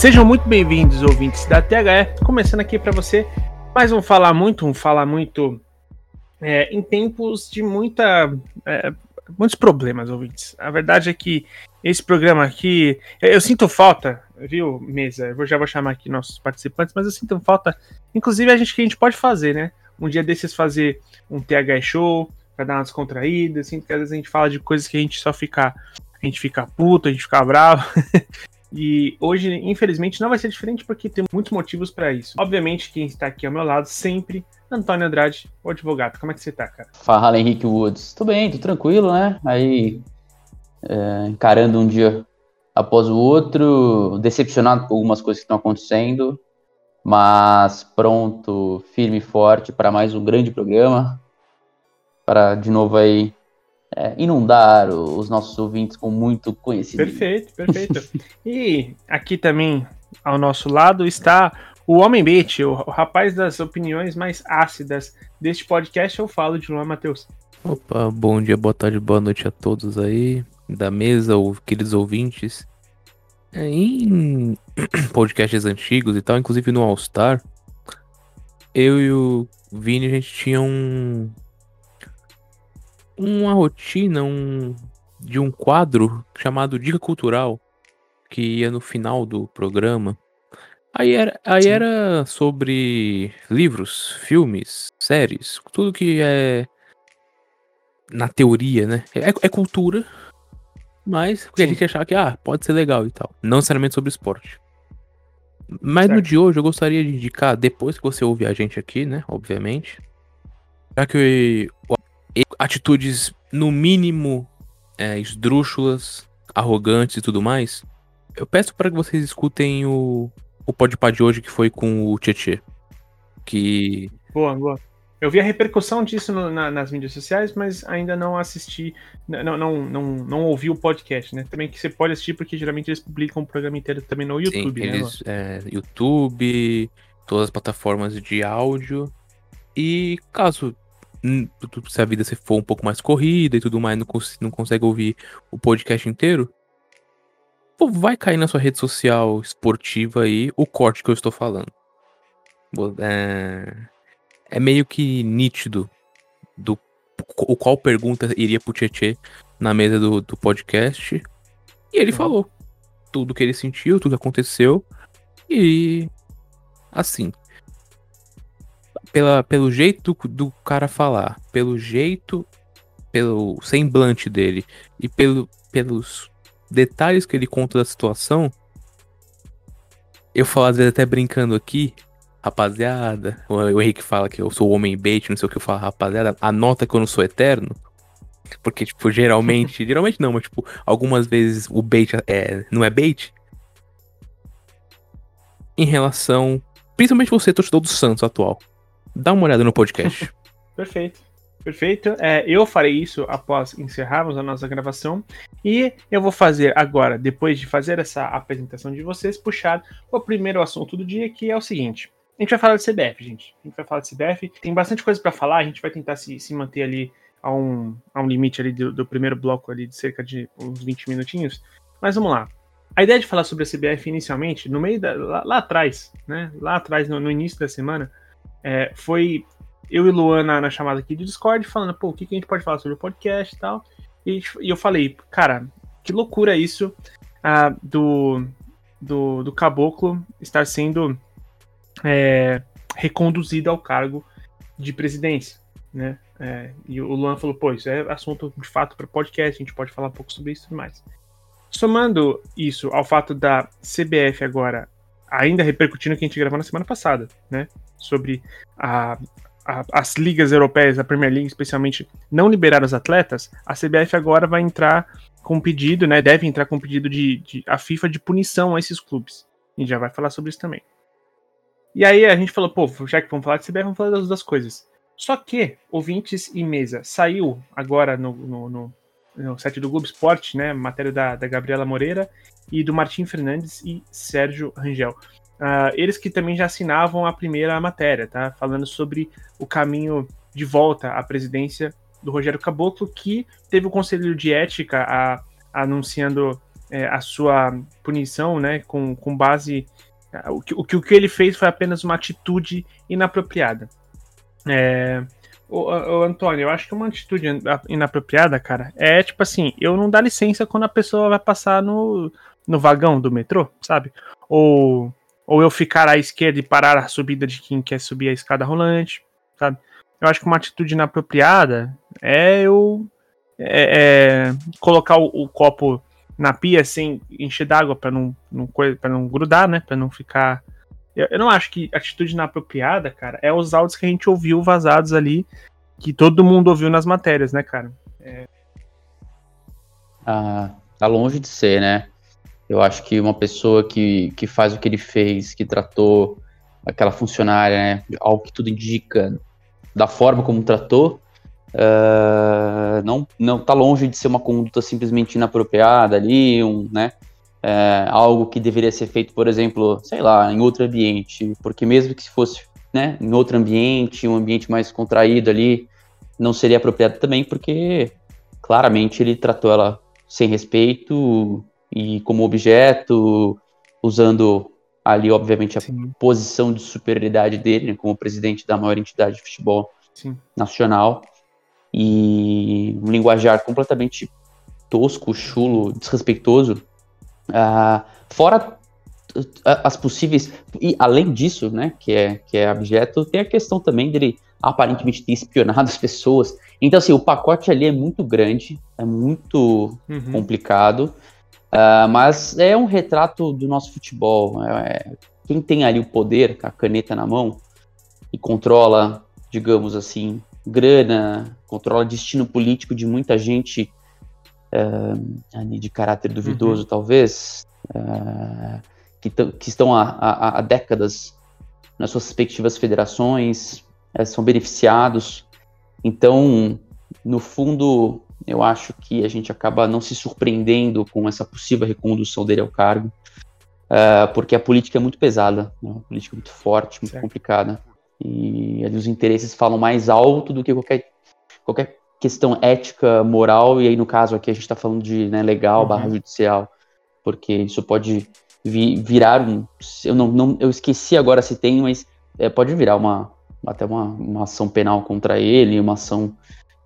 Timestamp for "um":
3.92-4.00, 4.66-4.72, 20.00-20.08, 21.30-21.40, 41.80-41.86, 50.14-50.24, 80.60-81.28, 84.22-84.74, 85.38-85.50, 142.56-142.62, 217.52-217.94, 218.22-218.26, 250.08-250.12, 356.62-356.88, 364.28-364.36, 383.02-383.10, 402.76-402.84, 449.40-449.66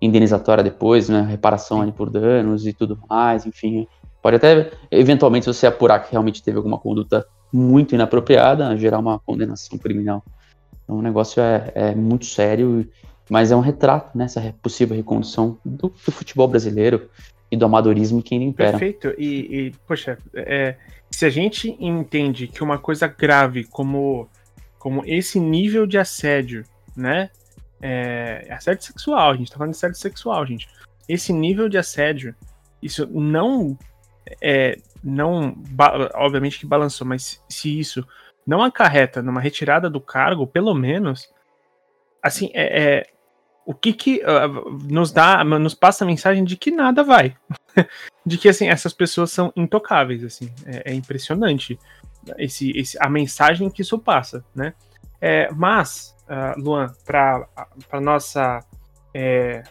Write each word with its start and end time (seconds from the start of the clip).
indenizatória 0.05 0.63
depois, 0.63 1.09
né, 1.09 1.21
reparação 1.21 1.89
por 1.91 2.09
danos 2.09 2.65
e 2.65 2.73
tudo 2.73 2.99
mais, 3.09 3.45
enfim. 3.45 3.87
Pode 4.21 4.37
até, 4.37 4.71
eventualmente, 4.89 5.45
se 5.45 5.53
você 5.53 5.67
apurar 5.67 5.99
que 5.99 6.11
realmente 6.11 6.41
teve 6.41 6.57
alguma 6.57 6.77
conduta 6.77 7.25
muito 7.53 7.93
inapropriada, 7.93 8.75
gerar 8.77 8.99
uma 8.99 9.19
condenação 9.19 9.77
criminal 9.77 10.23
então 10.85 10.97
o 10.97 11.01
negócio 11.01 11.41
é, 11.41 11.71
é 11.75 11.95
muito 11.95 12.25
sério, 12.25 12.87
mas 13.29 13.51
é 13.51 13.55
um 13.55 13.59
retrato, 13.59 14.17
né? 14.17 14.25
Essa 14.25 14.55
possível 14.61 14.95
recondução 14.95 15.57
do, 15.65 15.89
do 15.89 16.11
futebol 16.11 16.47
brasileiro 16.47 17.09
e 17.51 17.57
do 17.57 17.65
amadorismo 17.65 18.21
que 18.21 18.35
ainda 18.35 18.45
impera. 18.45 18.77
Perfeito. 18.77 19.13
E, 19.17 19.67
e 19.67 19.73
poxa, 19.87 20.17
é, 20.33 20.75
se 21.09 21.25
a 21.25 21.29
gente 21.29 21.75
entende 21.79 22.47
que 22.47 22.63
uma 22.63 22.77
coisa 22.77 23.07
grave 23.07 23.65
como, 23.65 24.29
como 24.77 25.03
esse 25.05 25.39
nível 25.39 25.85
de 25.87 25.97
assédio, 25.97 26.63
né? 26.95 27.29
É, 27.87 28.47
assédio 28.49 28.83
sexual, 28.83 29.29
a 29.29 29.35
gente 29.35 29.51
tá 29.51 29.57
falando 29.57 29.73
de 29.73 29.77
assédio 29.77 29.99
sexual, 29.99 30.43
gente. 30.43 30.67
Esse 31.07 31.31
nível 31.31 31.69
de 31.69 31.77
assédio, 31.77 32.35
isso 32.81 33.07
não 33.11 33.77
é, 34.41 34.79
não, 35.03 35.55
obviamente 36.15 36.57
que 36.57 36.65
balançou, 36.65 37.05
mas 37.05 37.43
se 37.47 37.79
isso 37.79 38.03
não 38.45 38.63
acarreta 38.63 39.21
numa 39.21 39.39
retirada 39.39 39.87
do 39.87 40.01
cargo, 40.01 40.47
pelo 40.47 40.73
menos, 40.73 41.31
assim, 42.23 42.49
é, 42.55 42.83
é 42.83 43.09
o 43.67 43.73
que 43.75 43.93
que 43.93 44.23
uh, 44.23 44.71
nos 44.91 45.11
dá, 45.11 45.43
nos 45.43 45.75
passa 45.75 46.03
a 46.03 46.07
mensagem 46.07 46.43
de 46.43 46.57
que 46.57 46.71
nada 46.71 47.03
vai, 47.03 47.37
de 48.25 48.37
que 48.39 48.49
assim 48.49 48.67
essas 48.67 48.93
pessoas 48.93 49.31
são 49.31 49.53
intocáveis, 49.55 50.23
assim, 50.23 50.51
é, 50.65 50.91
é 50.91 50.93
impressionante 50.95 51.77
esse, 52.39 52.71
esse, 52.71 52.97
a 52.99 53.07
mensagem 53.07 53.69
que 53.69 53.83
isso 53.83 53.99
passa, 53.99 54.43
né? 54.55 54.73
É, 55.27 55.49
mas, 55.51 56.15
uh, 56.29 56.61
Luan, 56.61 56.93
para 57.03 57.99
nossa 57.99 58.59
é, 59.11 59.63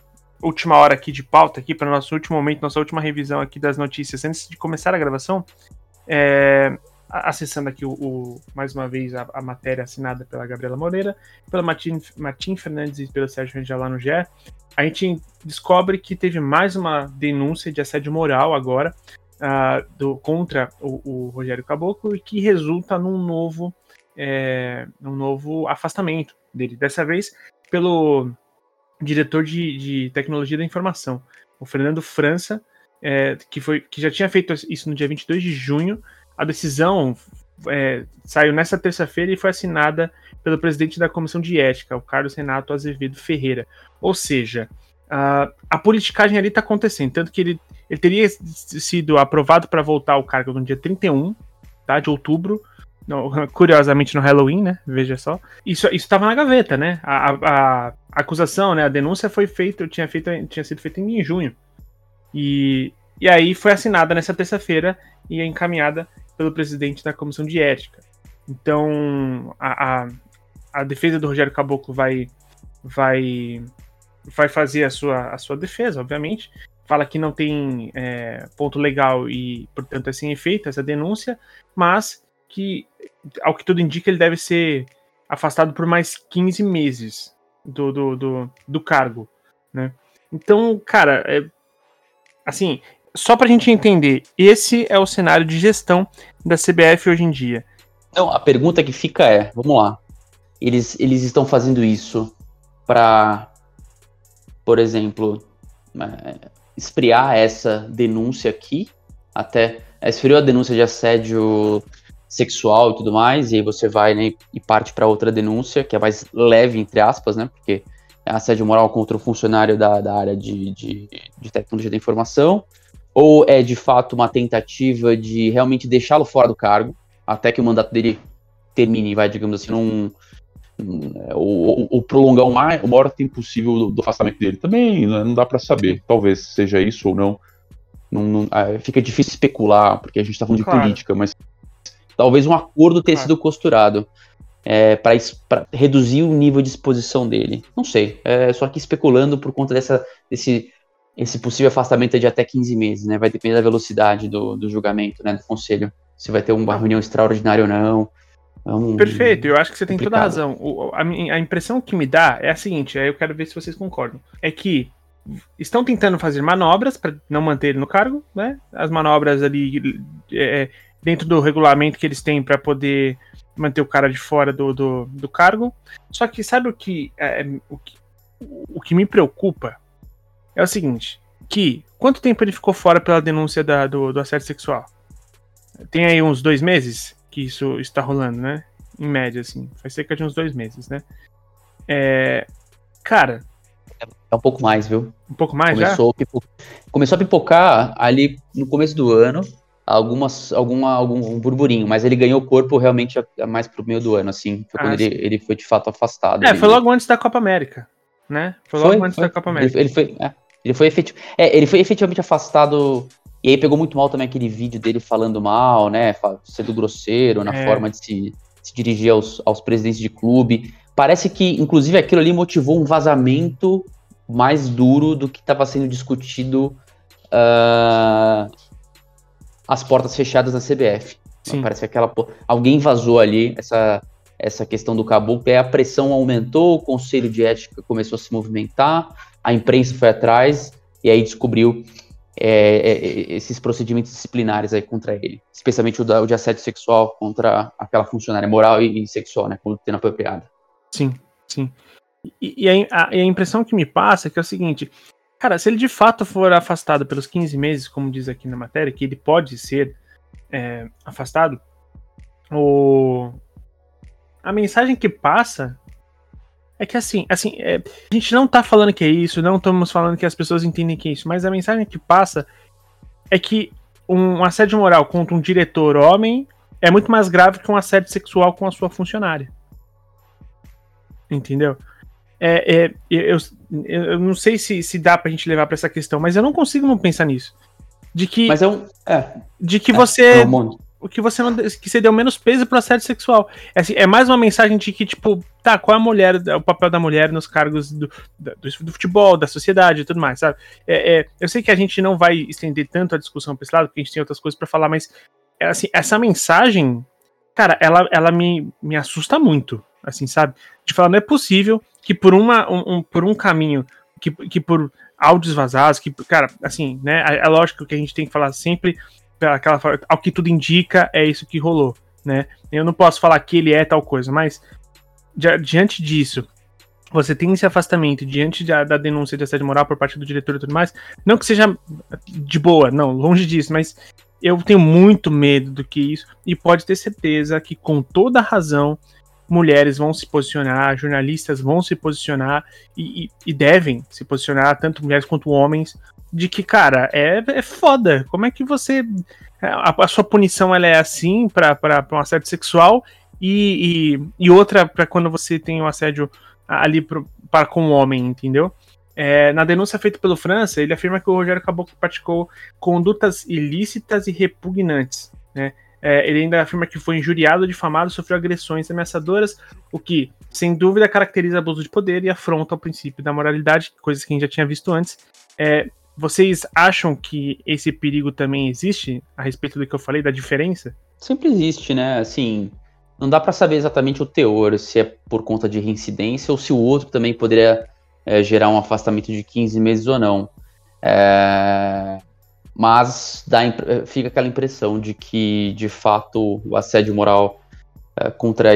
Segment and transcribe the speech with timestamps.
[0.42, 3.78] última hora aqui de pauta aqui, para nosso último momento, nossa última revisão aqui das
[3.78, 5.44] notícias, antes de começar a gravação,
[6.08, 6.76] é,
[7.08, 11.16] acessando aqui o, o, mais uma vez a, a, matéria assinada pela Gabriela Moreira,
[11.48, 14.10] pela Martim, Martim Fernandes e pelo Sérgio Rangel lá no GE,
[14.76, 18.92] a gente descobre que teve mais uma denúncia de assédio moral agora
[19.36, 23.72] uh, do, contra o, o, Rogério Caboclo e que resulta num novo,
[24.16, 26.76] é, num novo afastamento dele.
[26.76, 27.34] Dessa vez
[27.70, 28.30] pelo
[29.00, 31.22] diretor de, de tecnologia da informação,
[31.58, 32.62] o Fernando França,
[33.02, 36.02] é, que, foi, que já tinha feito isso no dia 22 de junho,
[36.36, 37.16] a decisão
[37.68, 42.34] é, saiu nessa terça-feira e foi assinada pelo presidente da Comissão de Ética, o Carlos
[42.34, 43.66] Renato Azevedo Ferreira.
[44.00, 44.68] Ou seja,
[45.08, 50.14] a, a politicagem ali está acontecendo, tanto que ele, ele teria sido aprovado para voltar
[50.14, 51.34] ao cargo no dia 31
[51.86, 52.60] tá, de outubro,
[53.06, 54.78] no, curiosamente no Halloween, né?
[54.86, 55.38] Veja só.
[55.64, 57.00] Isso estava na gaveta, né?
[57.02, 58.84] A, a, a, acusação, né?
[58.84, 61.54] A denúncia foi feita, tinha, feito, tinha sido feita em junho.
[62.32, 64.98] E, e aí foi assinada nessa terça-feira
[65.30, 68.00] e é encaminhada pelo presidente da comissão de ética.
[68.48, 70.08] Então, a, a,
[70.72, 72.28] a defesa do Rogério Caboclo vai,
[72.82, 73.64] vai,
[74.24, 76.50] vai fazer a sua, a sua defesa, obviamente,
[76.86, 81.38] fala que não tem é, ponto legal e, portanto, é sem efeito essa denúncia,
[81.74, 82.23] mas
[82.54, 82.86] que,
[83.42, 84.86] ao que tudo indica, ele deve ser
[85.28, 87.34] afastado por mais 15 meses
[87.64, 89.28] do, do, do, do cargo,
[89.72, 89.92] né?
[90.32, 91.44] Então, cara, é,
[92.46, 92.80] assim,
[93.14, 96.06] só pra gente entender, esse é o cenário de gestão
[96.46, 97.64] da CBF hoje em dia.
[98.14, 99.98] Não, a pergunta que fica é, vamos lá,
[100.60, 102.32] eles, eles estão fazendo isso
[102.86, 103.52] para,
[104.64, 105.44] por exemplo,
[106.00, 108.88] é, esfriar essa denúncia aqui,
[109.34, 111.82] até é, esfriou a denúncia de assédio
[112.34, 115.94] sexual e tudo mais, e aí você vai né, e parte para outra denúncia, que
[115.94, 117.48] é mais leve, entre aspas, né?
[117.54, 117.84] Porque
[118.26, 121.08] é assédio moral contra o funcionário da, da área de, de,
[121.40, 122.64] de tecnologia da informação,
[123.14, 127.64] ou é de fato uma tentativa de realmente deixá-lo fora do cargo, até que o
[127.64, 128.18] mandato dele
[128.74, 130.10] termine, vai, digamos assim, num,
[131.36, 134.56] ou, ou, prolongar o, mais, o maior tempo possível do, do afastamento dele.
[134.56, 136.02] Também né, não dá para saber.
[136.04, 137.38] Talvez seja isso ou não.
[138.10, 140.80] não, não é, fica difícil especular, porque a gente está falando claro.
[140.80, 141.32] de política, mas
[142.16, 143.28] talvez um acordo tenha claro.
[143.28, 144.06] sido costurado
[144.64, 147.62] é, para reduzir o nível de exposição dele.
[147.76, 148.20] Não sei.
[148.24, 150.72] É, só aqui especulando por conta dessa, desse
[151.16, 153.18] esse possível afastamento de até 15 meses, né?
[153.18, 155.34] Vai depender da velocidade do, do julgamento, né?
[155.34, 155.92] Do conselho.
[156.16, 158.08] Se vai ter uma reunião extraordinária ou não.
[158.66, 160.56] É Perfeito, eu acho que você tem toda a razão.
[160.58, 163.54] O, a, a, impressão que me dá é a seguinte, aí eu quero ver se
[163.54, 164.18] vocês concordam.
[164.40, 164.90] É que
[165.58, 168.58] estão tentando fazer manobras para não manter ele no cargo, né?
[168.72, 170.00] As manobras ali
[170.32, 170.70] é,
[171.04, 173.18] dentro do regulamento que eles têm para poder
[173.56, 175.72] manter o cara de fora do, do, do cargo.
[176.10, 177.96] Só que sabe o que, é, o que
[178.40, 179.76] o que me preocupa
[180.56, 184.46] é o seguinte, que quanto tempo ele ficou fora pela denúncia da, do, do assédio
[184.46, 184.84] sexual?
[185.90, 187.14] Tem aí uns dois meses?
[187.34, 188.62] que isso está rolando, né?
[188.96, 189.68] Em média, assim.
[189.74, 191.02] Faz cerca de uns dois meses, né?
[191.88, 192.46] É...
[193.02, 193.42] Cara.
[194.30, 195.12] É um pouco mais, viu?
[195.28, 196.24] Um pouco mais Começou já?
[196.24, 199.40] A Começou a pipocar ali no começo do ano.
[199.86, 204.64] Algumas, alguma, algum burburinho, mas ele ganhou corpo realmente mais pro meio do ano, assim.
[204.70, 206.44] Foi ah, quando ele, ele foi de fato afastado.
[206.44, 207.86] É, foi logo antes da Copa América,
[208.28, 208.54] né?
[208.66, 209.24] Foi logo foi, antes foi.
[209.24, 209.78] da Copa América.
[209.78, 210.32] Ele, ele foi, é,
[210.64, 210.92] ele foi
[211.36, 213.06] é, ele foi efetivamente afastado
[213.44, 216.14] e aí pegou muito mal também aquele vídeo dele falando mal, né?
[216.44, 217.66] Sendo grosseiro na é.
[217.66, 220.72] forma de se, se dirigir aos, aos presidentes de clube.
[220.96, 223.84] Parece que, inclusive, aquilo ali motivou um vazamento
[224.26, 226.74] mais duro do que estava sendo discutido
[227.26, 228.50] uh,
[229.66, 231.16] as portas fechadas na CBF.
[231.42, 231.62] Sim.
[231.62, 232.12] Parece que aquela
[232.46, 234.02] alguém vazou ali essa
[234.38, 238.32] essa questão do caboclo, e a pressão aumentou, o conselho de ética começou a se
[238.32, 239.08] movimentar,
[239.42, 241.84] a imprensa foi atrás e aí descobriu
[242.38, 246.62] é, é, é, esses procedimentos disciplinares aí contra ele, especialmente o, da, o de assédio
[246.62, 250.50] sexual contra aquela funcionária moral e, e sexual, né, quando tendo apropriada.
[250.90, 251.14] Sim,
[251.46, 251.72] sim.
[252.40, 254.90] E, e a, a, a, impressão que me passa é que é o seguinte,
[255.44, 258.90] cara, se ele de fato for afastado pelos 15 meses, como diz aqui na matéria,
[258.90, 259.94] que ele pode ser
[260.50, 261.60] é, afastado,
[262.50, 263.30] o,
[264.42, 265.78] a mensagem que passa
[266.78, 267.76] é que assim, assim, é,
[268.10, 270.96] a gente não tá falando que é isso, não estamos falando que as pessoas entendem
[270.96, 272.46] que é isso, mas a mensagem que passa
[273.30, 273.70] é que
[274.08, 276.48] um assédio moral contra um diretor homem
[276.80, 279.52] é muito mais grave que um assédio sexual com a sua funcionária.
[281.30, 281.76] Entendeu?
[282.46, 283.38] É, é eu,
[283.84, 286.52] eu, não sei se, se dá pra gente levar para essa questão, mas eu não
[286.52, 287.54] consigo não pensar nisso.
[288.14, 288.46] De que.
[288.46, 288.84] Mas é um.
[289.06, 289.24] É,
[289.58, 290.42] de que é, você.
[290.42, 293.50] É um o que você não que você deu menos peso pro assédio sexual.
[293.74, 296.62] É, assim, é, mais uma mensagem de que, tipo, tá, qual é a mulher, o
[296.62, 300.56] papel da mulher nos cargos do, do, do futebol, da sociedade e tudo mais, sabe?
[300.86, 303.76] É, é, eu sei que a gente não vai estender tanto a discussão pra esse
[303.76, 305.12] lado, porque a gente tem outras coisas para falar, mas
[305.60, 307.04] é, assim, essa mensagem,
[307.54, 310.54] cara, ela, ela me, me assusta muito, assim, sabe?
[310.86, 313.84] De falar, não é possível que por, uma, um, um por um caminho,
[314.20, 317.24] que, que por áudios vazados, que, cara, assim, né?
[317.28, 318.96] É, é lógico que a gente tem que falar sempre
[319.40, 321.94] aquela ao que tudo indica, é isso que rolou,
[322.24, 322.46] né?
[322.70, 324.62] Eu não posso falar que ele é tal coisa, mas
[325.60, 326.46] diante disso,
[327.12, 330.56] você tem esse afastamento diante da, da, denúncia de assédio moral por parte do diretor
[330.56, 330.94] e tudo mais,
[331.24, 331.76] não que seja
[332.28, 333.96] de boa, não, longe disso, mas
[334.42, 338.98] eu tenho muito medo do que isso, e pode ter certeza que com toda razão
[339.54, 342.64] mulheres vão se posicionar, jornalistas vão se posicionar
[342.96, 345.96] e, e, e devem se posicionar, tanto mulheres quanto homens,
[346.32, 348.26] de que, cara, é, é foda.
[348.28, 349.04] Como é que você.
[349.62, 353.04] A, a sua punição ela é assim para um assédio sexual
[353.40, 356.28] e, e, e outra para quando você tem um assédio
[356.66, 357.00] ali
[357.50, 358.72] para com o homem, entendeu?
[359.16, 364.26] É, na denúncia feita pelo França, ele afirma que o Rogério Caboclo praticou condutas ilícitas
[364.26, 365.32] e repugnantes.
[365.54, 365.72] Né?
[366.06, 369.56] É, ele ainda afirma que foi injuriado, difamado, sofreu agressões ameaçadoras,
[369.90, 374.22] o que, sem dúvida, caracteriza abuso de poder e afronta o princípio da moralidade, coisas
[374.22, 375.16] que a gente já tinha visto antes.
[375.58, 380.30] É, vocês acham que esse perigo também existe a respeito do que eu falei, da
[380.30, 380.94] diferença?
[381.16, 382.18] Sempre existe, né?
[382.18, 382.70] Assim,
[383.18, 386.70] não dá para saber exatamente o teor, se é por conta de reincidência ou se
[386.70, 387.88] o outro também poderia
[388.26, 390.50] é, gerar um afastamento de 15 meses ou não.
[391.00, 392.18] É,
[392.74, 393.60] mas dá,
[394.06, 397.60] fica aquela impressão de que, de fato, o assédio moral
[398.16, 398.70] é, contra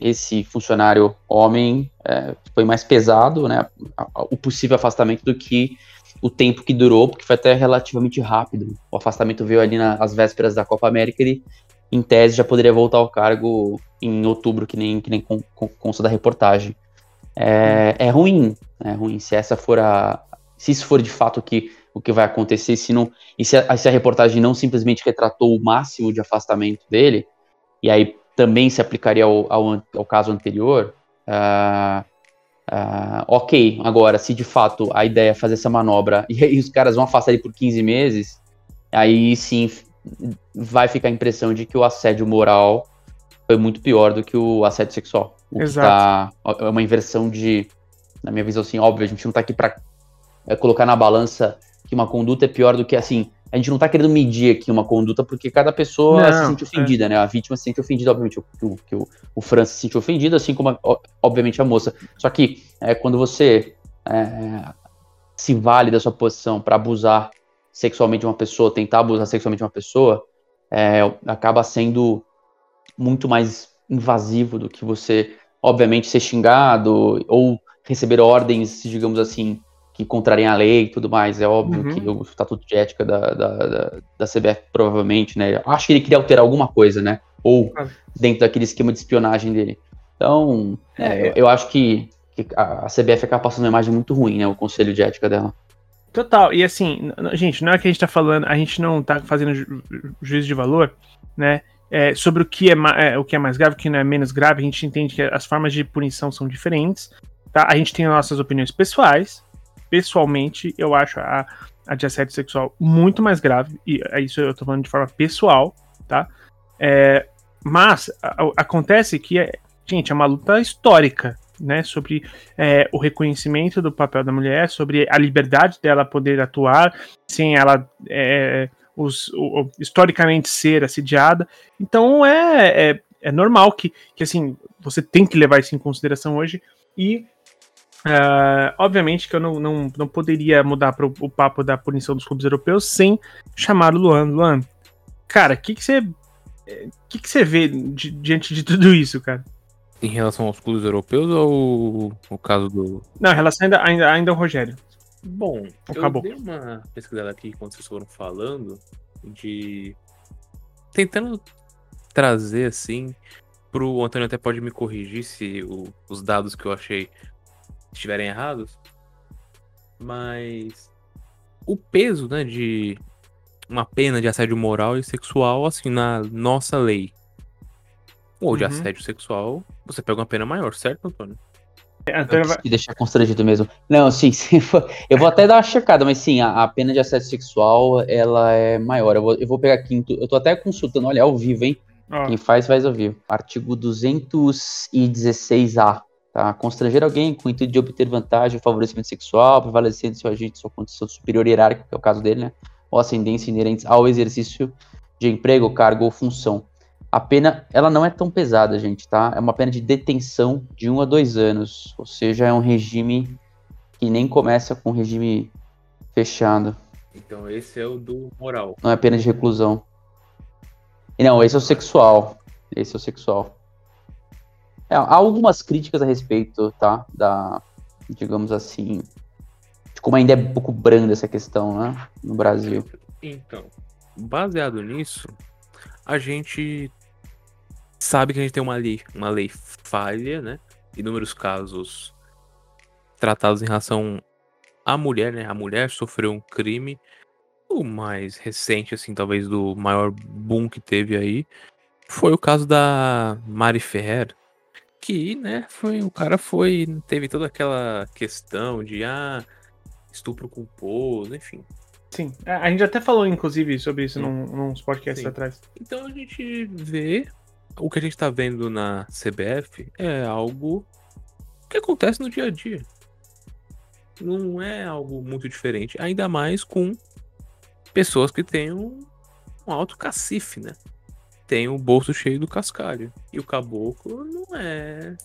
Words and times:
esse 0.00 0.44
funcionário 0.44 1.14
homem 1.28 1.90
é, 2.06 2.34
foi 2.54 2.64
mais 2.64 2.84
pesado, 2.84 3.48
né, 3.48 3.66
o 4.14 4.36
possível 4.36 4.76
afastamento 4.76 5.24
do 5.24 5.34
que 5.34 5.76
o 6.20 6.30
tempo 6.30 6.62
que 6.62 6.72
durou, 6.72 7.08
porque 7.08 7.24
foi 7.24 7.34
até 7.34 7.54
relativamente 7.54 8.20
rápido. 8.20 8.74
O 8.90 8.96
afastamento 8.96 9.44
veio 9.44 9.60
ali 9.60 9.76
nas 9.76 10.14
vésperas 10.14 10.54
da 10.54 10.64
Copa 10.64 10.88
América, 10.88 11.22
ele, 11.22 11.42
em 11.90 12.02
tese, 12.02 12.36
já 12.36 12.44
poderia 12.44 12.72
voltar 12.72 12.98
ao 12.98 13.08
cargo 13.08 13.80
em 14.00 14.24
outubro, 14.26 14.66
que 14.66 14.76
nem, 14.76 15.00
que 15.00 15.10
nem 15.10 15.24
consta 15.78 16.02
da 16.02 16.08
reportagem. 16.08 16.74
É, 17.34 17.94
é 17.98 18.10
ruim, 18.10 18.56
é 18.82 18.92
ruim. 18.92 19.18
Se 19.18 19.36
essa 19.36 19.56
for 19.56 19.78
a. 19.78 20.22
Se 20.56 20.72
isso 20.72 20.86
for 20.86 21.02
de 21.02 21.10
fato 21.10 21.42
que, 21.42 21.70
o 21.96 22.00
que 22.02 22.12
vai 22.12 22.26
acontecer, 22.26 22.76
se, 22.76 22.92
não, 22.92 23.10
e 23.38 23.44
se 23.44 23.56
a, 23.56 23.74
se 23.74 23.88
a 23.88 23.90
reportagem 23.90 24.38
não 24.38 24.52
simplesmente 24.52 25.02
retratou 25.02 25.56
o 25.56 25.64
máximo 25.64 26.12
de 26.12 26.20
afastamento 26.20 26.84
dele, 26.90 27.26
e 27.82 27.88
aí 27.88 28.14
também 28.36 28.68
se 28.68 28.82
aplicaria 28.82 29.24
ao, 29.24 29.50
ao, 29.50 29.82
ao 29.96 30.04
caso 30.04 30.30
anterior, 30.30 30.92
uh, 31.26 32.04
uh, 32.70 33.24
ok. 33.26 33.80
Agora, 33.82 34.18
se 34.18 34.34
de 34.34 34.44
fato 34.44 34.90
a 34.92 35.06
ideia 35.06 35.30
é 35.30 35.34
fazer 35.34 35.54
essa 35.54 35.70
manobra 35.70 36.26
e, 36.28 36.44
e 36.44 36.58
os 36.58 36.68
caras 36.68 36.96
vão 36.96 37.04
afastar 37.04 37.32
ele 37.32 37.40
por 37.40 37.54
15 37.54 37.82
meses, 37.82 38.42
aí 38.92 39.34
sim 39.34 39.70
vai 40.54 40.88
ficar 40.88 41.08
a 41.08 41.10
impressão 41.10 41.54
de 41.54 41.64
que 41.64 41.78
o 41.78 41.82
assédio 41.82 42.26
moral 42.26 42.86
foi 43.46 43.56
muito 43.56 43.80
pior 43.80 44.12
do 44.12 44.22
que 44.22 44.36
o 44.36 44.66
assédio 44.66 44.92
sexual. 44.92 45.34
O 45.50 45.62
Exato. 45.62 45.88
Tá, 45.88 46.30
é 46.60 46.68
uma 46.68 46.82
inversão 46.82 47.30
de, 47.30 47.66
na 48.22 48.30
minha 48.30 48.44
visão, 48.44 48.60
assim, 48.60 48.78
óbvio, 48.78 49.06
a 49.06 49.08
gente 49.08 49.24
não 49.24 49.32
tá 49.32 49.40
aqui 49.40 49.54
pra 49.54 49.74
é, 50.46 50.54
colocar 50.54 50.84
na 50.84 50.94
balança 50.94 51.58
que 51.86 51.94
uma 51.94 52.06
conduta 52.06 52.44
é 52.44 52.48
pior 52.48 52.76
do 52.76 52.84
que, 52.84 52.96
assim, 52.96 53.30
a 53.50 53.56
gente 53.56 53.70
não 53.70 53.78
tá 53.78 53.88
querendo 53.88 54.08
medir 54.08 54.56
aqui 54.56 54.70
uma 54.70 54.84
conduta 54.84 55.24
porque 55.24 55.50
cada 55.50 55.72
pessoa 55.72 56.30
não, 56.30 56.32
se 56.32 56.46
sente 56.46 56.64
é. 56.64 56.66
ofendida, 56.66 57.04
é. 57.04 57.08
né? 57.08 57.16
A 57.16 57.26
vítima 57.26 57.56
se 57.56 57.62
sente 57.62 57.80
ofendida, 57.80 58.10
obviamente, 58.10 58.38
o, 58.38 58.44
o, 58.62 58.76
o, 58.92 59.08
o 59.36 59.40
Fran 59.40 59.64
se 59.64 59.74
sente 59.80 59.96
ofendido, 59.96 60.34
assim 60.36 60.54
como, 60.54 60.70
a, 60.70 60.78
obviamente, 61.22 61.60
a 61.62 61.64
moça. 61.64 61.94
Só 62.18 62.28
que 62.28 62.62
é, 62.80 62.94
quando 62.94 63.16
você 63.16 63.74
é, 64.04 64.72
se 65.36 65.54
vale 65.54 65.90
da 65.90 66.00
sua 66.00 66.12
posição 66.12 66.60
para 66.60 66.76
abusar 66.76 67.30
sexualmente 67.72 68.20
de 68.20 68.26
uma 68.26 68.34
pessoa, 68.34 68.72
tentar 68.72 69.00
abusar 69.00 69.26
sexualmente 69.26 69.58
de 69.58 69.64
uma 69.64 69.70
pessoa, 69.70 70.24
é, 70.70 71.00
acaba 71.26 71.62
sendo 71.62 72.24
muito 72.98 73.28
mais 73.28 73.68
invasivo 73.88 74.58
do 74.58 74.68
que 74.68 74.84
você, 74.84 75.36
obviamente, 75.62 76.08
ser 76.08 76.20
xingado 76.20 77.24
ou 77.28 77.60
receber 77.84 78.20
ordens, 78.20 78.82
digamos 78.82 79.18
assim, 79.18 79.60
que 79.96 80.04
contrariem 80.04 80.46
a 80.46 80.54
lei 80.54 80.82
e 80.82 80.88
tudo 80.88 81.08
mais. 81.08 81.40
É 81.40 81.48
óbvio 81.48 81.82
uhum. 81.82 81.94
que 81.94 82.08
o 82.08 82.22
estatuto 82.22 82.66
de 82.66 82.74
ética 82.74 83.02
da, 83.02 83.18
da, 83.32 83.56
da, 83.56 83.92
da, 84.18 84.26
CBF 84.26 84.64
provavelmente, 84.70 85.38
né? 85.38 85.62
Acho 85.64 85.86
que 85.86 85.94
ele 85.94 86.00
queria 86.02 86.18
alterar 86.18 86.42
alguma 86.42 86.68
coisa, 86.68 87.00
né? 87.00 87.20
Ou 87.42 87.72
dentro 88.14 88.40
daquele 88.40 88.64
esquema 88.64 88.92
de 88.92 88.98
espionagem 88.98 89.54
dele. 89.54 89.78
Então, 90.16 90.78
é, 90.98 91.28
eu, 91.28 91.32
eu, 91.36 91.48
acho 91.48 91.68
que, 91.70 92.10
que 92.34 92.46
a 92.54 92.86
CBF 92.86 93.24
acaba 93.24 93.42
passando 93.42 93.64
uma 93.64 93.70
imagem 93.70 93.92
muito 93.92 94.12
ruim, 94.12 94.36
né? 94.36 94.46
O 94.46 94.54
conselho 94.54 94.92
de 94.92 95.02
ética 95.02 95.30
dela. 95.30 95.54
Total, 96.12 96.52
e 96.52 96.62
assim, 96.62 97.10
gente, 97.32 97.64
não 97.64 97.72
é 97.72 97.78
que 97.78 97.88
a 97.88 97.90
gente 97.90 98.00
tá 98.00 98.06
falando, 98.06 98.46
a 98.46 98.56
gente 98.56 98.80
não 98.80 99.02
tá 99.02 99.20
fazendo 99.20 99.54
ju 99.54 99.82
juízo 100.20 100.46
de 100.46 100.54
valor, 100.54 100.92
né? 101.36 101.62
É, 101.90 102.14
sobre 102.14 102.42
o 102.42 102.46
que 102.46 102.70
é, 102.70 102.74
é, 102.98 103.18
o 103.18 103.24
que 103.24 103.36
é 103.36 103.38
mais 103.38 103.56
grave, 103.56 103.74
o 103.74 103.78
que 103.78 103.88
não 103.88 103.98
é 103.98 104.04
menos 104.04 104.32
grave, 104.32 104.60
a 104.60 104.64
gente 104.64 104.84
entende 104.84 105.14
que 105.14 105.22
as 105.22 105.46
formas 105.46 105.72
de 105.72 105.84
punição 105.84 106.32
são 106.32 106.48
diferentes, 106.48 107.10
tá? 107.52 107.66
A 107.70 107.76
gente 107.76 107.94
tem 107.94 108.06
nossas 108.06 108.40
opiniões 108.40 108.70
pessoais, 108.70 109.42
pessoalmente, 109.88 110.74
eu 110.76 110.94
acho 110.94 111.20
a, 111.20 111.46
a 111.86 111.94
de 111.94 112.06
assédio 112.06 112.34
sexual 112.34 112.74
muito 112.78 113.22
mais 113.22 113.40
grave, 113.40 113.78
e 113.86 114.00
é 114.10 114.20
isso 114.20 114.40
eu 114.40 114.54
tô 114.54 114.64
falando 114.64 114.84
de 114.84 114.90
forma 114.90 115.06
pessoal, 115.06 115.74
tá? 116.06 116.28
É, 116.78 117.26
mas 117.64 118.10
a, 118.22 118.50
acontece 118.56 119.18
que, 119.18 119.38
é, 119.38 119.52
gente, 119.84 120.12
é 120.12 120.14
uma 120.14 120.26
luta 120.26 120.60
histórica, 120.60 121.38
né? 121.60 121.82
Sobre 121.82 122.24
é, 122.56 122.88
o 122.92 122.98
reconhecimento 122.98 123.80
do 123.80 123.90
papel 123.90 124.22
da 124.22 124.32
mulher, 124.32 124.68
sobre 124.68 125.06
a 125.10 125.18
liberdade 125.18 125.78
dela 125.82 126.04
poder 126.04 126.40
atuar 126.40 126.94
sem 127.26 127.56
ela. 127.56 127.88
É, 128.08 128.68
os, 128.96 129.28
o, 129.34 129.70
historicamente 129.78 130.48
ser 130.48 130.82
assediada. 130.82 131.46
Então 131.78 132.24
é, 132.24 132.90
é, 132.90 133.00
é, 133.20 133.30
normal 133.30 133.70
que, 133.72 133.92
que 134.14 134.22
assim 134.22 134.56
você 134.80 135.02
tem 135.02 135.26
que 135.26 135.36
levar 135.36 135.60
isso 135.60 135.74
em 135.74 135.78
consideração 135.78 136.36
hoje. 136.36 136.62
E 136.96 137.26
Uh, 138.06 138.70
obviamente 138.78 139.28
que 139.28 139.34
eu 139.34 139.40
não, 139.40 139.58
não, 139.58 139.92
não 139.98 140.06
poderia 140.06 140.62
mudar 140.62 140.92
para 140.92 141.04
o 141.04 141.28
papo 141.28 141.64
da 141.64 141.76
punição 141.76 142.14
dos 142.14 142.24
clubes 142.24 142.44
europeus 142.44 142.84
sem 142.84 143.18
chamar 143.56 143.96
o 143.96 143.98
Luan. 143.98 144.24
Luan, 144.26 144.60
cara, 145.26 145.54
o 145.54 145.56
que, 145.56 145.74
que 145.74 145.82
você. 145.82 146.06
que, 147.08 147.18
que 147.18 147.28
você 147.28 147.42
vê 147.42 147.66
di, 147.66 148.12
diante 148.12 148.54
de 148.54 148.62
tudo 148.62 148.94
isso, 148.94 149.20
cara? 149.20 149.44
Em 150.00 150.06
relação 150.06 150.46
aos 150.46 150.60
clubes 150.60 150.84
europeus 150.84 151.28
ou 151.28 152.16
o 152.30 152.38
caso 152.38 152.68
do. 152.68 153.02
Não, 153.18 153.32
em 153.32 153.34
relação 153.34 153.64
ainda, 153.64 153.82
ainda, 153.82 154.12
ainda 154.12 154.30
ao 154.30 154.36
Rogério. 154.36 154.76
Bom, 155.24 155.66
Acabou. 155.88 156.24
eu 156.24 156.36
dei 156.36 156.40
uma 156.40 156.82
pesquisada 156.94 157.28
aqui 157.28 157.52
quando 157.54 157.74
vocês 157.74 157.88
foram 157.88 158.06
falando 158.06 158.78
de. 159.24 159.96
Tentando 160.92 161.40
trazer 162.14 162.66
assim. 162.66 163.12
Pro 163.72 164.04
Antônio 164.04 164.26
até 164.26 164.38
pode 164.38 164.60
me 164.60 164.70
corrigir 164.70 165.24
se 165.24 165.62
o, 165.64 165.92
os 166.08 166.22
dados 166.22 166.54
que 166.54 166.64
eu 166.64 166.72
achei 166.72 167.10
estiverem 167.96 168.28
errados, 168.28 168.78
mas 169.98 170.90
o 171.66 171.76
peso, 171.76 172.28
né, 172.28 172.44
de 172.44 172.96
uma 173.68 173.84
pena 173.84 174.20
de 174.20 174.28
assédio 174.28 174.56
moral 174.56 174.96
e 174.96 175.02
sexual, 175.02 175.66
assim, 175.66 175.90
na 175.90 176.22
nossa 176.22 176.78
lei, 176.78 177.12
ou 178.40 178.56
de 178.56 178.64
uhum. 178.64 178.70
assédio 178.70 179.02
sexual, 179.02 179.64
você 179.84 180.00
pega 180.02 180.20
uma 180.20 180.26
pena 180.26 180.46
maior, 180.46 180.72
certo, 180.74 181.08
Antônio? 181.08 181.36
É, 182.08 182.20
Antônio 182.20 182.46
vai... 182.46 182.58
deixar 182.64 182.94
constrangido 182.94 183.44
mesmo. 183.44 183.68
Não, 183.88 184.08
sim, 184.10 184.30
sim, 184.32 184.60
eu 185.10 185.18
vou 185.18 185.26
até 185.26 185.44
dar 185.46 185.56
uma 185.56 185.62
checada, 185.62 186.04
mas 186.04 186.18
sim, 186.18 186.40
a, 186.40 186.62
a 186.62 186.68
pena 186.68 186.92
de 186.92 187.00
assédio 187.00 187.26
sexual, 187.26 188.02
ela 188.02 188.52
é 188.52 188.78
maior. 188.78 189.16
Eu 189.16 189.22
vou, 189.22 189.34
eu 189.34 189.48
vou 189.48 189.58
pegar 189.58 189.74
aqui, 189.74 190.04
eu 190.08 190.28
tô 190.28 190.36
até 190.36 190.54
consultando, 190.54 191.08
olha, 191.08 191.22
ao 191.22 191.36
vivo, 191.36 191.64
hein? 191.64 191.76
Oh. 192.08 192.26
Quem 192.26 192.36
faz, 192.36 192.68
faz 192.68 192.84
ao 192.84 192.92
vivo. 192.92 193.16
Artigo 193.28 193.76
216A 193.76 196.05
Tá? 196.36 196.52
Constranger 196.52 197.02
alguém 197.02 197.32
com 197.32 197.48
o 197.48 197.50
intuito 197.50 197.72
de 197.72 197.78
obter 197.78 198.06
vantagem, 198.06 198.60
favorecimento 198.60 199.08
sexual, 199.08 199.62
prevalecendo 199.62 200.18
seu 200.18 200.30
agente 200.30 200.58
sua 200.58 200.68
condição 200.68 201.08
superior 201.08 201.46
hierárquica, 201.46 201.86
que 201.88 201.94
é 201.94 201.96
o 201.96 201.98
caso 201.98 202.22
dele, 202.22 202.40
né? 202.42 202.52
Ou 202.90 203.00
ascendência 203.00 203.50
inerentes 203.50 203.86
ao 203.86 204.06
exercício 204.06 204.70
de 205.18 205.30
emprego, 205.30 205.72
cargo 205.72 206.04
ou 206.04 206.10
função. 206.10 206.64
A 207.10 207.18
pena, 207.18 207.66
ela 207.72 207.88
não 207.88 208.04
é 208.04 208.10
tão 208.10 208.30
pesada, 208.30 208.78
gente, 208.78 209.08
tá? 209.08 209.32
É 209.34 209.40
uma 209.40 209.54
pena 209.54 209.72
de 209.72 209.80
detenção 209.80 210.62
de 210.76 210.90
um 210.90 211.00
a 211.00 211.06
dois 211.06 211.38
anos. 211.38 211.94
Ou 211.96 212.04
seja, 212.04 212.44
é 212.44 212.52
um 212.52 212.60
regime 212.60 213.34
que 213.98 214.10
nem 214.10 214.28
começa 214.28 214.74
com 214.74 214.90
regime 214.90 215.50
fechado. 216.14 216.76
Então 217.14 217.48
esse 217.48 217.80
é 217.80 217.86
o 217.86 217.96
do 217.96 218.28
moral. 218.38 218.76
Não 218.82 218.90
é 218.90 218.96
pena 218.98 219.16
de 219.16 219.24
reclusão. 219.24 219.82
E 221.18 221.24
não, 221.24 221.42
esse 221.42 221.54
é 221.54 221.58
o 221.58 221.62
sexual. 221.62 222.36
Esse 222.76 222.94
é 222.94 222.98
o 222.98 223.00
sexual. 223.00 223.56
É, 224.88 224.94
há 224.94 225.14
algumas 225.14 225.62
críticas 225.62 226.00
a 226.00 226.06
respeito, 226.06 226.72
tá? 226.78 227.04
Da, 227.12 227.60
digamos 228.08 228.52
assim, 228.52 229.02
de 229.94 230.00
como 230.00 230.16
ainda 230.16 230.32
é 230.32 230.36
um 230.36 230.52
pouco 230.52 230.70
branda 230.70 231.12
essa 231.12 231.26
questão, 231.26 231.78
né? 231.78 232.08
No 232.22 232.34
Brasil. 232.34 232.88
Então, 233.22 233.66
baseado 234.16 234.82
nisso, 234.82 235.28
a 236.04 236.18
gente 236.18 236.90
sabe 237.98 238.32
que 238.32 238.38
a 238.38 238.42
gente 238.42 238.52
tem 238.52 238.62
uma 238.62 238.76
lei, 238.76 239.00
uma 239.14 239.28
lei 239.28 239.50
falha, 239.50 240.40
né? 240.40 240.60
Inúmeros 240.96 241.34
casos 241.34 242.14
tratados 243.18 243.62
em 243.62 243.66
relação 243.66 244.22
à 244.84 244.96
mulher, 244.96 245.32
né? 245.32 245.46
A 245.46 245.54
mulher 245.54 245.90
sofreu 245.90 246.32
um 246.32 246.40
crime. 246.40 246.98
O 247.68 247.82
mais 247.82 248.36
recente, 248.36 248.94
assim, 248.94 249.12
talvez 249.12 249.48
do 249.48 249.74
maior 249.74 250.12
boom 250.12 250.68
que 250.68 250.80
teve 250.80 251.16
aí, 251.16 251.44
foi 252.08 252.32
o 252.32 252.38
caso 252.38 252.64
da 252.64 253.36
Mari 253.44 253.80
Ferrer, 253.80 254.34
que, 255.06 255.36
né, 255.36 255.64
foi, 255.68 256.02
o 256.02 256.10
cara 256.10 256.36
foi, 256.36 256.84
teve 257.06 257.28
toda 257.28 257.46
aquela 257.46 258.08
questão 258.12 258.82
de, 258.82 259.04
ah, 259.04 259.44
estupro 260.12 260.48
culposo, 260.48 261.32
enfim. 261.32 261.64
Sim, 262.10 262.32
é, 262.44 262.54
a 262.54 262.68
gente 262.68 262.82
até 262.82 263.00
falou, 263.00 263.24
inclusive, 263.24 263.78
sobre 263.78 264.06
isso 264.06 264.18
num, 264.18 264.46
num 264.46 264.74
podcasts 264.74 265.22
Sim. 265.22 265.28
atrás. 265.28 265.60
Então 265.80 266.06
a 266.06 266.10
gente 266.10 266.64
vê, 266.72 267.28
o 267.78 267.88
que 267.88 268.00
a 268.00 268.02
gente 268.02 268.16
tá 268.16 268.28
vendo 268.30 268.68
na 268.68 269.04
CBF 269.04 269.92
é 269.96 270.24
algo 270.24 270.84
que 271.70 271.76
acontece 271.76 272.20
no 272.20 272.28
dia 272.28 272.46
a 272.46 272.50
dia. 272.50 272.82
Não 274.20 274.60
é 274.60 274.82
algo 274.86 275.22
muito 275.22 275.48
diferente. 275.48 275.96
Ainda 276.00 276.28
mais 276.28 276.64
com 276.64 276.96
pessoas 277.94 278.32
que 278.32 278.42
têm 278.42 278.72
um, 278.72 279.06
um 279.64 279.72
alto 279.72 279.96
cacife, 279.96 280.58
né? 280.58 280.72
Tem 281.46 281.68
o 281.68 281.78
bolso 281.78 282.12
cheio 282.12 282.40
do 282.40 282.48
cascalho. 282.48 283.12
E 283.32 283.38
o 283.38 283.44
caboclo 283.44 284.24
não 284.24 284.56
é. 284.56 285.16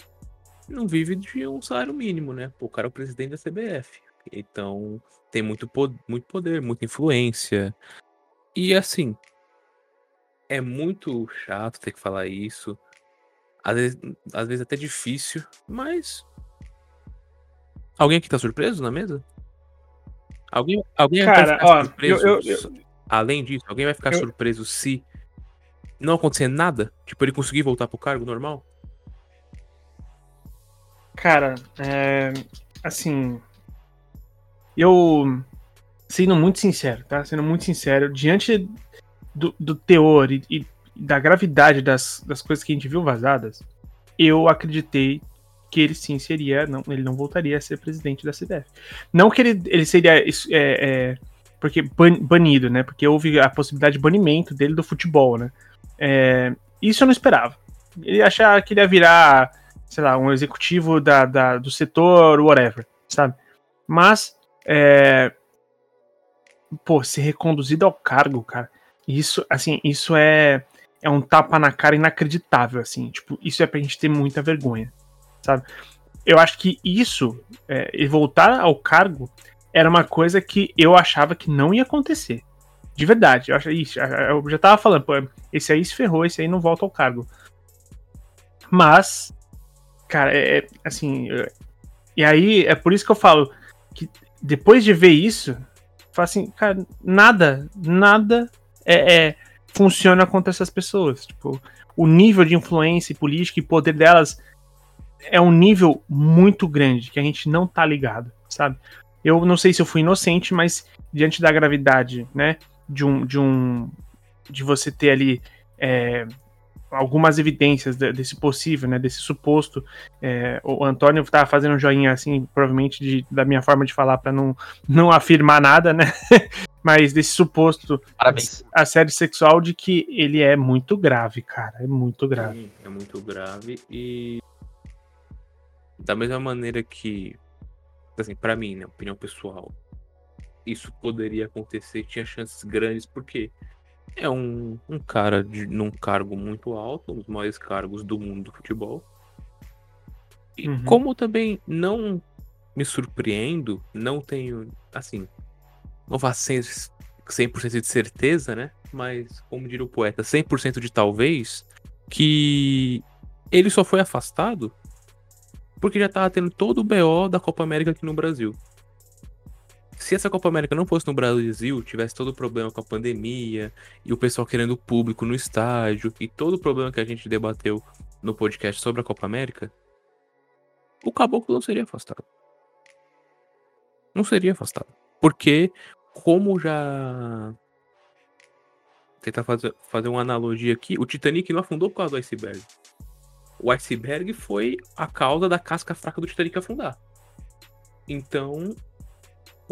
Não 0.70 0.88
vive 0.88 1.16
de 1.16 1.48
um 1.48 1.62
salário 1.62 1.94
mínimo, 1.94 2.34
né? 2.34 2.52
O 2.60 2.70
cara 2.70 2.88
é 2.88 2.90
o 2.90 2.92
presidente 2.92 3.32
da 3.32 3.38
CBF. 3.38 4.02
Então, 4.32 5.02
tem 5.32 5.42
muito, 5.42 5.70
muito 6.08 6.26
poder, 6.28 6.62
muita 6.62 6.86
influência. 6.86 7.76
E 8.56 8.74
assim, 8.74 9.16
é 10.48 10.62
muito 10.62 11.28
chato 11.46 11.80
ter 11.80 11.92
que 11.92 12.00
falar 12.00 12.28
isso. 12.28 12.78
Às 13.64 13.76
vezes, 13.76 14.00
às 14.34 14.48
vezes 14.48 14.62
até 14.62 14.76
difícil, 14.76 15.44
mas. 15.68 16.26
Alguém 17.98 18.18
aqui 18.18 18.30
tá 18.30 18.38
surpreso 18.38 18.82
na 18.82 18.92
mesa? 18.92 19.24
Alguém, 20.52 20.84
alguém 20.96 21.26
Cara, 21.26 21.46
vai 21.46 21.56
ficar 21.56 21.68
ó, 21.68 21.84
surpreso? 21.86 22.28
eu- 22.28 22.42
eu- 22.42 22.76
eu- 22.76 22.82
Além 23.10 23.44
disso, 23.44 23.66
alguém 23.68 23.86
vai 23.86 23.94
ficar 23.94 24.14
surpreso 24.14 24.64
se 24.66 25.04
não 26.02 26.16
acontecer 26.16 26.48
nada? 26.48 26.92
Tipo, 27.06 27.24
ele 27.24 27.32
conseguir 27.32 27.62
voltar 27.62 27.88
pro 27.88 27.98
cargo 27.98 28.26
normal? 28.26 28.66
Cara, 31.16 31.56
é, 31.78 32.34
assim, 32.84 33.40
eu 34.76 35.44
sendo 36.08 36.36
muito 36.36 36.60
sincero, 36.60 37.04
tá? 37.08 37.24
Sendo 37.24 37.44
muito 37.44 37.64
sincero, 37.64 38.12
diante 38.12 38.68
do, 39.34 39.54
do 39.60 39.76
teor 39.76 40.32
e, 40.32 40.44
e 40.50 40.66
da 40.96 41.20
gravidade 41.20 41.82
das, 41.82 42.24
das 42.26 42.42
coisas 42.42 42.64
que 42.64 42.72
a 42.72 42.76
gente 42.76 42.88
viu 42.88 43.04
vazadas, 43.04 43.64
eu 44.18 44.48
acreditei 44.48 45.22
que 45.70 45.80
ele 45.80 45.96
sim 45.96 46.20
seria, 46.20 46.68
não, 46.68 46.84
ele 46.90 47.02
não 47.02 47.14
voltaria 47.14 47.58
a 47.58 47.62
ser 47.62 47.78
presidente 47.78 48.26
da 48.26 48.32
CBF. 48.32 48.66
Não 49.14 49.30
que 49.30 49.42
ele, 49.42 49.62
ele 49.68 49.86
seria 49.86 50.20
é, 50.20 50.30
é, 50.52 51.18
porque 51.60 51.82
ban- 51.82 52.20
banido, 52.20 52.70
né? 52.70 52.84
Porque 52.84 53.08
houve 53.08 53.40
a 53.40 53.50
possibilidade 53.50 53.94
de 53.94 54.02
banimento 54.02 54.54
dele 54.54 54.76
do 54.76 54.84
futebol, 54.84 55.38
né? 55.38 55.52
É, 56.04 56.54
isso 56.82 57.04
eu 57.04 57.06
não 57.06 57.12
esperava. 57.12 57.56
Ele 58.02 58.24
achava 58.24 58.60
que 58.62 58.74
ele 58.74 58.82
ia 58.82 58.88
virar 58.88 59.52
sei 59.92 60.04
lá, 60.06 60.18
um 60.18 60.32
executivo 60.32 61.02
da, 61.02 61.26
da- 61.26 61.58
do 61.58 61.70
setor, 61.70 62.40
whatever, 62.40 62.88
sabe? 63.10 63.36
Mas, 63.86 64.34
é, 64.66 65.34
pô, 66.86 67.04
ser 67.04 67.22
reconduzido 67.22 67.86
ao 67.86 67.92
cargo, 67.92 68.42
cara, 68.42 68.70
isso, 69.06 69.46
assim, 69.50 69.82
isso 69.84 70.16
é, 70.16 70.64
é 71.02 71.10
um 71.10 71.20
tapa 71.22 71.60
na 71.60 71.74
cara 71.74 71.98
inacreditável, 71.98 72.80
assim, 72.80 73.12
tipo, 73.12 73.38
isso 73.42 73.62
é 73.62 73.68
pra 73.68 73.82
gente 73.82 74.00
ter 74.00 74.08
muita 74.08 74.42
vergonha, 74.42 74.94
sabe? 75.42 75.64
Eu 76.26 76.40
acho 76.40 76.58
que 76.58 76.80
isso, 76.86 77.44
é, 77.68 78.08
voltar 78.08 78.62
ao 78.62 78.76
cargo, 78.76 79.30
era 79.74 79.90
uma 79.90 80.06
coisa 80.06 80.40
que 80.40 80.74
eu 80.78 80.96
achava 80.96 81.36
que 81.36 81.50
não 81.52 81.74
ia 81.74 81.84
acontecer. 81.84 82.42
De 83.02 83.06
verdade, 83.08 83.50
eu, 83.50 83.56
acho, 83.56 83.72
isso, 83.72 84.00
eu 84.00 84.48
já 84.48 84.60
tava 84.60 84.80
falando, 84.80 85.04
pô, 85.04 85.14
esse 85.52 85.74
aí 85.74 85.84
se 85.84 85.96
ferrou, 85.96 86.24
esse 86.24 86.40
aí 86.40 86.48
não 86.48 86.62
volta 86.62 86.86
ao 86.86 86.92
cargo. 86.92 87.28
Mas, 88.70 89.34
Cara, 90.12 90.38
é, 90.38 90.58
é, 90.58 90.68
assim. 90.84 91.32
é- 91.32 91.50
e 92.18 92.26
aí, 92.26 92.66
é 92.66 92.76
por 92.76 92.92
isso 92.92 93.06
que 93.06 93.12
eu 93.12 93.16
falo 93.16 93.50
que 93.96 94.10
depois 94.42 94.84
de 94.84 94.94
ver 94.94 95.12
isso, 95.12 95.52
eu 95.52 95.58
falo 96.12 96.26
assim, 96.26 96.52
cara, 96.52 96.86
nada, 97.02 97.70
nada 97.76 98.52
é, 98.86 99.28
é- 99.28 99.36
funciona 99.74 100.28
contra 100.28 100.52
essas 100.52 100.70
pessoas. 100.70 101.26
Tipo, 101.26 101.62
o 101.96 102.06
nível 102.06 102.44
de 102.44 102.56
influência 102.56 103.14
e 103.14 103.16
política 103.16 103.62
e 103.62 103.64
poder 103.64 103.94
delas 103.94 104.38
é 105.30 105.40
um 105.40 105.52
nível 105.52 106.04
muito 106.10 106.68
grande 106.68 107.10
que 107.10 107.20
a 107.20 107.24
gente 107.24 107.48
não 107.48 107.66
tá 107.66 107.86
ligado, 107.86 108.32
sabe? 108.50 108.78
Eu 109.24 109.46
não 109.46 109.56
sei 109.56 109.74
se 109.74 109.82
eu 109.82 109.86
fui 109.86 110.02
inocente, 110.02 110.54
mas 110.54 110.86
diante 111.14 111.42
da 111.42 111.52
gravidade, 111.54 112.28
né, 112.36 112.58
de 112.88 113.06
um, 113.06 113.26
de 113.26 113.40
um, 113.40 113.90
de 114.50 114.64
você 114.64 114.92
ter 114.92 115.12
ali 115.12 115.42
é, 115.78 116.28
algumas 116.92 117.40
evidências 117.40 117.96
de- 117.96 118.12
desse 118.12 118.36
possível, 118.36 118.90
né, 118.90 119.00
desse 119.00 119.20
suposto 119.20 119.84
é, 120.22 120.60
o 120.64 120.84
Antônio 120.84 121.24
tá 121.24 121.46
fazendo 121.46 121.76
um 121.76 121.80
joinha 121.80 122.12
assim, 122.12 122.46
provavelmente 122.54 123.00
de- 123.04 123.26
da 123.32 123.46
minha 123.46 123.62
forma 123.62 123.86
de 123.86 123.94
falar 123.94 124.18
para 124.18 124.32
não, 124.32 124.56
não 124.88 125.10
afirmar 125.12 125.62
nada, 125.62 125.94
né? 125.94 126.06
Mas 126.84 127.14
desse 127.14 127.30
suposto 127.32 128.02
Parabéns. 128.18 128.64
assédio 128.74 129.14
sexual 129.14 129.62
de 129.62 129.72
que 129.74 130.06
ele 130.10 130.42
é 130.42 130.56
muito 130.56 130.98
grave, 130.98 131.42
cara. 131.44 131.76
É 131.80 131.86
muito 131.88 132.28
grave. 132.28 132.58
Sim, 132.64 132.72
é 132.84 132.90
muito 132.90 133.22
grave 133.22 133.80
e 133.90 134.40
da 136.00 136.16
mesma 136.16 136.40
maneira 136.40 136.82
que 136.82 137.36
assim, 138.20 138.36
para 138.36 138.56
mim, 138.56 138.76
né, 138.76 138.86
opinião 138.86 139.16
pessoal, 139.16 139.72
isso 140.66 140.92
poderia 141.02 141.46
acontecer, 141.46 142.04
tinha 142.04 142.26
chances 142.26 142.64
grandes 142.64 143.06
porque 143.06 143.52
é 144.16 144.30
um, 144.30 144.78
um 144.88 145.00
cara 145.00 145.44
de, 145.44 145.66
num 145.66 145.90
cargo 145.90 146.36
muito 146.36 146.74
alto, 146.74 147.12
um 147.14 147.18
dos 147.18 147.28
maiores 147.28 147.58
cargos 147.58 148.04
do 148.04 148.20
mundo 148.20 148.46
do 148.46 148.52
futebol. 148.52 149.04
E 150.58 150.68
Uhum. 150.68 150.84
como 150.84 151.16
também 151.16 151.60
não 151.66 152.22
me 152.76 152.86
surpreendo, 152.86 153.84
não 153.94 154.22
tenho, 154.22 154.68
assim, 154.94 155.28
não 156.08 156.20
ser 156.34 156.64
100% 157.28 157.82
de 157.82 157.88
certeza, 157.88 158.56
né? 158.56 158.72
Mas, 158.92 159.40
como 159.50 159.68
diria 159.68 159.86
o 159.86 159.90
poeta, 159.90 160.24
100% 160.24 160.80
de 160.80 160.92
talvez, 160.92 161.66
que 162.10 163.02
ele 163.52 163.70
só 163.70 163.84
foi 163.84 164.02
afastado 164.02 164.74
porque 165.80 166.00
já 166.00 166.08
tava 166.08 166.30
tendo 166.30 166.52
todo 166.52 166.78
o 166.80 166.84
BO 166.84 167.28
da 167.28 167.40
Copa 167.40 167.64
América 167.64 167.92
aqui 167.92 168.06
no 168.06 168.14
Brasil. 168.14 168.56
Se 170.02 170.16
essa 170.16 170.32
Copa 170.32 170.50
América 170.50 170.76
não 170.76 170.84
fosse 170.84 171.06
no 171.06 171.14
Brasil, 171.14 171.84
tivesse 171.84 172.16
todo 172.16 172.30
o 172.30 172.34
problema 172.34 172.72
com 172.72 172.82
a 172.82 172.84
pandemia 172.84 173.72
e 174.04 174.12
o 174.12 174.18
pessoal 174.18 174.48
querendo 174.48 174.76
público 174.76 175.26
no 175.26 175.36
estádio 175.36 176.12
e 176.20 176.28
todo 176.28 176.56
o 176.56 176.60
problema 176.60 176.92
que 176.92 177.00
a 177.00 177.06
gente 177.06 177.30
debateu 177.30 177.82
no 178.22 178.34
podcast 178.34 178.82
sobre 178.82 179.02
a 179.02 179.04
Copa 179.04 179.28
América, 179.28 179.72
o 181.06 181.14
Caboclo 181.14 181.54
não 181.54 181.62
seria 181.62 181.84
afastado. 181.84 182.24
Não 184.14 184.24
seria 184.24 184.54
afastado. 184.54 184.88
Porque, 185.22 185.72
como 186.16 186.60
já. 186.60 187.54
Tentar 189.22 189.44
fazer, 189.44 189.72
fazer 189.88 190.08
uma 190.08 190.22
analogia 190.22 190.74
aqui, 190.74 190.96
o 190.98 191.06
Titanic 191.06 191.54
não 191.54 191.60
afundou 191.60 191.92
por 191.92 191.98
causa 191.98 192.12
do 192.14 192.18
iceberg. 192.18 192.60
O 193.60 193.72
iceberg 193.72 194.34
foi 194.34 194.78
a 194.98 195.06
causa 195.06 195.48
da 195.48 195.60
casca 195.60 195.94
fraca 195.94 196.20
do 196.20 196.26
Titanic 196.26 196.58
afundar. 196.58 196.98
Então, 198.08 198.76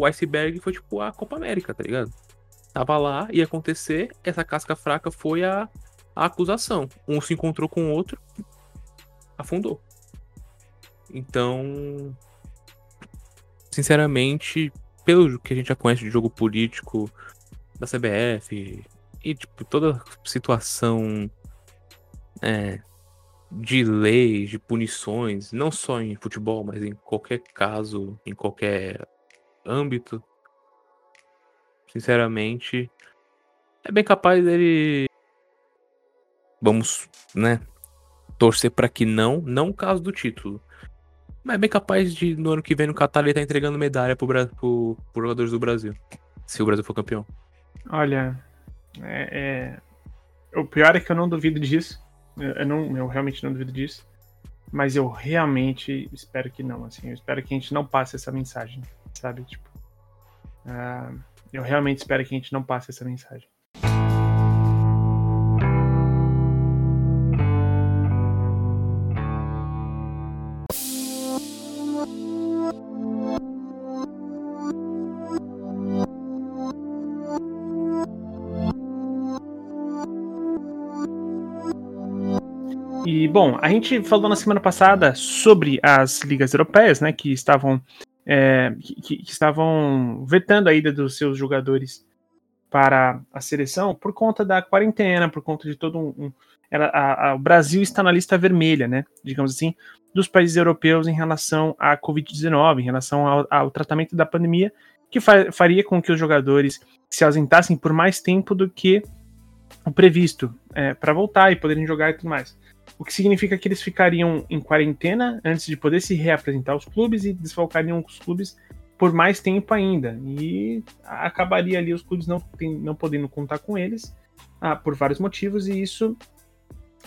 o 0.00 0.06
iceberg 0.06 0.58
foi 0.60 0.72
tipo 0.72 0.98
a 1.02 1.12
Copa 1.12 1.36
América, 1.36 1.74
tá 1.74 1.82
ligado? 1.82 2.10
Tava 2.72 2.96
lá, 2.96 3.28
ia 3.30 3.44
acontecer, 3.44 4.10
essa 4.24 4.42
casca 4.42 4.74
fraca 4.74 5.10
foi 5.10 5.44
a, 5.44 5.68
a 6.16 6.24
acusação. 6.24 6.88
Um 7.06 7.20
se 7.20 7.34
encontrou 7.34 7.68
com 7.68 7.90
o 7.90 7.92
outro, 7.92 8.18
afundou. 9.36 9.78
Então, 11.12 12.16
sinceramente, 13.70 14.72
pelo 15.04 15.38
que 15.38 15.52
a 15.52 15.56
gente 15.56 15.68
já 15.68 15.76
conhece 15.76 16.02
de 16.02 16.10
jogo 16.10 16.30
político 16.30 17.10
da 17.78 17.86
CBF 17.86 18.82
e 19.22 19.34
tipo 19.34 19.64
toda 19.66 20.02
situação 20.24 21.30
é, 22.40 22.80
de 23.52 23.84
leis, 23.84 24.48
de 24.48 24.58
punições, 24.58 25.52
não 25.52 25.70
só 25.70 26.00
em 26.00 26.16
futebol, 26.16 26.64
mas 26.64 26.82
em 26.82 26.94
qualquer 26.94 27.42
caso, 27.52 28.18
em 28.24 28.34
qualquer 28.34 29.06
âmbito, 29.64 30.22
sinceramente, 31.88 32.90
é 33.84 33.92
bem 33.92 34.04
capaz 34.04 34.44
dele 34.44 35.06
vamos, 36.60 37.08
né, 37.34 37.60
torcer 38.38 38.70
para 38.70 38.88
que 38.88 39.04
não, 39.04 39.40
não 39.40 39.68
o 39.68 39.74
caso 39.74 40.02
do 40.02 40.12
título. 40.12 40.62
Mas 41.42 41.54
é 41.54 41.58
bem 41.58 41.70
capaz 41.70 42.14
de 42.14 42.36
no 42.36 42.52
ano 42.52 42.62
que 42.62 42.74
vem 42.74 42.86
no 42.86 42.94
Qatar 42.94 43.24
ele 43.24 43.32
tá 43.32 43.40
entregando 43.40 43.78
medalha 43.78 44.14
pro, 44.14 44.26
pro, 44.26 44.96
pro 45.12 45.22
jogadores 45.22 45.50
do 45.50 45.58
Brasil. 45.58 45.94
Se 46.46 46.62
o 46.62 46.66
Brasil 46.66 46.84
for 46.84 46.94
campeão. 46.94 47.24
Olha, 47.88 48.38
é, 49.02 49.78
é- 50.52 50.58
o 50.58 50.66
pior 50.66 50.96
é 50.96 51.00
que 51.00 51.10
eu 51.10 51.16
não 51.16 51.28
duvido 51.28 51.58
disso. 51.58 51.98
Eu 52.36 52.66
não, 52.66 52.96
eu 52.96 53.06
realmente 53.06 53.42
não 53.42 53.52
duvido 53.52 53.72
disso. 53.72 54.06
Mas 54.70 54.96
eu 54.96 55.08
realmente 55.08 56.08
espero 56.12 56.50
que 56.50 56.62
não. 56.62 56.84
Assim, 56.84 57.08
eu 57.08 57.14
espero 57.14 57.42
que 57.42 57.54
a 57.54 57.58
gente 57.58 57.72
não 57.72 57.86
passe 57.86 58.16
essa 58.16 58.30
mensagem, 58.30 58.82
sabe? 59.14 59.44
Tipo, 59.44 59.68
ah, 60.66 61.12
eu 61.52 61.62
realmente 61.62 61.98
espero 61.98 62.24
que 62.24 62.34
a 62.34 62.38
gente 62.38 62.52
não 62.52 62.62
passe 62.62 62.90
essa 62.90 63.04
mensagem. 63.04 63.48
E, 83.06 83.26
bom, 83.26 83.58
a 83.60 83.68
gente 83.68 84.02
falou 84.02 84.28
na 84.28 84.36
semana 84.36 84.60
passada 84.60 85.14
sobre 85.14 85.80
as 85.82 86.20
ligas 86.20 86.52
europeias, 86.52 87.00
né, 87.00 87.12
que 87.12 87.32
estavam 87.32 87.82
é, 88.32 88.72
que, 88.80 89.16
que, 89.16 89.32
estavam 89.32 90.24
vetando 90.24 90.68
a 90.68 90.72
ida 90.72 90.92
dos 90.92 91.18
seus 91.18 91.36
jogadores 91.36 92.06
para 92.70 93.20
a 93.34 93.40
seleção 93.40 93.92
por 93.92 94.12
conta 94.12 94.44
da 94.44 94.62
quarentena, 94.62 95.28
por 95.28 95.42
conta 95.42 95.68
de 95.68 95.74
todo 95.74 95.98
um. 95.98 96.14
um 96.16 96.32
ela, 96.70 96.86
a, 96.86 97.30
a, 97.30 97.34
o 97.34 97.38
Brasil 97.40 97.82
está 97.82 98.04
na 98.04 98.12
lista 98.12 98.38
vermelha, 98.38 98.86
né? 98.86 99.04
Digamos 99.24 99.52
assim, 99.52 99.74
dos 100.14 100.28
países 100.28 100.56
europeus 100.56 101.08
em 101.08 101.12
relação 101.12 101.74
à 101.76 101.96
Covid-19, 101.96 102.78
em 102.78 102.84
relação 102.84 103.26
ao, 103.26 103.46
ao, 103.50 103.68
tratamento 103.68 104.14
da 104.14 104.24
pandemia, 104.24 104.72
que 105.10 105.18
fa 105.18 105.50
faria 105.50 105.82
com 105.82 106.00
que 106.00 106.12
os 106.12 106.18
jogadores 106.18 106.78
se 107.08 107.24
ausentassem 107.24 107.76
por 107.76 107.92
mais 107.92 108.20
tempo 108.20 108.54
do 108.54 108.70
que 108.70 109.02
o 109.84 109.90
previsto 109.90 110.54
é, 110.72 110.94
para 110.94 111.12
voltar 111.12 111.50
e 111.50 111.56
poderem 111.56 111.84
jogar 111.84 112.10
e 112.10 112.14
tudo 112.14 112.28
mais. 112.28 112.56
O 112.98 113.04
que 113.04 113.12
significa 113.14 113.56
que 113.56 113.66
eles 113.66 113.82
ficariam 113.82 114.44
em 114.50 114.60
quarentena 114.60 115.40
antes 115.44 115.66
de 115.66 115.76
poder 115.76 116.00
se 116.00 116.14
reapresentar 116.14 116.72
aos 116.72 116.84
clubes 116.84 117.24
e 117.24 117.32
desfalcariam 117.32 118.04
os 118.06 118.18
clubes 118.18 118.56
por 119.00 119.14
mais 119.14 119.40
tempo 119.40 119.72
ainda. 119.72 120.20
E 120.22 120.84
acabaria 121.02 121.78
ali 121.78 121.94
os 121.94 122.02
clubes 122.02 122.26
não, 122.26 122.42
não 122.80 122.94
podendo 122.94 123.28
contar 123.30 123.58
com 123.58 123.78
eles 123.78 124.14
ah, 124.60 124.76
por 124.76 124.94
vários 124.94 125.18
motivos, 125.18 125.66
e 125.68 125.80
isso 125.80 126.14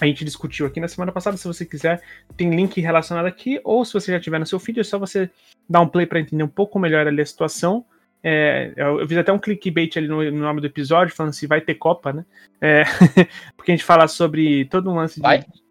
a 0.02 0.06
gente 0.08 0.26
discutiu 0.26 0.66
aqui 0.66 0.80
na 0.80 0.88
semana 0.88 1.12
passada. 1.12 1.38
Se 1.38 1.48
você 1.48 1.66
quiser, 1.66 2.02
tem 2.36 2.50
link 2.50 2.82
relacionado 2.82 3.28
aqui, 3.28 3.62
ou 3.64 3.86
se 3.86 3.94
você 3.94 4.12
já 4.12 4.20
tiver 4.20 4.40
no 4.40 4.46
seu 4.46 4.60
feed, 4.60 4.80
é 4.80 4.84
só 4.84 4.98
você 4.98 5.30
dar 5.70 5.82
um 5.82 5.88
play 5.88 6.08
para 6.08 6.20
entender 6.20 6.44
um 6.44 6.48
pouco 6.48 6.80
melhor 6.80 7.06
ali 7.06 7.22
a 7.22 7.26
situação. 7.26 7.86
É, 8.24 8.74
eu 8.76 9.08
fiz 9.08 9.18
até 9.18 9.32
um 9.32 9.38
clickbait 9.38 9.98
ali 9.98 10.08
no, 10.08 10.24
no, 10.24 10.40
nome 10.40 10.62
do 10.62 10.68
episódio, 10.68 11.14
falando 11.14 11.34
se 11.34 11.46
vai 11.46 11.62
ter 11.62 11.76
Copa, 11.76 12.14
né? 12.14 12.26
É, 12.60 12.84
porque 13.56 13.72
a 13.72 13.76
gente 13.76 13.84
fala 13.84 14.08
sobre 14.08 14.66
todo 14.66 14.90
um 14.90 14.96
lance 14.96 15.22
de. 15.22 15.63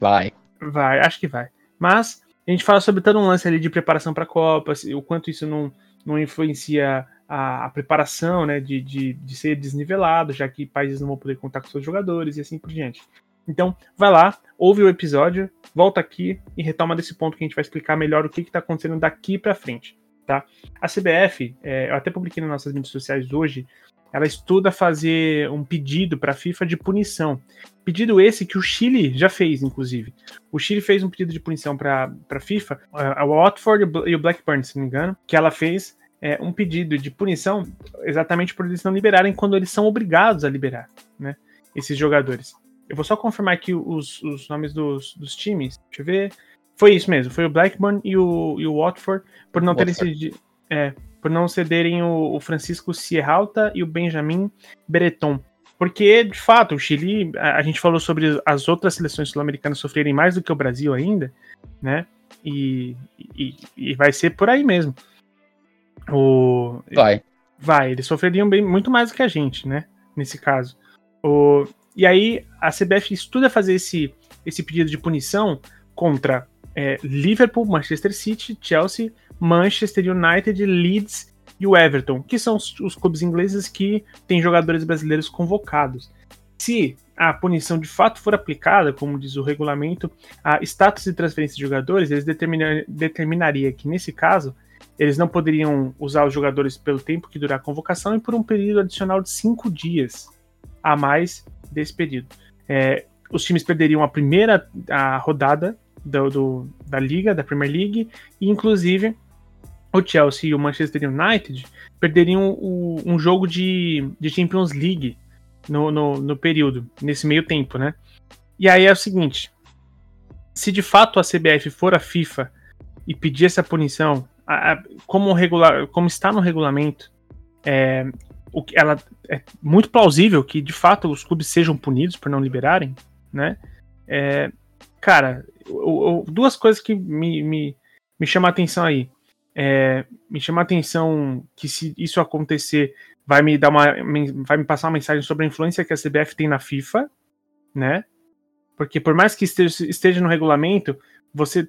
Vai. 0.00 0.32
Vai. 0.60 1.00
Acho 1.00 1.20
que 1.20 1.28
vai. 1.28 1.48
Mas 1.78 2.22
a 2.46 2.50
gente 2.50 2.64
fala 2.64 2.80
sobre 2.80 3.02
todo 3.02 3.18
um 3.18 3.26
lance 3.26 3.46
ali 3.46 3.60
de 3.60 3.70
preparação 3.70 4.14
para 4.14 4.24
a 4.24 4.26
Copa, 4.26 4.72
o 4.94 5.02
quanto 5.02 5.30
isso 5.30 5.46
não, 5.46 5.72
não 6.04 6.18
influencia 6.18 7.06
a, 7.28 7.66
a 7.66 7.70
preparação, 7.70 8.46
né? 8.46 8.58
De, 8.58 8.80
de, 8.80 9.12
de 9.12 9.36
ser 9.36 9.54
desnivelado, 9.56 10.32
já 10.32 10.48
que 10.48 10.66
países 10.66 11.00
não 11.00 11.08
vão 11.08 11.16
poder 11.16 11.36
contar 11.36 11.60
com 11.60 11.68
seus 11.68 11.84
jogadores 11.84 12.36
e 12.36 12.40
assim 12.40 12.58
por 12.58 12.70
diante. 12.70 13.02
Então, 13.46 13.76
vai 13.96 14.10
lá, 14.10 14.38
ouve 14.56 14.82
o 14.82 14.88
episódio, 14.88 15.50
volta 15.74 16.00
aqui 16.00 16.40
e 16.56 16.62
retoma 16.62 16.94
desse 16.94 17.14
ponto 17.14 17.36
que 17.36 17.44
a 17.44 17.46
gente 17.46 17.56
vai 17.56 17.62
explicar 17.62 17.96
melhor 17.96 18.24
o 18.24 18.30
que 18.30 18.42
está 18.42 18.60
acontecendo 18.60 18.98
daqui 18.98 19.38
para 19.38 19.54
frente, 19.54 19.98
tá? 20.26 20.44
A 20.80 20.86
CBF, 20.86 21.56
é, 21.62 21.90
eu 21.90 21.96
até 21.96 22.10
publiquei 22.10 22.40
nas 22.40 22.50
nossas 22.50 22.72
mídias 22.72 22.92
sociais 22.92 23.32
hoje, 23.32 23.66
ela 24.12 24.26
estuda 24.26 24.70
fazer 24.70 25.50
um 25.50 25.64
pedido 25.64 26.18
para 26.18 26.32
a 26.32 26.34
FIFA 26.34 26.66
de 26.66 26.76
punição. 26.76 27.40
Pedido 27.84 28.20
esse 28.20 28.44
que 28.44 28.58
o 28.58 28.62
Chile 28.62 29.16
já 29.16 29.28
fez, 29.28 29.62
inclusive. 29.62 30.12
O 30.50 30.58
Chile 30.58 30.80
fez 30.80 31.02
um 31.02 31.10
pedido 31.10 31.32
de 31.32 31.40
punição 31.40 31.76
para 31.76 32.12
a 32.28 32.40
FIFA, 32.40 32.80
a 32.92 33.24
Watford 33.24 33.90
e 34.06 34.14
o 34.14 34.18
Blackburn, 34.18 34.62
se 34.64 34.76
não 34.76 34.82
me 34.82 34.88
engano, 34.88 35.16
que 35.26 35.36
ela 35.36 35.50
fez 35.50 35.96
é, 36.20 36.38
um 36.40 36.52
pedido 36.52 36.98
de 36.98 37.10
punição 37.10 37.66
exatamente 38.02 38.54
por 38.54 38.66
eles 38.66 38.82
não 38.84 38.92
liberarem 38.92 39.32
quando 39.32 39.56
eles 39.56 39.70
são 39.70 39.86
obrigados 39.86 40.44
a 40.44 40.50
liberar, 40.50 40.88
né? 41.18 41.36
Esses 41.74 41.96
jogadores. 41.96 42.54
Eu 42.88 42.96
vou 42.96 43.04
só 43.04 43.16
confirmar 43.16 43.54
aqui 43.54 43.72
os, 43.72 44.22
os 44.22 44.48
nomes 44.48 44.74
dos, 44.74 45.14
dos 45.14 45.34
times. 45.36 45.80
Deixa 45.88 46.02
eu 46.02 46.04
ver. 46.04 46.32
Foi 46.76 46.94
isso 46.94 47.10
mesmo, 47.10 47.32
foi 47.32 47.44
o 47.44 47.50
Blackburn 47.50 48.00
e 48.02 48.16
o, 48.16 48.56
e 48.58 48.66
o 48.66 48.78
Watford, 48.78 49.24
por 49.52 49.62
não 49.62 49.74
terem 49.74 49.94
cedido. 49.94 50.36
É, 50.68 50.94
por 51.20 51.30
não 51.30 51.46
cederem 51.46 52.02
o, 52.02 52.34
o 52.34 52.40
Francisco 52.40 52.94
Sierralta 52.94 53.72
e 53.74 53.82
o 53.82 53.86
Benjamin 53.86 54.50
Breton. 54.88 55.40
Porque, 55.78 56.24
de 56.24 56.38
fato, 56.38 56.74
o 56.74 56.78
Chile, 56.78 57.32
a, 57.38 57.56
a 57.56 57.62
gente 57.62 57.80
falou 57.80 57.98
sobre 57.98 58.40
as 58.44 58.68
outras 58.68 58.94
seleções 58.94 59.30
sul-americanas 59.30 59.78
sofrerem 59.78 60.12
mais 60.12 60.34
do 60.34 60.42
que 60.42 60.52
o 60.52 60.56
Brasil 60.56 60.92
ainda, 60.92 61.32
né? 61.80 62.06
E, 62.44 62.96
e, 63.34 63.56
e, 63.76 63.94
vai 63.94 64.12
ser 64.12 64.30
por 64.30 64.48
aí 64.48 64.62
mesmo. 64.62 64.94
O, 66.10 66.82
vai. 66.92 67.22
Vai, 67.58 67.92
eles 67.92 68.06
sofreriam 68.06 68.48
bem, 68.48 68.62
muito 68.62 68.90
mais 68.90 69.10
do 69.10 69.16
que 69.16 69.22
a 69.22 69.28
gente, 69.28 69.68
né? 69.68 69.84
Nesse 70.16 70.38
caso. 70.38 70.76
O, 71.22 71.66
e 71.96 72.06
aí 72.06 72.44
a 72.60 72.70
CBF 72.70 73.12
estuda 73.12 73.50
fazer 73.50 73.74
esse, 73.74 74.14
esse 74.44 74.62
pedido 74.62 74.90
de 74.90 74.98
punição 74.98 75.60
contra 75.94 76.46
é, 76.74 76.98
Liverpool, 77.02 77.66
Manchester 77.66 78.14
City, 78.14 78.56
Chelsea, 78.60 79.12
Manchester 79.40 80.04
United, 80.14 80.64
Leeds 80.64 81.34
e 81.58 81.66
o 81.66 81.76
Everton, 81.76 82.22
que 82.22 82.38
são 82.38 82.56
os, 82.56 82.78
os 82.80 82.94
clubes 82.94 83.22
ingleses 83.22 83.68
que 83.68 84.04
têm 84.26 84.42
jogadores 84.42 84.84
brasileiros 84.84 85.28
convocados. 85.28 86.10
Se 86.58 86.96
a 87.16 87.32
punição 87.32 87.78
de 87.78 87.88
fato 87.88 88.20
for 88.20 88.34
aplicada, 88.34 88.92
como 88.92 89.18
diz 89.18 89.36
o 89.36 89.42
regulamento, 89.42 90.10
a 90.44 90.62
status 90.62 91.04
de 91.04 91.12
transferência 91.12 91.56
de 91.56 91.62
jogadores, 91.62 92.10
eles 92.10 92.24
determinar, 92.24 92.84
determinaria 92.86 93.72
que, 93.72 93.88
nesse 93.88 94.12
caso, 94.12 94.54
eles 94.98 95.16
não 95.16 95.28
poderiam 95.28 95.94
usar 95.98 96.26
os 96.26 96.32
jogadores 96.32 96.76
pelo 96.76 96.98
tempo 96.98 97.28
que 97.28 97.38
durar 97.38 97.58
a 97.58 97.62
convocação 97.62 98.14
e 98.14 98.20
por 98.20 98.34
um 98.34 98.42
período 98.42 98.80
adicional 98.80 99.20
de 99.22 99.30
cinco 99.30 99.70
dias 99.70 100.28
a 100.82 100.96
mais 100.96 101.44
desse 101.70 101.94
período. 101.94 102.28
É, 102.68 103.06
os 103.30 103.44
times 103.44 103.62
perderiam 103.62 104.02
a 104.02 104.08
primeira 104.08 104.68
a 104.88 105.16
rodada 105.18 105.78
do, 106.04 106.28
do, 106.30 106.68
da 106.86 106.98
Liga, 106.98 107.34
da 107.34 107.44
Premier 107.44 107.70
League, 107.70 108.08
e 108.40 108.48
inclusive 108.48 109.16
o 109.92 110.02
Chelsea 110.04 110.50
e 110.50 110.54
o 110.54 110.58
Manchester 110.58 111.10
United 111.10 111.66
perderiam 111.98 112.50
o, 112.50 113.00
um 113.04 113.18
jogo 113.18 113.46
de, 113.46 114.08
de 114.18 114.30
Champions 114.30 114.72
League 114.72 115.16
no, 115.68 115.90
no, 115.90 116.20
no, 116.20 116.36
período, 116.36 116.88
nesse 117.02 117.26
meio 117.26 117.44
tempo, 117.44 117.76
né? 117.76 117.94
E 118.58 118.68
aí 118.68 118.86
é 118.86 118.92
o 118.92 118.96
seguinte: 118.96 119.50
se 120.54 120.70
de 120.70 120.82
fato 120.82 121.18
a 121.18 121.22
CBF 121.22 121.70
for 121.70 121.94
a 121.94 121.98
FIFA 121.98 122.52
e 123.06 123.14
pedir 123.14 123.46
essa 123.46 123.62
punição, 123.62 124.28
a, 124.46 124.72
a, 124.72 124.82
como, 125.06 125.32
regular, 125.32 125.86
como 125.88 126.06
está 126.06 126.32
no 126.32 126.40
regulamento, 126.40 127.10
é, 127.64 128.06
o 128.52 128.64
ela 128.74 128.98
é 129.28 129.42
muito 129.62 129.90
plausível 129.90 130.42
que 130.42 130.60
de 130.60 130.72
fato 130.72 131.10
os 131.10 131.24
clubes 131.24 131.46
sejam 131.46 131.76
punidos 131.76 132.16
por 132.16 132.30
não 132.30 132.40
liberarem, 132.40 132.94
né? 133.32 133.56
É, 134.06 134.50
cara, 135.00 135.44
o, 135.68 136.20
o, 136.20 136.24
duas 136.24 136.56
coisas 136.56 136.82
que 136.82 136.94
me, 136.94 137.42
me, 137.42 137.76
me 138.18 138.26
chamam 138.26 138.48
a 138.48 138.50
atenção 138.50 138.84
aí. 138.84 139.08
É, 139.54 140.04
me 140.28 140.40
chama 140.40 140.60
a 140.60 140.64
atenção 140.64 141.44
que 141.56 141.68
se 141.68 141.94
isso 141.96 142.20
acontecer, 142.20 142.94
vai 143.26 143.42
me 143.42 143.58
dar 143.58 143.70
uma. 143.70 143.86
vai 144.46 144.56
me 144.56 144.64
passar 144.64 144.88
uma 144.88 144.94
mensagem 144.94 145.22
sobre 145.22 145.44
a 145.44 145.48
influência 145.48 145.84
que 145.84 145.92
a 145.92 145.96
CBF 145.96 146.36
tem 146.36 146.48
na 146.48 146.58
FIFA, 146.58 147.10
né? 147.74 148.04
Porque 148.76 149.00
por 149.00 149.14
mais 149.14 149.34
que 149.34 149.44
esteja, 149.44 149.86
esteja 149.86 150.20
no 150.20 150.28
regulamento, 150.28 150.96
você 151.34 151.68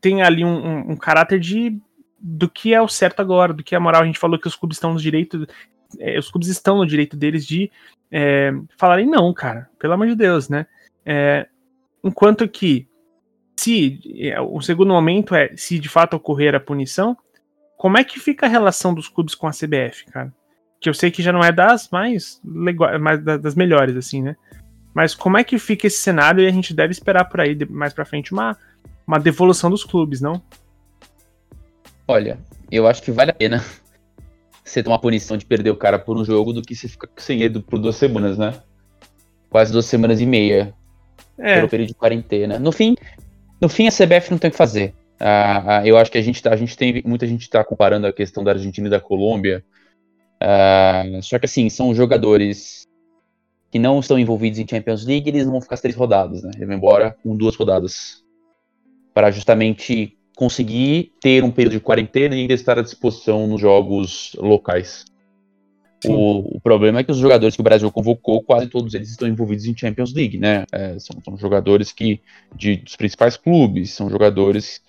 tem 0.00 0.22
ali 0.22 0.44
um, 0.44 0.66
um, 0.66 0.92
um 0.92 0.96
caráter 0.96 1.38
de 1.38 1.78
do 2.24 2.48
que 2.48 2.72
é 2.72 2.80
o 2.80 2.86
certo 2.86 3.20
agora, 3.20 3.52
do 3.52 3.64
que 3.64 3.74
é 3.74 3.78
a 3.78 3.80
moral. 3.80 4.02
A 4.02 4.06
gente 4.06 4.18
falou 4.18 4.38
que 4.38 4.46
os 4.46 4.54
clubes 4.54 4.76
estão 4.76 4.92
nos 4.92 5.02
direitos 5.02 5.46
é, 5.98 6.18
os 6.18 6.30
clubes 6.30 6.48
estão 6.48 6.76
no 6.76 6.86
direito 6.86 7.16
deles 7.16 7.46
de 7.46 7.70
é, 8.10 8.52
falarem 8.76 9.06
não, 9.06 9.32
cara, 9.32 9.68
pelo 9.78 9.94
amor 9.94 10.06
de 10.06 10.14
Deus, 10.14 10.48
né? 10.48 10.66
É, 11.04 11.48
enquanto 12.04 12.48
que 12.48 12.86
se 13.56 14.00
é, 14.18 14.40
o 14.40 14.60
segundo 14.60 14.92
momento 14.92 15.34
é 15.34 15.54
se 15.56 15.78
de 15.78 15.88
fato 15.88 16.14
ocorrer 16.14 16.54
a 16.54 16.60
punição, 16.60 17.16
como 17.76 17.98
é 17.98 18.04
que 18.04 18.20
fica 18.20 18.46
a 18.46 18.48
relação 18.48 18.94
dos 18.94 19.08
clubes 19.08 19.34
com 19.34 19.46
a 19.46 19.50
CBF, 19.50 20.06
cara? 20.06 20.32
Que 20.80 20.88
eu 20.88 20.94
sei 20.94 21.10
que 21.10 21.22
já 21.22 21.32
não 21.32 21.40
é 21.40 21.52
das 21.52 21.88
mais, 21.90 22.40
mais 22.44 23.22
das 23.22 23.54
melhores, 23.54 23.96
assim, 23.96 24.22
né? 24.22 24.36
Mas 24.94 25.14
como 25.14 25.38
é 25.38 25.44
que 25.44 25.58
fica 25.58 25.86
esse 25.86 25.98
cenário 25.98 26.42
e 26.42 26.46
a 26.46 26.50
gente 26.50 26.74
deve 26.74 26.92
esperar 26.92 27.24
por 27.24 27.40
aí, 27.40 27.56
mais 27.70 27.92
pra 27.92 28.04
frente, 28.04 28.32
uma, 28.32 28.56
uma 29.06 29.18
devolução 29.18 29.70
dos 29.70 29.84
clubes, 29.84 30.20
não? 30.20 30.42
Olha, 32.06 32.38
eu 32.70 32.86
acho 32.86 33.02
que 33.02 33.10
vale 33.10 33.30
a 33.30 33.34
pena 33.34 33.64
você 34.64 34.82
tomar 34.82 34.98
punição 34.98 35.36
de 35.36 35.44
perder 35.44 35.70
o 35.70 35.76
cara 35.76 35.98
por 35.98 36.16
um 36.16 36.24
jogo 36.24 36.52
do 36.52 36.62
que 36.62 36.74
você 36.74 36.88
ficar 36.88 37.08
sem 37.16 37.42
ele 37.42 37.60
por 37.60 37.78
duas 37.78 37.96
semanas, 37.96 38.38
né? 38.38 38.54
Quase 39.50 39.72
duas 39.72 39.86
semanas 39.86 40.20
e 40.20 40.26
meia. 40.26 40.74
É. 41.38 41.56
Pelo 41.56 41.68
período 41.68 41.88
de 41.88 41.94
quarentena. 41.94 42.58
No 42.58 42.70
fim, 42.70 42.94
no 43.62 43.68
fim 43.68 43.86
a 43.86 43.92
CBF 43.92 44.32
não 44.32 44.38
tem 44.38 44.48
o 44.48 44.50
que 44.50 44.56
fazer. 44.56 44.92
Ah, 45.20 45.82
eu 45.84 45.96
acho 45.96 46.10
que 46.10 46.18
a 46.18 46.22
gente, 46.22 46.42
tá, 46.42 46.52
a 46.52 46.56
gente 46.56 46.76
tem. 46.76 47.00
Muita 47.06 47.28
gente 47.28 47.42
está 47.42 47.62
comparando 47.62 48.08
a 48.08 48.12
questão 48.12 48.42
da 48.42 48.50
Argentina 48.50 48.88
e 48.88 48.90
da 48.90 48.98
Colômbia. 48.98 49.64
Ah, 50.40 51.04
só 51.22 51.38
que 51.38 51.46
assim, 51.46 51.70
são 51.70 51.94
jogadores 51.94 52.88
que 53.70 53.78
não 53.78 54.00
estão 54.00 54.18
envolvidos 54.18 54.58
em 54.58 54.66
Champions 54.68 55.06
League, 55.06 55.30
eles 55.30 55.46
vão 55.46 55.60
ficar 55.60 55.76
as 55.76 55.80
três 55.80 55.96
rodadas, 55.96 56.42
né? 56.42 56.50
Eles 56.56 56.66
vão 56.66 56.76
embora 56.76 57.16
com 57.22 57.36
duas 57.36 57.54
rodadas. 57.54 58.22
Para 59.14 59.30
justamente 59.30 60.18
conseguir 60.36 61.12
ter 61.20 61.44
um 61.44 61.50
período 61.50 61.74
de 61.74 61.80
quarentena 61.80 62.34
e 62.34 62.40
ainda 62.40 62.54
estar 62.54 62.78
à 62.78 62.82
disposição 62.82 63.46
nos 63.46 63.60
jogos 63.60 64.34
locais. 64.38 65.04
O, 66.04 66.56
o, 66.56 66.60
problema 66.60 67.00
é 67.00 67.04
que 67.04 67.12
os 67.12 67.18
jogadores 67.18 67.54
que 67.54 67.60
o 67.60 67.64
Brasil 67.64 67.90
convocou, 67.90 68.42
quase 68.42 68.66
todos 68.66 68.94
eles 68.94 69.10
estão 69.10 69.28
envolvidos 69.28 69.66
em 69.66 69.76
Champions 69.76 70.12
League, 70.12 70.38
né? 70.38 70.64
É, 70.72 70.98
são, 70.98 71.20
são, 71.24 71.36
jogadores 71.36 71.92
que 71.92 72.20
de, 72.54 72.76
dos 72.76 72.96
principais 72.96 73.36
clubes, 73.36 73.92
são 73.92 74.10
jogadores 74.10 74.82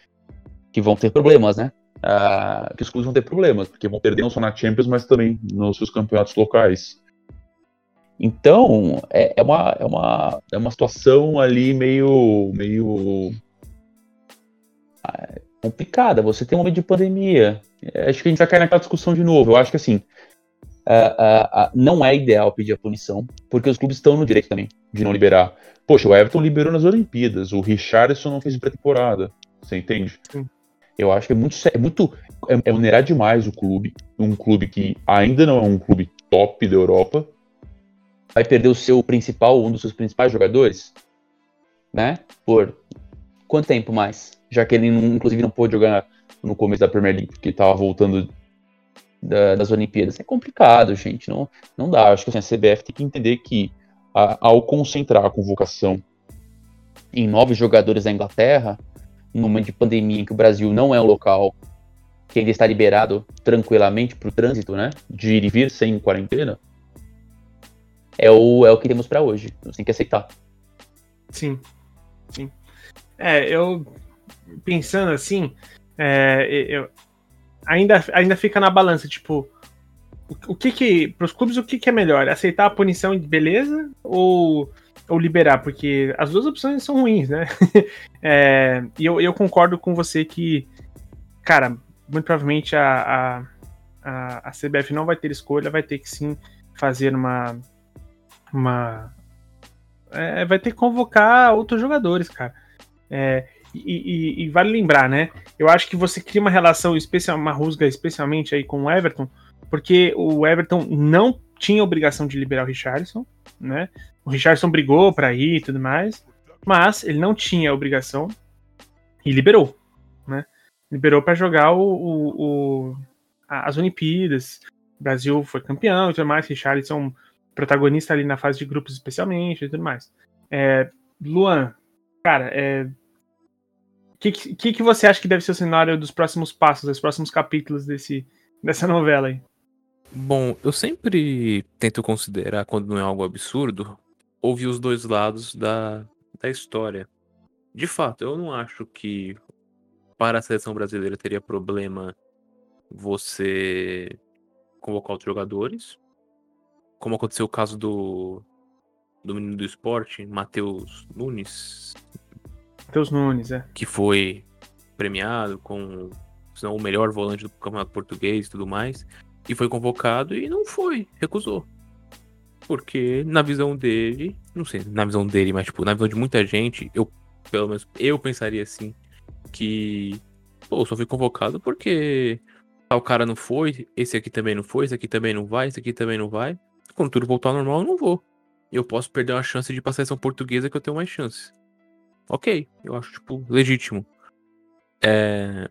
que 0.71 0.81
vão 0.81 0.95
ter 0.95 1.11
problemas, 1.11 1.57
né? 1.57 1.71
Ah, 2.01 2.73
que 2.75 2.83
os 2.83 2.89
clubes 2.89 3.05
vão 3.05 3.13
ter 3.13 3.21
problemas, 3.21 3.67
porque 3.67 3.87
vão 3.87 3.99
perder 3.99 4.23
não 4.23 4.29
só 4.29 4.39
na 4.39 4.55
Champions, 4.55 4.87
mas 4.87 5.05
também 5.05 5.39
nos 5.51 5.77
seus 5.77 5.89
campeonatos 5.89 6.35
locais. 6.35 7.01
Então, 8.19 9.01
é, 9.09 9.33
é, 9.37 9.43
uma, 9.43 9.75
é, 9.79 9.85
uma, 9.85 10.41
é 10.51 10.57
uma 10.57 10.71
situação 10.71 11.39
ali 11.39 11.73
meio, 11.73 12.51
meio 12.55 13.31
complicada. 15.61 16.21
Você 16.21 16.45
tem 16.45 16.57
um 16.57 16.59
momento 16.59 16.75
de 16.75 16.81
pandemia. 16.81 17.61
É, 17.81 18.09
acho 18.09 18.21
que 18.21 18.27
a 18.27 18.31
gente 18.31 18.37
vai 18.37 18.47
cair 18.47 18.59
naquela 18.59 18.79
discussão 18.79 19.13
de 19.13 19.23
novo. 19.23 19.51
Eu 19.51 19.55
acho 19.55 19.71
que 19.71 19.77
assim, 19.77 20.01
uh, 20.87 20.91
uh, 20.91 21.65
uh, 21.65 21.71
não 21.73 22.03
é 22.03 22.15
ideal 22.15 22.51
pedir 22.51 22.73
a 22.73 22.77
punição, 22.77 23.25
porque 23.49 23.69
os 23.69 23.77
clubes 23.77 23.97
estão 23.97 24.17
no 24.17 24.25
direito 24.25 24.49
também 24.49 24.69
de 24.91 25.03
não 25.03 25.11
liberar. 25.11 25.53
Poxa, 25.85 26.07
o 26.07 26.15
Everton 26.15 26.41
liberou 26.41 26.71
nas 26.71 26.83
Olimpíadas, 26.83 27.51
o 27.51 27.61
Richardson 27.61 28.29
não 28.29 28.41
fez 28.41 28.57
pré-temporada. 28.57 29.31
Você 29.61 29.77
entende? 29.77 30.19
Sim. 30.29 30.45
Eu 30.97 31.11
acho 31.11 31.27
que 31.27 31.33
é 31.33 31.35
muito, 31.35 31.55
é 31.73 31.77
muito 31.77 32.13
é, 32.47 32.61
é 32.65 32.73
onerar 32.73 33.03
demais 33.03 33.47
o 33.47 33.51
clube, 33.51 33.93
um 34.17 34.35
clube 34.35 34.67
que 34.67 34.95
ainda 35.07 35.45
não 35.45 35.57
é 35.57 35.61
um 35.61 35.79
clube 35.79 36.09
top 36.29 36.67
da 36.67 36.75
Europa, 36.75 37.27
vai 38.33 38.43
perder 38.43 38.69
o 38.69 38.75
seu 38.75 39.01
principal, 39.01 39.63
um 39.63 39.71
dos 39.71 39.81
seus 39.81 39.93
principais 39.93 40.31
jogadores, 40.31 40.93
né? 41.91 42.19
Por 42.45 42.75
quanto 43.47 43.67
tempo 43.67 43.91
mais? 43.91 44.31
Já 44.49 44.65
que 44.65 44.75
ele, 44.75 44.87
inclusive, 44.87 45.41
não 45.41 45.49
pôde 45.49 45.73
jogar 45.73 46.05
no 46.43 46.55
começo 46.55 46.81
da 46.81 46.87
Premier 46.87 47.15
League, 47.15 47.31
porque 47.31 47.49
estava 47.49 47.73
voltando 47.73 48.29
da, 49.23 49.55
das 49.55 49.71
Olimpíadas. 49.71 50.19
É 50.19 50.23
complicado, 50.23 50.93
gente. 50.95 51.29
Não, 51.29 51.47
não 51.77 51.89
dá. 51.89 52.11
Acho 52.11 52.25
que 52.25 52.37
assim, 52.37 52.55
a 52.55 52.57
CBF 52.57 52.83
tem 52.83 52.95
que 52.95 53.03
entender 53.03 53.37
que 53.37 53.71
a, 54.13 54.37
ao 54.39 54.61
concentrar 54.61 55.25
a 55.25 55.29
convocação 55.29 56.01
em 57.11 57.27
nove 57.27 57.53
jogadores 57.53 58.03
da 58.03 58.11
Inglaterra, 58.11 58.77
no 59.33 59.41
momento 59.41 59.67
de 59.67 59.71
pandemia 59.71 60.21
em 60.21 60.25
que 60.25 60.33
o 60.33 60.35
Brasil 60.35 60.71
não 60.73 60.93
é 60.93 61.01
um 61.01 61.05
local 61.05 61.55
que 62.27 62.39
ainda 62.39 62.51
está 62.51 62.65
liberado 62.65 63.25
tranquilamente 63.43 64.15
para 64.15 64.29
o 64.29 64.31
trânsito, 64.31 64.75
né? 64.75 64.89
De 65.09 65.35
ir 65.35 65.43
e 65.43 65.49
vir 65.49 65.69
sem 65.69 65.99
quarentena, 65.99 66.59
é 68.17 68.29
o, 68.31 68.65
é 68.65 68.71
o 68.71 68.77
que 68.77 68.87
temos 68.87 69.07
para 69.07 69.21
hoje. 69.21 69.53
Você 69.63 69.77
tem 69.77 69.85
que 69.85 69.91
aceitar. 69.91 70.27
Sim. 71.29 71.59
Sim. 72.29 72.51
É, 73.17 73.47
eu 73.47 73.85
pensando 74.65 75.11
assim, 75.11 75.53
é, 75.97 76.47
eu, 76.67 76.89
ainda, 77.65 78.03
ainda 78.13 78.35
fica 78.35 78.59
na 78.59 78.69
balança, 78.69 79.07
tipo, 79.07 79.47
o, 80.27 80.53
o 80.53 80.55
que 80.55 80.71
que, 80.71 81.07
pros 81.09 81.31
clubes, 81.31 81.57
o 81.57 81.63
que 81.63 81.77
que 81.77 81.89
é 81.89 81.91
melhor? 81.91 82.27
Aceitar 82.27 82.65
a 82.65 82.69
punição 82.69 83.17
de 83.17 83.27
beleza 83.27 83.89
ou, 84.03 84.71
ou 85.07 85.19
liberar? 85.19 85.59
Porque 85.59 86.13
as 86.17 86.31
duas 86.31 86.45
opções 86.45 86.83
são 86.83 87.01
ruins, 87.01 87.29
né? 87.29 87.45
é, 88.21 88.83
e 88.97 89.05
eu, 89.05 89.19
eu 89.19 89.33
concordo 89.33 89.77
com 89.77 89.93
você 89.93 90.23
que, 90.23 90.67
cara, 91.43 91.77
muito 92.07 92.25
provavelmente 92.25 92.75
a, 92.75 93.47
a, 94.03 94.49
a, 94.49 94.51
CBF 94.51 94.93
não 94.93 95.05
vai 95.05 95.15
ter 95.15 95.31
escolha, 95.31 95.69
vai 95.69 95.83
ter 95.83 95.99
que 95.99 96.09
sim 96.09 96.37
fazer 96.75 97.15
uma. 97.15 97.57
uma 98.53 99.13
é, 100.11 100.45
vai 100.45 100.59
ter 100.59 100.71
que 100.71 100.77
convocar 100.77 101.53
outros 101.53 101.81
jogadores, 101.81 102.29
cara. 102.29 102.53
É, 103.09 103.47
e, 103.73 103.79
e, 103.79 104.43
e, 104.43 104.49
vale 104.49 104.71
lembrar, 104.71 105.09
né? 105.09 105.29
Eu 105.57 105.67
acho 105.67 105.89
que 105.89 105.95
você 105.95 106.21
cria 106.21 106.41
uma 106.41 106.49
relação 106.49 106.95
especial, 106.95 107.37
uma 107.37 107.51
rusga 107.51 107.87
especialmente 107.87 108.53
aí 108.53 108.63
com 108.63 108.83
o 108.83 108.91
Everton, 108.91 109.27
porque 109.69 110.13
o 110.15 110.45
Everton 110.45 110.85
não 110.89 111.39
tinha 111.57 111.83
obrigação 111.83 112.27
de 112.27 112.37
liberar 112.37 112.63
o 112.63 112.67
Richardson, 112.67 113.25
né? 113.59 113.89
O 114.23 114.29
Richardson 114.29 114.69
brigou 114.69 115.11
para 115.11 115.33
ir 115.33 115.57
e 115.57 115.61
tudo 115.61 115.79
mais, 115.79 116.25
mas 116.65 117.03
ele 117.03 117.19
não 117.19 117.33
tinha 117.33 117.73
obrigação 117.73 118.27
e 119.25 119.31
liberou, 119.31 119.77
né? 120.27 120.45
Liberou 120.91 121.21
para 121.21 121.33
jogar 121.33 121.71
o, 121.71 121.81
o, 121.81 122.91
o, 122.91 122.97
as 123.47 123.77
Olimpíadas. 123.77 124.61
O 124.99 125.03
Brasil 125.03 125.43
foi 125.43 125.61
campeão 125.61 126.11
e 126.11 126.13
tudo 126.13 126.27
mais. 126.27 126.47
Richardson 126.47 127.13
protagonista 127.55 128.13
ali 128.13 128.23
na 128.23 128.37
fase 128.37 128.59
de 128.59 128.65
grupos 128.65 128.93
especialmente 128.93 129.65
e 129.65 129.69
tudo 129.69 129.81
mais. 129.81 130.11
É, 130.51 130.89
Luan, 131.21 131.73
cara, 132.23 132.49
é, 132.53 132.87
que, 134.31 134.55
que, 134.55 134.73
que 134.73 134.83
você 134.83 135.07
acha 135.07 135.21
que 135.21 135.27
deve 135.27 135.43
ser 135.43 135.51
o 135.51 135.55
cenário 135.55 135.97
dos 135.97 136.11
próximos 136.11 136.51
passos, 136.51 136.85
dos 136.85 136.99
próximos 136.99 137.29
capítulos 137.29 137.85
desse, 137.85 138.25
dessa 138.63 138.87
novela 138.87 139.27
aí? 139.27 139.41
Bom, 140.11 140.55
eu 140.63 140.71
sempre 140.71 141.63
tento 141.77 142.01
considerar, 142.01 142.65
quando 142.65 142.87
não 142.87 142.97
é 142.97 143.01
algo 143.01 143.23
absurdo, 143.23 143.97
ouvir 144.41 144.67
os 144.67 144.79
dois 144.79 145.03
lados 145.03 145.55
da, 145.55 146.05
da 146.39 146.49
história. 146.49 147.09
De 147.73 147.87
fato, 147.87 148.23
eu 148.23 148.37
não 148.37 148.53
acho 148.53 148.85
que 148.85 149.35
para 150.17 150.39
a 150.39 150.41
seleção 150.41 150.73
brasileira 150.73 151.17
teria 151.17 151.41
problema 151.41 152.15
você 152.89 154.17
convocar 154.79 155.11
outros 155.13 155.25
jogadores. 155.25 155.97
Como 156.99 157.15
aconteceu 157.15 157.45
o 157.45 157.49
caso 157.49 157.77
do, 157.77 158.41
do 159.25 159.35
menino 159.35 159.57
do 159.57 159.65
esporte, 159.65 160.25
Matheus 160.25 161.07
Nunes, 161.13 161.93
Matheus 162.93 163.09
Nunes, 163.09 163.49
é. 163.49 163.65
Que 163.73 163.87
foi 163.87 164.45
premiado 164.95 165.57
com 165.57 166.11
não, 166.61 166.75
o 166.75 166.81
melhor 166.81 167.11
volante 167.11 167.43
do 167.43 167.49
campeonato 167.49 167.89
português 167.89 168.45
e 168.45 168.51
tudo 168.51 168.67
mais. 168.67 169.03
E 169.49 169.55
foi 169.55 169.67
convocado 169.67 170.35
e 170.35 170.47
não 170.47 170.63
foi, 170.63 171.07
recusou. 171.19 171.65
Porque 172.67 173.23
na 173.25 173.41
visão 173.41 173.75
dele, 173.75 174.37
não 174.53 174.63
sei, 174.63 174.83
na 174.85 175.03
visão 175.05 175.25
dele, 175.25 175.51
mas 175.51 175.65
tipo, 175.65 175.83
na 175.83 175.93
visão 175.95 176.07
de 176.07 176.15
muita 176.15 176.45
gente, 176.45 176.91
eu, 176.93 177.11
pelo 177.49 177.67
menos, 177.67 177.87
eu 177.97 178.19
pensaria 178.19 178.61
assim, 178.61 178.93
que, 179.51 180.21
pô, 180.69 180.85
só 180.85 180.95
fui 180.95 181.07
convocado 181.07 181.59
porque 181.59 182.39
tal 182.87 183.01
cara 183.01 183.25
não 183.25 183.35
foi, 183.35 183.87
esse 183.97 184.15
aqui 184.15 184.29
também 184.29 184.53
não 184.53 184.63
foi, 184.63 184.85
esse 184.85 184.93
aqui 184.93 185.07
também 185.07 185.33
não 185.33 185.47
vai, 185.47 185.67
esse 185.67 185.79
aqui 185.79 185.91
também 185.91 186.19
não 186.19 186.29
vai. 186.29 186.59
Quando 186.93 187.09
tudo 187.09 187.25
voltar 187.25 187.49
ao 187.49 187.55
normal, 187.55 187.81
eu 187.81 187.87
não 187.87 187.97
vou. 187.97 188.23
Eu 188.71 188.83
posso 188.83 189.09
perder 189.09 189.33
uma 189.33 189.41
chance 189.41 189.73
de 189.73 189.81
passar 189.81 190.03
a 190.03 190.05
seleção 190.05 190.17
portuguesa 190.17 190.69
que 190.69 190.77
eu 190.77 190.81
tenho 190.81 190.95
mais 190.95 191.09
chances 191.09 191.51
ok, 192.29 192.67
eu 192.83 192.95
acho, 192.95 193.11
tipo, 193.13 193.45
legítimo. 193.49 194.05
É... 195.01 195.69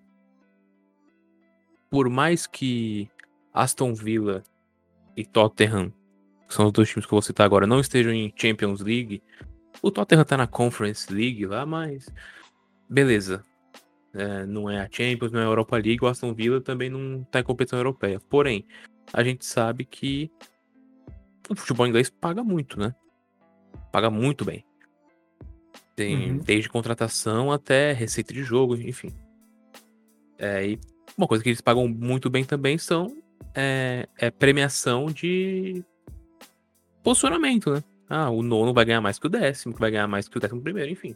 Por 1.90 2.08
mais 2.08 2.46
que 2.46 3.10
Aston 3.52 3.94
Villa 3.94 4.42
e 5.16 5.24
Tottenham, 5.24 5.92
que 6.48 6.54
são 6.54 6.66
os 6.66 6.72
dois 6.72 6.88
times 6.88 7.06
que 7.06 7.12
eu 7.12 7.16
vou 7.16 7.22
citar 7.22 7.44
agora, 7.44 7.66
não 7.66 7.80
estejam 7.80 8.12
em 8.12 8.32
Champions 8.34 8.80
League, 8.80 9.22
o 9.82 9.90
Tottenham 9.90 10.24
tá 10.24 10.36
na 10.36 10.46
Conference 10.46 11.12
League 11.12 11.46
lá, 11.46 11.64
mas 11.66 12.08
beleza. 12.88 13.44
É, 14.14 14.44
não 14.44 14.68
é 14.68 14.78
a 14.78 14.88
Champions, 14.90 15.32
não 15.32 15.40
é 15.40 15.44
a 15.44 15.46
Europa 15.46 15.76
League, 15.76 15.98
o 16.02 16.06
Aston 16.06 16.34
Villa 16.34 16.60
também 16.60 16.90
não 16.90 17.24
tá 17.24 17.40
em 17.40 17.44
competição 17.44 17.78
europeia. 17.78 18.20
Porém, 18.20 18.66
a 19.12 19.24
gente 19.24 19.44
sabe 19.44 19.84
que 19.84 20.30
o 21.48 21.54
futebol 21.54 21.86
inglês 21.86 22.10
paga 22.10 22.44
muito, 22.44 22.78
né? 22.78 22.94
Paga 23.90 24.10
muito 24.10 24.44
bem. 24.44 24.64
Tem 26.02 26.32
uhum. 26.32 26.38
desde 26.38 26.68
contratação 26.68 27.52
até 27.52 27.92
receita 27.92 28.34
de 28.34 28.42
jogo, 28.42 28.74
enfim. 28.74 29.12
É, 30.36 30.66
e 30.66 30.80
uma 31.16 31.28
coisa 31.28 31.44
que 31.44 31.50
eles 31.50 31.60
pagam 31.60 31.86
muito 31.86 32.28
bem 32.28 32.44
também 32.44 32.76
são 32.76 33.16
é, 33.54 34.08
é 34.18 34.30
premiação 34.30 35.06
de 35.06 35.84
posicionamento, 37.04 37.72
né? 37.72 37.84
Ah, 38.08 38.30
o 38.30 38.42
nono 38.42 38.74
vai 38.74 38.84
ganhar 38.84 39.00
mais 39.00 39.16
que 39.16 39.28
o 39.28 39.30
décimo, 39.30 39.72
que 39.72 39.80
vai 39.80 39.92
ganhar 39.92 40.08
mais 40.08 40.28
que 40.28 40.36
o 40.36 40.40
décimo 40.40 40.60
primeiro, 40.60 40.90
enfim. 40.90 41.14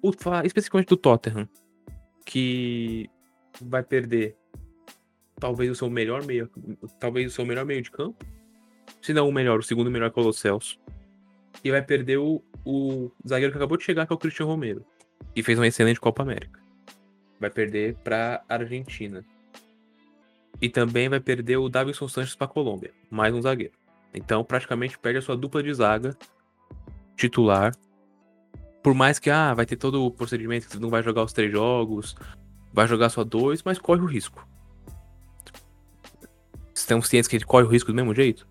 O, 0.00 0.12
especificamente 0.44 0.88
do 0.88 0.96
Tottenham, 0.96 1.48
que 2.24 3.10
vai 3.60 3.82
perder 3.82 4.36
talvez 5.40 5.68
o 5.72 5.74
seu 5.74 5.90
melhor 5.90 6.24
meio, 6.24 6.48
talvez 7.00 7.32
o 7.32 7.34
seu 7.34 7.44
melhor 7.44 7.64
meio 7.64 7.82
de 7.82 7.90
campo, 7.90 8.24
se 9.00 9.12
não 9.12 9.28
o 9.28 9.32
melhor, 9.32 9.58
o 9.58 9.62
segundo 9.62 9.90
melhor 9.90 10.12
que 10.12 10.20
é 10.20 10.22
o 10.22 10.32
Celso 10.32 10.78
e 11.64 11.70
vai 11.70 11.82
perder 11.82 12.18
o, 12.18 12.42
o 12.64 13.10
zagueiro 13.26 13.52
que 13.52 13.58
acabou 13.58 13.76
de 13.76 13.84
chegar, 13.84 14.06
que 14.06 14.12
é 14.12 14.16
o 14.16 14.18
Cristian 14.18 14.46
Romero, 14.46 14.84
e 15.34 15.42
fez 15.42 15.58
uma 15.58 15.66
excelente 15.66 16.00
Copa 16.00 16.22
América. 16.22 16.60
Vai 17.40 17.50
perder 17.50 17.96
para 18.04 18.42
Argentina. 18.48 19.24
E 20.60 20.68
também 20.68 21.08
vai 21.08 21.18
perder 21.18 21.56
o 21.56 21.68
Davidson 21.68 22.06
Sanches 22.08 22.36
para 22.36 22.46
Colômbia, 22.46 22.92
mais 23.10 23.34
um 23.34 23.42
zagueiro. 23.42 23.72
Então, 24.14 24.44
praticamente 24.44 24.98
perde 24.98 25.18
a 25.18 25.22
sua 25.22 25.36
dupla 25.36 25.62
de 25.62 25.72
zaga 25.72 26.16
titular. 27.16 27.74
Por 28.82 28.94
mais 28.94 29.18
que 29.18 29.30
ah, 29.30 29.54
vai 29.54 29.64
ter 29.64 29.76
todo 29.76 30.04
o 30.04 30.10
procedimento, 30.10 30.68
que 30.68 30.78
não 30.78 30.90
vai 30.90 31.02
jogar 31.02 31.22
os 31.24 31.32
três 31.32 31.50
jogos, 31.50 32.16
vai 32.72 32.86
jogar 32.86 33.08
só 33.10 33.24
dois, 33.24 33.62
mas 33.62 33.78
corre 33.78 34.02
o 34.02 34.06
risco. 34.06 34.46
Estão 36.74 37.00
cientes 37.00 37.28
que 37.28 37.36
ele 37.36 37.44
corre 37.44 37.64
o 37.64 37.68
risco 37.68 37.90
do 37.90 37.94
mesmo 37.94 38.14
jeito? 38.14 38.46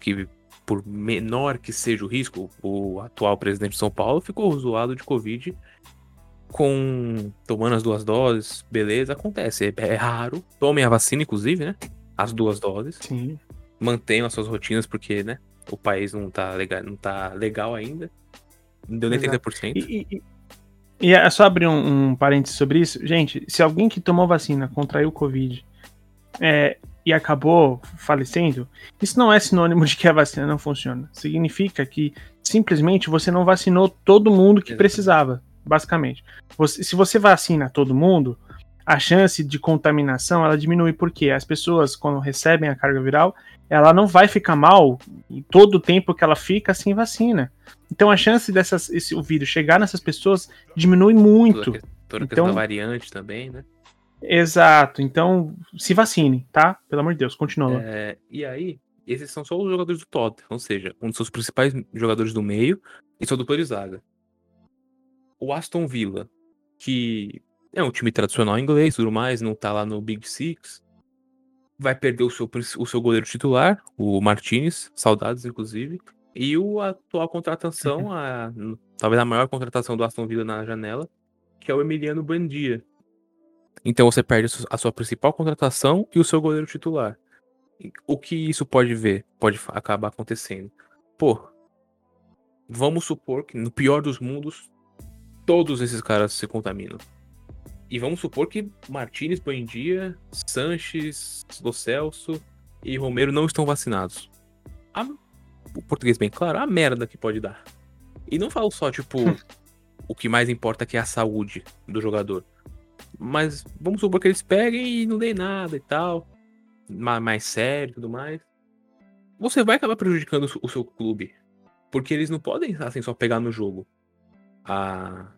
Que 0.00 0.28
por 0.68 0.86
menor 0.86 1.56
que 1.56 1.72
seja 1.72 2.04
o 2.04 2.08
risco, 2.08 2.50
o 2.62 3.00
atual 3.00 3.38
presidente 3.38 3.72
de 3.72 3.78
São 3.78 3.90
Paulo 3.90 4.20
ficou 4.20 4.52
zoado 4.58 4.94
de 4.94 5.02
Covid 5.02 5.56
com 6.52 7.32
tomando 7.46 7.74
as 7.74 7.82
duas 7.82 8.04
doses, 8.04 8.66
beleza, 8.70 9.14
acontece, 9.14 9.74
é, 9.74 9.74
é 9.78 9.94
raro. 9.94 10.44
Tomem 10.60 10.84
a 10.84 10.88
vacina, 10.90 11.22
inclusive, 11.22 11.64
né? 11.64 11.74
As 12.14 12.34
duas 12.34 12.60
doses. 12.60 12.98
Sim. 13.00 13.38
Mantenham 13.80 14.26
as 14.26 14.34
suas 14.34 14.46
rotinas, 14.46 14.86
porque, 14.86 15.22
né? 15.22 15.38
O 15.72 15.76
país 15.76 16.12
não 16.12 16.30
tá 16.30 16.52
legal, 16.52 16.82
não 16.82 16.96
tá 16.96 17.32
legal 17.32 17.74
ainda. 17.74 18.10
Não 18.86 18.98
deu 18.98 19.08
nem 19.08 19.18
Exato. 19.18 19.50
30%. 19.50 19.72
E, 19.74 20.06
e, 20.10 20.22
e 21.00 21.14
é 21.14 21.30
só 21.30 21.44
abrir 21.44 21.66
um, 21.66 22.10
um 22.10 22.14
parênteses 22.14 22.58
sobre 22.58 22.78
isso. 22.78 23.06
Gente, 23.06 23.42
se 23.48 23.62
alguém 23.62 23.88
que 23.88 24.02
tomou 24.02 24.26
vacina 24.26 24.68
contraiu 24.68 25.10
Covid, 25.10 25.64
é, 26.38 26.76
e 27.08 27.12
acabou 27.12 27.80
falecendo, 27.96 28.68
isso 29.00 29.18
não 29.18 29.32
é 29.32 29.40
sinônimo 29.40 29.86
de 29.86 29.96
que 29.96 30.06
a 30.06 30.12
vacina 30.12 30.46
não 30.46 30.58
funciona. 30.58 31.08
Significa 31.10 31.86
que 31.86 32.12
simplesmente 32.42 33.08
você 33.08 33.30
não 33.30 33.46
vacinou 33.46 33.88
todo 33.88 34.30
mundo 34.30 34.60
que 34.60 34.74
precisava, 34.74 35.42
basicamente. 35.64 36.22
Você, 36.58 36.84
se 36.84 36.94
você 36.94 37.18
vacina 37.18 37.70
todo 37.70 37.94
mundo, 37.94 38.38
a 38.84 38.98
chance 38.98 39.42
de 39.42 39.58
contaminação 39.58 40.44
ela 40.44 40.56
diminui 40.56 40.92
porque 40.92 41.30
as 41.30 41.44
pessoas 41.46 41.96
quando 41.96 42.18
recebem 42.18 42.68
a 42.68 42.76
carga 42.76 43.00
viral, 43.00 43.34
ela 43.70 43.92
não 43.94 44.06
vai 44.06 44.28
ficar 44.28 44.56
mal 44.56 44.98
em 45.30 45.42
todo 45.42 45.76
o 45.76 45.80
tempo 45.80 46.14
que 46.14 46.22
ela 46.24 46.36
fica 46.36 46.74
sem 46.74 46.92
vacina. 46.94 47.50
Então 47.90 48.10
a 48.10 48.16
chance 48.18 48.52
dessas 48.52 48.90
esse 48.90 49.14
o 49.14 49.22
vírus 49.22 49.48
chegar 49.48 49.80
nessas 49.80 50.00
pessoas 50.00 50.50
diminui 50.76 51.14
muito. 51.14 51.72
Toda, 51.72 51.80
toda 52.06 52.24
Então- 52.24 52.52
variante 52.52 53.10
também, 53.10 53.48
né? 53.50 53.64
Exato. 54.22 55.02
Então 55.02 55.54
se 55.76 55.94
vacine, 55.94 56.46
tá? 56.52 56.78
Pelo 56.88 57.00
amor 57.00 57.12
de 57.12 57.18
Deus, 57.18 57.34
continua. 57.34 57.80
É, 57.82 58.18
e 58.30 58.44
aí, 58.44 58.80
esses 59.06 59.30
são 59.30 59.44
só 59.44 59.56
os 59.56 59.70
jogadores 59.70 60.00
do 60.00 60.06
Tottenham, 60.06 60.48
ou 60.50 60.58
seja, 60.58 60.94
um 61.00 61.08
dos 61.08 61.16
seus 61.16 61.30
principais 61.30 61.72
jogadores 61.94 62.32
do 62.32 62.42
meio 62.42 62.80
e 63.20 63.26
sua 63.26 63.36
dupla 63.36 63.56
de 63.56 63.64
zaga. 63.64 64.02
O 65.40 65.52
Aston 65.52 65.86
Villa, 65.86 66.28
que 66.78 67.40
é 67.72 67.82
um 67.82 67.90
time 67.90 68.10
tradicional 68.10 68.58
inglês 68.58 68.96
tudo 68.96 69.10
mais, 69.10 69.40
não 69.40 69.54
tá 69.54 69.72
lá 69.72 69.86
no 69.86 70.00
Big 70.00 70.28
Six, 70.28 70.82
vai 71.78 71.94
perder 71.94 72.24
o 72.24 72.30
seu, 72.30 72.50
o 72.78 72.86
seu 72.86 73.00
goleiro 73.00 73.24
titular, 73.24 73.82
o 73.96 74.20
Martinez, 74.20 74.90
saudades 74.94 75.44
inclusive, 75.44 76.00
e 76.34 76.56
o 76.58 76.80
atual 76.80 77.28
contratação, 77.28 78.12
a, 78.12 78.52
talvez 78.96 79.20
a 79.20 79.24
maior 79.24 79.48
contratação 79.48 79.96
do 79.96 80.04
Aston 80.04 80.26
Villa 80.26 80.44
na 80.44 80.64
janela, 80.64 81.08
que 81.60 81.70
é 81.70 81.74
o 81.74 81.80
Emiliano 81.80 82.22
Buendia. 82.22 82.84
Então 83.84 84.10
você 84.10 84.22
perde 84.22 84.46
a 84.46 84.48
su- 84.48 84.66
a 84.70 84.76
sua 84.76 84.92
principal 84.92 85.32
contratação 85.32 86.06
e 86.14 86.18
o 86.18 86.24
seu 86.24 86.40
goleiro 86.40 86.66
titular. 86.66 87.18
O 88.06 88.18
que 88.18 88.34
isso 88.34 88.66
pode 88.66 88.94
ver? 88.94 89.24
Pode 89.38 89.60
acabar 89.68 90.08
acontecendo. 90.08 90.70
Pô, 91.16 91.48
vamos 92.68 93.04
supor 93.04 93.44
que 93.44 93.56
no 93.56 93.70
pior 93.70 94.02
dos 94.02 94.18
mundos, 94.18 94.70
todos 95.46 95.80
esses 95.80 96.00
caras 96.00 96.32
se 96.32 96.46
contaminam. 96.46 96.98
E 97.90 97.98
vamos 97.98 98.20
supor 98.20 98.48
que 98.48 98.70
Martinez, 98.88 99.40
Buendia, 99.40 100.16
Sanches, 100.46 101.46
Lo 101.62 101.72
Celso 101.72 102.42
e 102.84 102.98
Romero 102.98 103.32
não 103.32 103.46
estão 103.46 103.64
vacinados. 103.64 104.30
A- 104.92 105.08
o 105.74 105.82
português 105.82 106.18
bem 106.18 106.28
claro, 106.28 106.58
a 106.58 106.66
merda 106.66 107.06
que 107.06 107.16
pode 107.16 107.40
dar. 107.40 107.62
E 108.30 108.38
não 108.38 108.50
falo 108.50 108.70
só, 108.70 108.90
tipo, 108.90 109.18
o 110.08 110.14
que 110.14 110.28
mais 110.28 110.48
importa 110.48 110.84
que 110.84 110.96
é 110.96 111.00
a 111.00 111.04
saúde 111.06 111.62
do 111.86 112.00
jogador. 112.00 112.44
Mas 113.18 113.64
vamos 113.80 114.00
supor 114.00 114.20
que 114.20 114.28
eles 114.28 114.42
peguem 114.42 115.02
e 115.02 115.06
não 115.06 115.18
dê 115.18 115.34
nada 115.34 115.76
e 115.76 115.80
tal. 115.80 116.26
ma- 116.88 117.20
Mais 117.20 117.44
sério 117.44 117.92
e 117.92 117.94
tudo 117.94 118.08
mais. 118.08 118.40
Você 119.38 119.62
vai 119.64 119.76
acabar 119.76 119.96
prejudicando 119.96 120.48
o 120.62 120.68
seu- 120.68 120.84
clube. 120.84 121.34
Porque 121.90 122.12
eles 122.14 122.30
não 122.30 122.38
podem, 122.40 122.76
assim, 122.80 123.02
só 123.02 123.12
pegar 123.14 123.40
no 123.40 123.50
jogo. 123.52 123.86
A... 124.64 125.32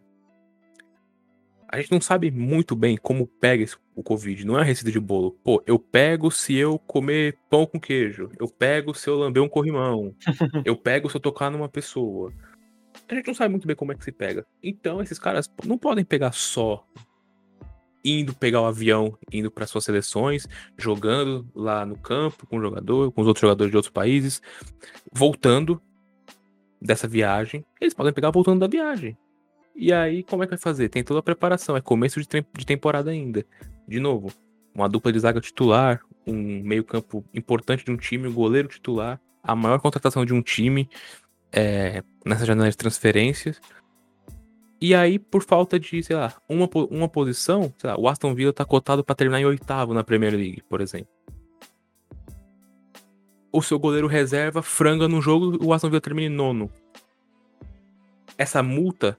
A 1.68 1.80
gente 1.80 1.92
não 1.92 2.00
sabe 2.00 2.30
muito 2.32 2.74
bem 2.74 2.96
como 2.96 3.26
pega 3.28 3.62
esse- 3.62 3.76
o 3.94 4.02
Covid. 4.02 4.44
Não 4.44 4.58
é 4.58 4.60
a 4.62 4.64
receita 4.64 4.90
de 4.90 4.98
bolo. 4.98 5.32
Pô, 5.44 5.62
eu 5.66 5.78
pego 5.78 6.30
se 6.30 6.54
eu 6.56 6.78
comer 6.80 7.38
pão 7.48 7.64
com 7.64 7.78
queijo. 7.78 8.30
Eu 8.40 8.48
pego 8.48 8.92
se 8.92 9.08
eu 9.08 9.16
lamber 9.16 9.42
um 9.42 9.48
corrimão. 9.48 10.14
eu 10.66 10.76
pego 10.76 11.08
se 11.08 11.16
eu 11.16 11.20
tocar 11.20 11.48
numa 11.50 11.68
pessoa. 11.68 12.32
A 13.08 13.14
gente 13.14 13.28
não 13.28 13.34
sabe 13.34 13.50
muito 13.52 13.66
bem 13.68 13.76
como 13.76 13.92
é 13.92 13.94
que 13.94 14.02
se 14.04 14.10
pega. 14.12 14.44
Então, 14.62 15.00
esses 15.00 15.18
caras 15.18 15.48
não 15.64 15.78
podem 15.78 16.04
pegar 16.04 16.32
só 16.32 16.84
indo 18.04 18.34
pegar 18.34 18.60
o 18.60 18.66
avião, 18.66 19.16
indo 19.32 19.50
para 19.50 19.66
suas 19.66 19.84
seleções, 19.84 20.48
jogando 20.78 21.46
lá 21.54 21.84
no 21.84 21.96
campo 21.96 22.46
com 22.46 22.58
o 22.58 22.60
jogador, 22.60 23.12
com 23.12 23.20
os 23.20 23.26
outros 23.26 23.42
jogadores 23.42 23.70
de 23.70 23.76
outros 23.76 23.92
países, 23.92 24.40
voltando 25.12 25.80
dessa 26.80 27.06
viagem. 27.06 27.64
Eles 27.80 27.94
podem 27.94 28.12
pegar 28.12 28.30
voltando 28.30 28.60
da 28.60 28.66
viagem. 28.66 29.16
E 29.76 29.92
aí, 29.92 30.22
como 30.22 30.42
é 30.42 30.46
que 30.46 30.50
vai 30.50 30.58
fazer? 30.58 30.88
Tem 30.88 31.04
toda 31.04 31.20
a 31.20 31.22
preparação, 31.22 31.76
é 31.76 31.80
começo 31.80 32.20
de, 32.20 32.26
de 32.26 32.66
temporada 32.66 33.10
ainda. 33.10 33.46
De 33.86 34.00
novo, 34.00 34.32
uma 34.74 34.88
dupla 34.88 35.12
de 35.12 35.18
zaga 35.18 35.40
titular, 35.40 36.00
um 36.26 36.62
meio-campo 36.62 37.24
importante 37.34 37.84
de 37.84 37.90
um 37.90 37.96
time, 37.96 38.28
um 38.28 38.32
goleiro 38.32 38.68
titular, 38.68 39.20
a 39.42 39.54
maior 39.54 39.80
contratação 39.80 40.24
de 40.24 40.34
um 40.34 40.42
time 40.42 40.88
é, 41.52 42.02
nessa 42.24 42.44
janela 42.44 42.70
de 42.70 42.76
transferências. 42.76 43.60
E 44.80 44.94
aí, 44.94 45.18
por 45.18 45.42
falta 45.42 45.78
de, 45.78 46.02
sei 46.02 46.16
lá, 46.16 46.32
uma, 46.48 46.68
uma 46.90 47.08
posição, 47.08 47.72
sei 47.76 47.90
lá, 47.90 48.00
o 48.00 48.08
Aston 48.08 48.34
Villa 48.34 48.52
tá 48.52 48.64
cotado 48.64 49.04
pra 49.04 49.14
terminar 49.14 49.38
em 49.38 49.44
oitavo 49.44 49.92
na 49.92 50.02
Premier 50.02 50.32
League, 50.32 50.62
por 50.68 50.80
exemplo. 50.80 51.12
O 53.52 53.60
seu 53.60 53.78
goleiro 53.78 54.06
reserva 54.06 54.62
franga 54.62 55.06
no 55.06 55.20
jogo, 55.20 55.62
o 55.62 55.74
Aston 55.74 55.90
Villa 55.90 56.00
termina 56.00 56.32
em 56.32 56.34
nono. 56.34 56.70
Essa 58.38 58.62
multa, 58.62 59.18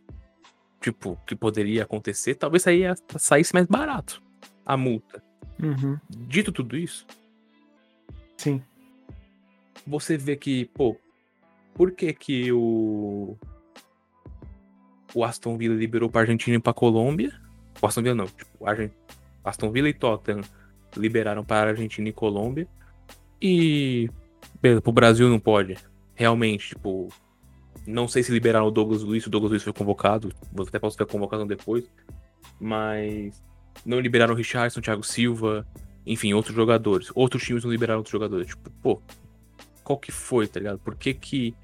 tipo, 0.81 1.15
que 1.27 1.35
poderia 1.35 1.83
acontecer, 1.83 2.33
talvez 2.33 2.63
saía, 2.63 2.95
saísse 3.17 3.53
mais 3.53 3.67
barato. 3.67 4.19
A 4.65 4.75
multa. 4.75 5.23
Uhum. 5.61 5.99
Dito 6.09 6.51
tudo 6.51 6.75
isso, 6.75 7.05
Sim. 8.35 8.63
você 9.85 10.17
vê 10.17 10.35
que, 10.35 10.65
pô, 10.73 10.97
por 11.75 11.91
que 11.91 12.11
que 12.13 12.51
o 12.51 13.37
o 15.13 15.23
Aston 15.23 15.57
Villa 15.57 15.75
liberou 15.75 16.09
pra 16.09 16.21
Argentina 16.21 16.57
e 16.57 16.59
pra 16.59 16.73
Colômbia? 16.73 17.33
O 17.81 17.87
Aston 17.87 18.01
Villa 18.01 18.15
não, 18.15 18.27
tipo, 18.27 18.65
Aston 19.43 19.71
Villa 19.71 19.89
e 19.89 19.93
Tottenham 19.93 20.41
liberaram 20.95 21.43
para 21.43 21.71
Argentina 21.71 22.09
e 22.09 22.13
Colômbia 22.13 22.67
e 23.41 24.09
beleza, 24.61 24.81
pro 24.81 24.91
Brasil 24.91 25.29
não 25.29 25.39
pode. 25.39 25.77
Realmente, 26.13 26.69
tipo, 26.69 27.09
não 27.87 28.07
sei 28.07 28.21
se 28.21 28.31
liberaram 28.31 28.67
o 28.67 28.71
Douglas 28.71 29.01
Luiz, 29.01 29.25
o 29.25 29.29
Douglas 29.29 29.51
Luiz 29.51 29.63
foi 29.63 29.73
convocado, 29.73 30.31
vou 30.51 30.67
até 30.67 30.77
posso 30.77 30.97
ver 30.97 31.05
a 31.05 31.07
convocação 31.07 31.47
depois, 31.47 31.85
mas 32.59 33.41
não 33.85 33.99
liberaram 33.99 34.33
o 34.33 34.37
Richardson, 34.37 34.81
Thiago 34.81 35.03
Silva, 35.03 35.65
enfim, 36.05 36.33
outros 36.33 36.55
jogadores. 36.55 37.09
Outros 37.15 37.43
times 37.43 37.63
não 37.63 37.71
liberaram 37.71 37.99
outros 37.99 38.11
jogadores. 38.11 38.47
Tipo, 38.47 38.69
pô, 38.81 39.01
qual 39.83 39.97
que 39.97 40.11
foi, 40.11 40.47
tá 40.47 40.59
ligado? 40.59 40.79
Por 40.79 40.95
que 40.95 41.13
que. 41.13 41.55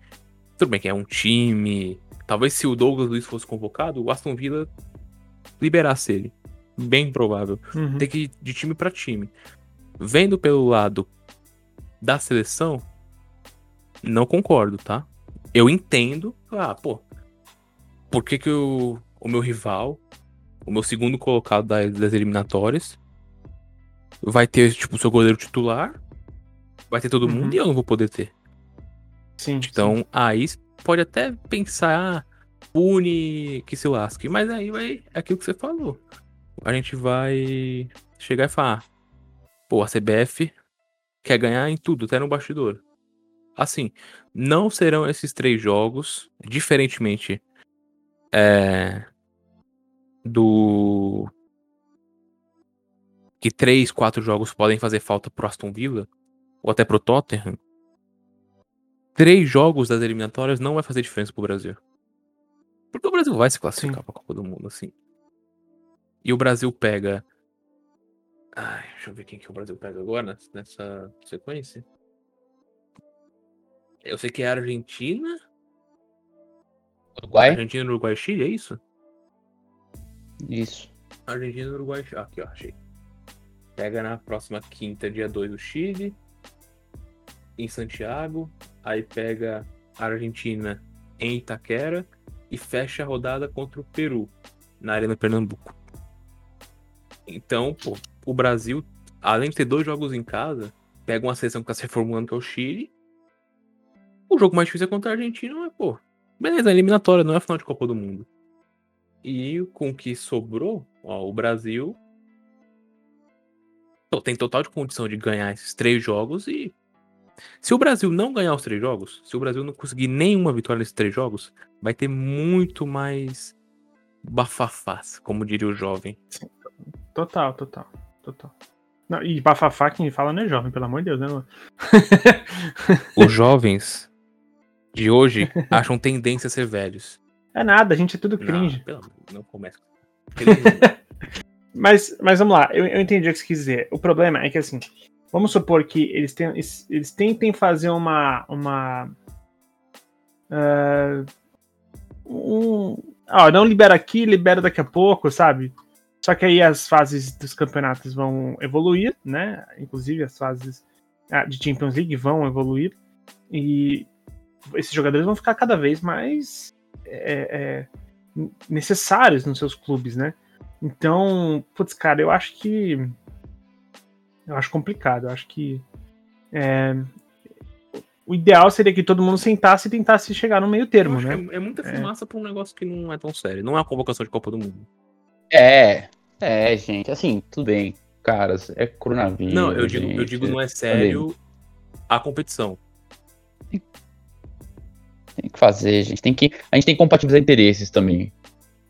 Tudo 0.58 0.70
bem 0.70 0.80
que 0.80 0.88
é 0.88 0.94
um 0.94 1.04
time. 1.04 2.00
Talvez 2.28 2.54
se 2.54 2.68
o 2.68 2.76
Douglas 2.76 3.08
Luiz 3.10 3.26
fosse 3.26 3.48
convocado, 3.48 4.04
o 4.04 4.12
Aston 4.12 4.36
Villa 4.36 4.68
liberasse 5.62 6.12
ele. 6.12 6.34
Bem 6.78 7.12
provável. 7.12 7.58
Uhum. 7.74 7.98
Tem 7.98 8.08
que 8.08 8.18
ir 8.24 8.32
de 8.42 8.54
time 8.54 8.74
pra 8.76 8.92
time. 8.92 9.30
Vendo 10.00 10.38
pelo 10.38 10.68
lado 10.68 11.08
da 12.02 12.20
seleção, 12.20 12.82
não 14.04 14.26
concordo, 14.26 14.78
tá? 14.78 15.06
Eu 15.54 15.70
entendo. 15.70 16.36
Ah, 16.52 16.76
pô. 16.76 17.00
Por 18.12 18.24
que, 18.24 18.38
que 18.38 18.50
o, 18.50 19.00
o 19.20 19.28
meu 19.28 19.40
rival, 19.40 19.98
o 20.66 20.72
meu 20.72 20.84
segundo 20.84 21.18
colocado 21.18 21.66
das, 21.66 21.92
das 21.94 22.14
eliminatórias, 22.14 23.00
vai 24.22 24.46
ter, 24.46 24.74
tipo, 24.74 24.96
o 24.96 25.00
seu 25.00 25.10
goleiro 25.10 25.38
titular, 25.38 26.00
vai 26.92 27.02
ter 27.02 27.10
todo 27.10 27.26
Uhum. 27.26 27.34
mundo 27.36 27.54
e 27.54 27.58
eu 27.58 27.66
não 27.66 27.74
vou 27.74 27.84
poder 27.84 28.10
ter. 28.10 28.32
Sim. 29.38 29.60
Então, 29.68 30.06
aí 30.12 30.46
pode 30.84 31.02
até 31.02 31.32
pensar, 31.50 32.18
ah, 32.18 32.26
pune 32.74 33.64
que 33.66 33.76
se 33.76 33.88
lasque. 33.88 34.30
Mas 34.30 34.50
aí 34.50 34.72
vai 34.72 35.04
é 35.14 35.20
aquilo 35.20 35.40
que 35.40 35.46
você 35.46 35.54
falou. 35.54 36.00
A 36.64 36.74
gente 36.74 36.96
vai 36.96 37.88
chegar 38.18 38.46
e 38.46 38.50
falar, 38.50 38.84
pô, 39.70 39.84
a 39.84 39.88
CBF 39.88 40.52
quer 41.24 41.38
ganhar 41.38 41.70
em 41.70 41.78
tudo, 41.78 42.06
até 42.06 42.20
no 42.20 42.28
bastidor. 42.28 42.82
Assim, 43.56 43.92
não 44.34 44.70
serão 44.70 45.10
esses 45.10 45.34
três 45.34 45.62
jogos, 45.62 46.30
diferentemente 46.48 47.42
é, 48.32 49.04
do 50.24 51.28
que 53.40 53.52
três, 53.52 53.92
quatro 53.92 54.22
jogos 54.22 54.54
podem 54.54 54.80
fazer 54.80 55.00
falta 55.00 55.30
pro 55.30 55.48
Aston 55.48 55.72
Villa 55.72 56.08
ou 56.62 56.72
até 56.72 56.84
pro 56.84 57.00
Tottenham. 57.00 57.58
Três 59.18 59.50
jogos 59.50 59.90
das 59.90 60.02
eliminatórias 60.02 60.60
não 60.60 60.76
vai 60.76 60.84
fazer 60.84 61.02
diferença 61.02 61.34
pro 61.34 61.42
Brasil. 61.42 61.76
Porque 62.92 63.08
o 63.08 63.12
Brasil 63.12 63.34
vai 63.36 63.50
se 63.50 63.60
classificar 63.60 63.98
Sim. 63.98 64.04
pra 64.04 64.14
Copa 64.14 64.34
do 64.34 64.44
Mundo, 64.44 64.68
assim. 64.68 64.94
E 66.24 66.32
o 66.32 66.38
Brasil 66.38 66.72
pega. 66.72 67.26
Ai, 68.56 68.88
deixa 68.94 69.10
eu 69.10 69.14
ver 69.16 69.24
quem 69.24 69.40
que 69.40 69.50
o 69.50 69.54
Brasil 69.54 69.76
pega 69.76 70.00
agora 70.00 70.38
nessa- 70.54 71.14
sequência. 71.26 71.84
Eu 74.04 74.18
sei 74.20 74.30
que 74.30 74.44
é 74.44 74.48
a 74.48 74.52
Argentina. 74.54 75.40
Uruguai? 77.18 77.50
Argentina, 77.50 77.84
Uruguai 77.90 78.14
e 78.14 78.16
Chile, 78.16 78.44
é 78.44 78.48
isso? 78.48 78.80
Isso. 80.48 80.94
Argentina, 81.26 81.72
Uruguai. 81.74 82.06
Ah, 82.16 82.22
aqui, 82.22 82.42
ó, 82.42 82.46
achei. 82.46 82.74
Pega 83.76 84.02
na 84.04 84.18
próxima 84.18 84.62
quinta, 84.62 85.10
dia 85.10 85.28
2, 85.28 85.52
o 85.52 85.58
Chile. 85.58 86.16
Em 87.58 87.68
Santiago. 87.68 88.50
Aí 88.88 89.04
pega 89.04 89.68
a 90.00 90.06
Argentina 90.06 90.82
em 91.20 91.36
Itaquera. 91.36 92.08
E 92.50 92.58
fecha 92.58 93.04
a 93.04 93.06
rodada 93.06 93.50
contra 93.50 93.82
o 93.82 93.84
Peru, 93.84 94.30
na 94.80 94.94
Arena 94.94 95.18
Pernambuco. 95.18 95.76
Então, 97.28 97.74
pô, 97.74 97.98
o 98.26 98.34
Brasil, 98.34 98.86
além 99.22 99.50
de 99.50 99.58
ter 99.58 99.66
dois 99.66 99.86
jogos 99.86 100.14
em 100.14 100.24
casa, 100.24 100.74
pega 101.06 101.28
uma 101.28 101.36
seleção 101.36 101.62
que 101.62 101.68
tá 101.68 101.74
se 101.74 101.82
reformulando, 101.82 102.26
que 102.26 102.34
é 102.34 102.38
o 102.38 102.42
Chile. 102.42 102.90
O 104.30 104.40
jogo 104.40 104.56
mais 104.56 104.68
difícil 104.68 104.88
é 104.88 104.90
contra 104.90 105.12
a 105.12 105.16
Argentina, 105.16 105.54
mas, 105.56 105.74
pô, 105.74 106.00
beleza, 106.40 106.70
é 106.70 106.74
eliminatória, 106.74 107.22
não 107.22 107.36
é 107.36 107.40
final 107.42 107.58
de 107.58 107.66
Copa 107.66 107.86
do 107.86 107.94
Mundo. 107.94 108.26
E 109.22 109.68
com 109.74 109.90
o 109.90 109.94
que 109.94 110.16
sobrou, 110.16 110.88
ó, 111.04 111.28
o 111.28 111.34
Brasil 111.34 111.98
tem 114.24 114.38
total 114.38 114.64
de 114.64 114.70
condição 114.70 115.06
de 115.06 115.18
ganhar 115.18 115.52
esses 115.52 115.74
três 115.74 116.02
jogos 116.02 116.48
e. 116.48 116.74
Se 117.62 117.74
o 117.74 117.78
Brasil 117.78 118.12
não 118.12 118.34
ganhar 118.34 118.54
os 118.54 118.62
três 118.62 118.82
jogos, 118.82 119.22
se 119.24 119.36
o 119.36 119.40
Brasil 119.40 119.64
não 119.64 119.74
conseguir 119.74 120.08
nenhuma 120.08 120.52
vitória 120.54 120.80
nesses 120.80 120.94
três 120.94 121.14
jogos, 121.14 121.54
vai 121.82 121.94
ter 121.94 122.08
muito 122.08 122.86
mais 122.86 123.56
bafafás, 124.24 125.20
como 125.20 125.46
diria 125.46 125.68
o 125.68 125.74
jovem. 125.74 126.18
Total, 127.14 127.54
total, 127.54 127.92
total. 128.24 128.56
Não, 129.10 129.24
e 129.24 129.40
bafafá 129.40 129.90
quem 129.90 130.12
fala 130.12 130.34
não 130.34 130.44
é 130.44 130.48
jovem, 130.48 130.72
pelo 130.72 130.86
amor 130.86 131.02
de 131.02 131.06
Deus, 131.06 131.20
né, 131.20 131.28
mano? 131.28 131.48
Os 133.16 133.32
jovens 133.32 134.12
de 134.94 135.10
hoje 135.10 135.50
acham 135.72 135.98
tendência 135.98 136.48
a 136.48 136.50
ser 136.50 136.66
velhos. 136.66 137.22
É 137.54 137.64
nada, 137.64 137.94
a 137.94 137.98
gente 137.98 138.18
é 138.18 138.20
tudo 138.20 138.38
cringe. 138.38 138.78
Não, 138.78 138.84
pelo 138.84 138.98
amor, 138.98 139.12
não 139.34 139.44
começa. 139.44 139.80
Mas, 141.78 142.18
mas 142.20 142.40
vamos 142.40 142.58
lá, 142.58 142.70
eu, 142.74 142.88
eu 142.88 143.00
entendi 143.00 143.30
o 143.30 143.32
que 143.32 143.38
você 143.38 143.46
quis 143.46 143.60
dizer. 143.60 143.88
O 143.92 144.00
problema 144.00 144.44
é 144.44 144.50
que 144.50 144.58
assim, 144.58 144.80
vamos 145.32 145.52
supor 145.52 145.84
que 145.84 146.04
eles, 146.12 146.34
ten, 146.34 146.54
eles 146.90 147.12
tentem 147.12 147.54
fazer 147.54 147.90
uma. 147.90 148.46
uma 148.48 149.10
uh, 150.52 151.26
um, 152.26 152.98
ó, 153.30 153.52
não 153.52 153.66
libera 153.66 153.94
aqui, 153.96 154.26
libera 154.26 154.62
daqui 154.62 154.82
a 154.82 154.86
pouco, 154.86 155.32
sabe? 155.32 155.74
Só 156.22 156.36
que 156.36 156.46
aí 156.46 156.62
as 156.62 156.88
fases 156.88 157.36
dos 157.38 157.54
campeonatos 157.54 158.14
vão 158.14 158.58
evoluir, 158.60 159.16
né? 159.24 159.66
Inclusive 159.78 160.24
as 160.24 160.38
fases 160.38 160.86
ah, 161.32 161.46
de 161.46 161.58
Champions 161.64 161.96
League 161.96 162.16
vão 162.16 162.46
evoluir. 162.46 162.98
E 163.52 164.06
esses 164.76 164.92
jogadores 164.92 165.26
vão 165.26 165.36
ficar 165.36 165.56
cada 165.56 165.78
vez 165.78 166.02
mais 166.02 166.76
é, 167.06 167.88
é, 168.36 168.48
necessários 168.70 169.46
nos 169.46 169.58
seus 169.58 169.74
clubes, 169.74 170.16
né? 170.16 170.34
Então, 170.82 171.64
putz, 171.76 171.94
cara, 171.94 172.22
eu 172.22 172.30
acho 172.30 172.54
que. 172.56 173.10
Eu 174.48 174.56
acho 174.56 174.70
complicado. 174.70 175.26
Eu 175.26 175.32
acho 175.32 175.48
que. 175.48 175.82
É, 176.52 176.96
o 178.26 178.36
ideal 178.36 178.70
seria 178.70 178.94
que 178.94 179.04
todo 179.04 179.24
mundo 179.24 179.38
sentasse 179.38 179.88
e 179.88 179.92
tentasse 179.92 180.34
chegar 180.34 180.60
no 180.60 180.68
meio 180.68 180.86
termo, 180.86 181.22
né? 181.22 181.34
É, 181.52 181.56
é, 181.56 181.60
muita 181.60 181.84
fumaça 181.84 182.26
é. 182.26 182.28
pra 182.28 182.38
um 182.38 182.44
negócio 182.44 182.76
que 182.76 182.86
não 182.86 183.12
é 183.12 183.18
tão 183.18 183.34
sério. 183.34 183.64
Não 183.64 183.78
é 183.78 183.82
a 183.82 183.86
convocação 183.86 184.24
de 184.24 184.30
Copa 184.30 184.52
do 184.52 184.58
Mundo. 184.58 184.88
É, 185.52 186.10
é, 186.40 186.76
gente. 186.78 187.10
Assim, 187.10 187.42
tudo 187.50 187.66
bem. 187.66 187.94
Caras, 188.24 188.70
é 188.76 188.86
coronavírus. 188.86 189.54
Não, 189.54 189.72
eu 189.72 189.88
digo, 189.88 190.06
gente, 190.06 190.18
eu 190.18 190.26
digo 190.26 190.48
não 190.48 190.60
é 190.60 190.68
sério 190.68 191.34
a 192.10 192.20
competição. 192.20 192.78
Tem 193.70 195.50
que 195.50 195.58
fazer, 195.58 196.04
gente. 196.04 196.22
Tem 196.22 196.34
que, 196.34 196.52
a 196.72 196.76
gente 196.76 196.86
tem 196.86 196.96
que 196.96 197.00
compatibilizar 197.00 197.42
interesses 197.42 197.90
também. 197.90 198.34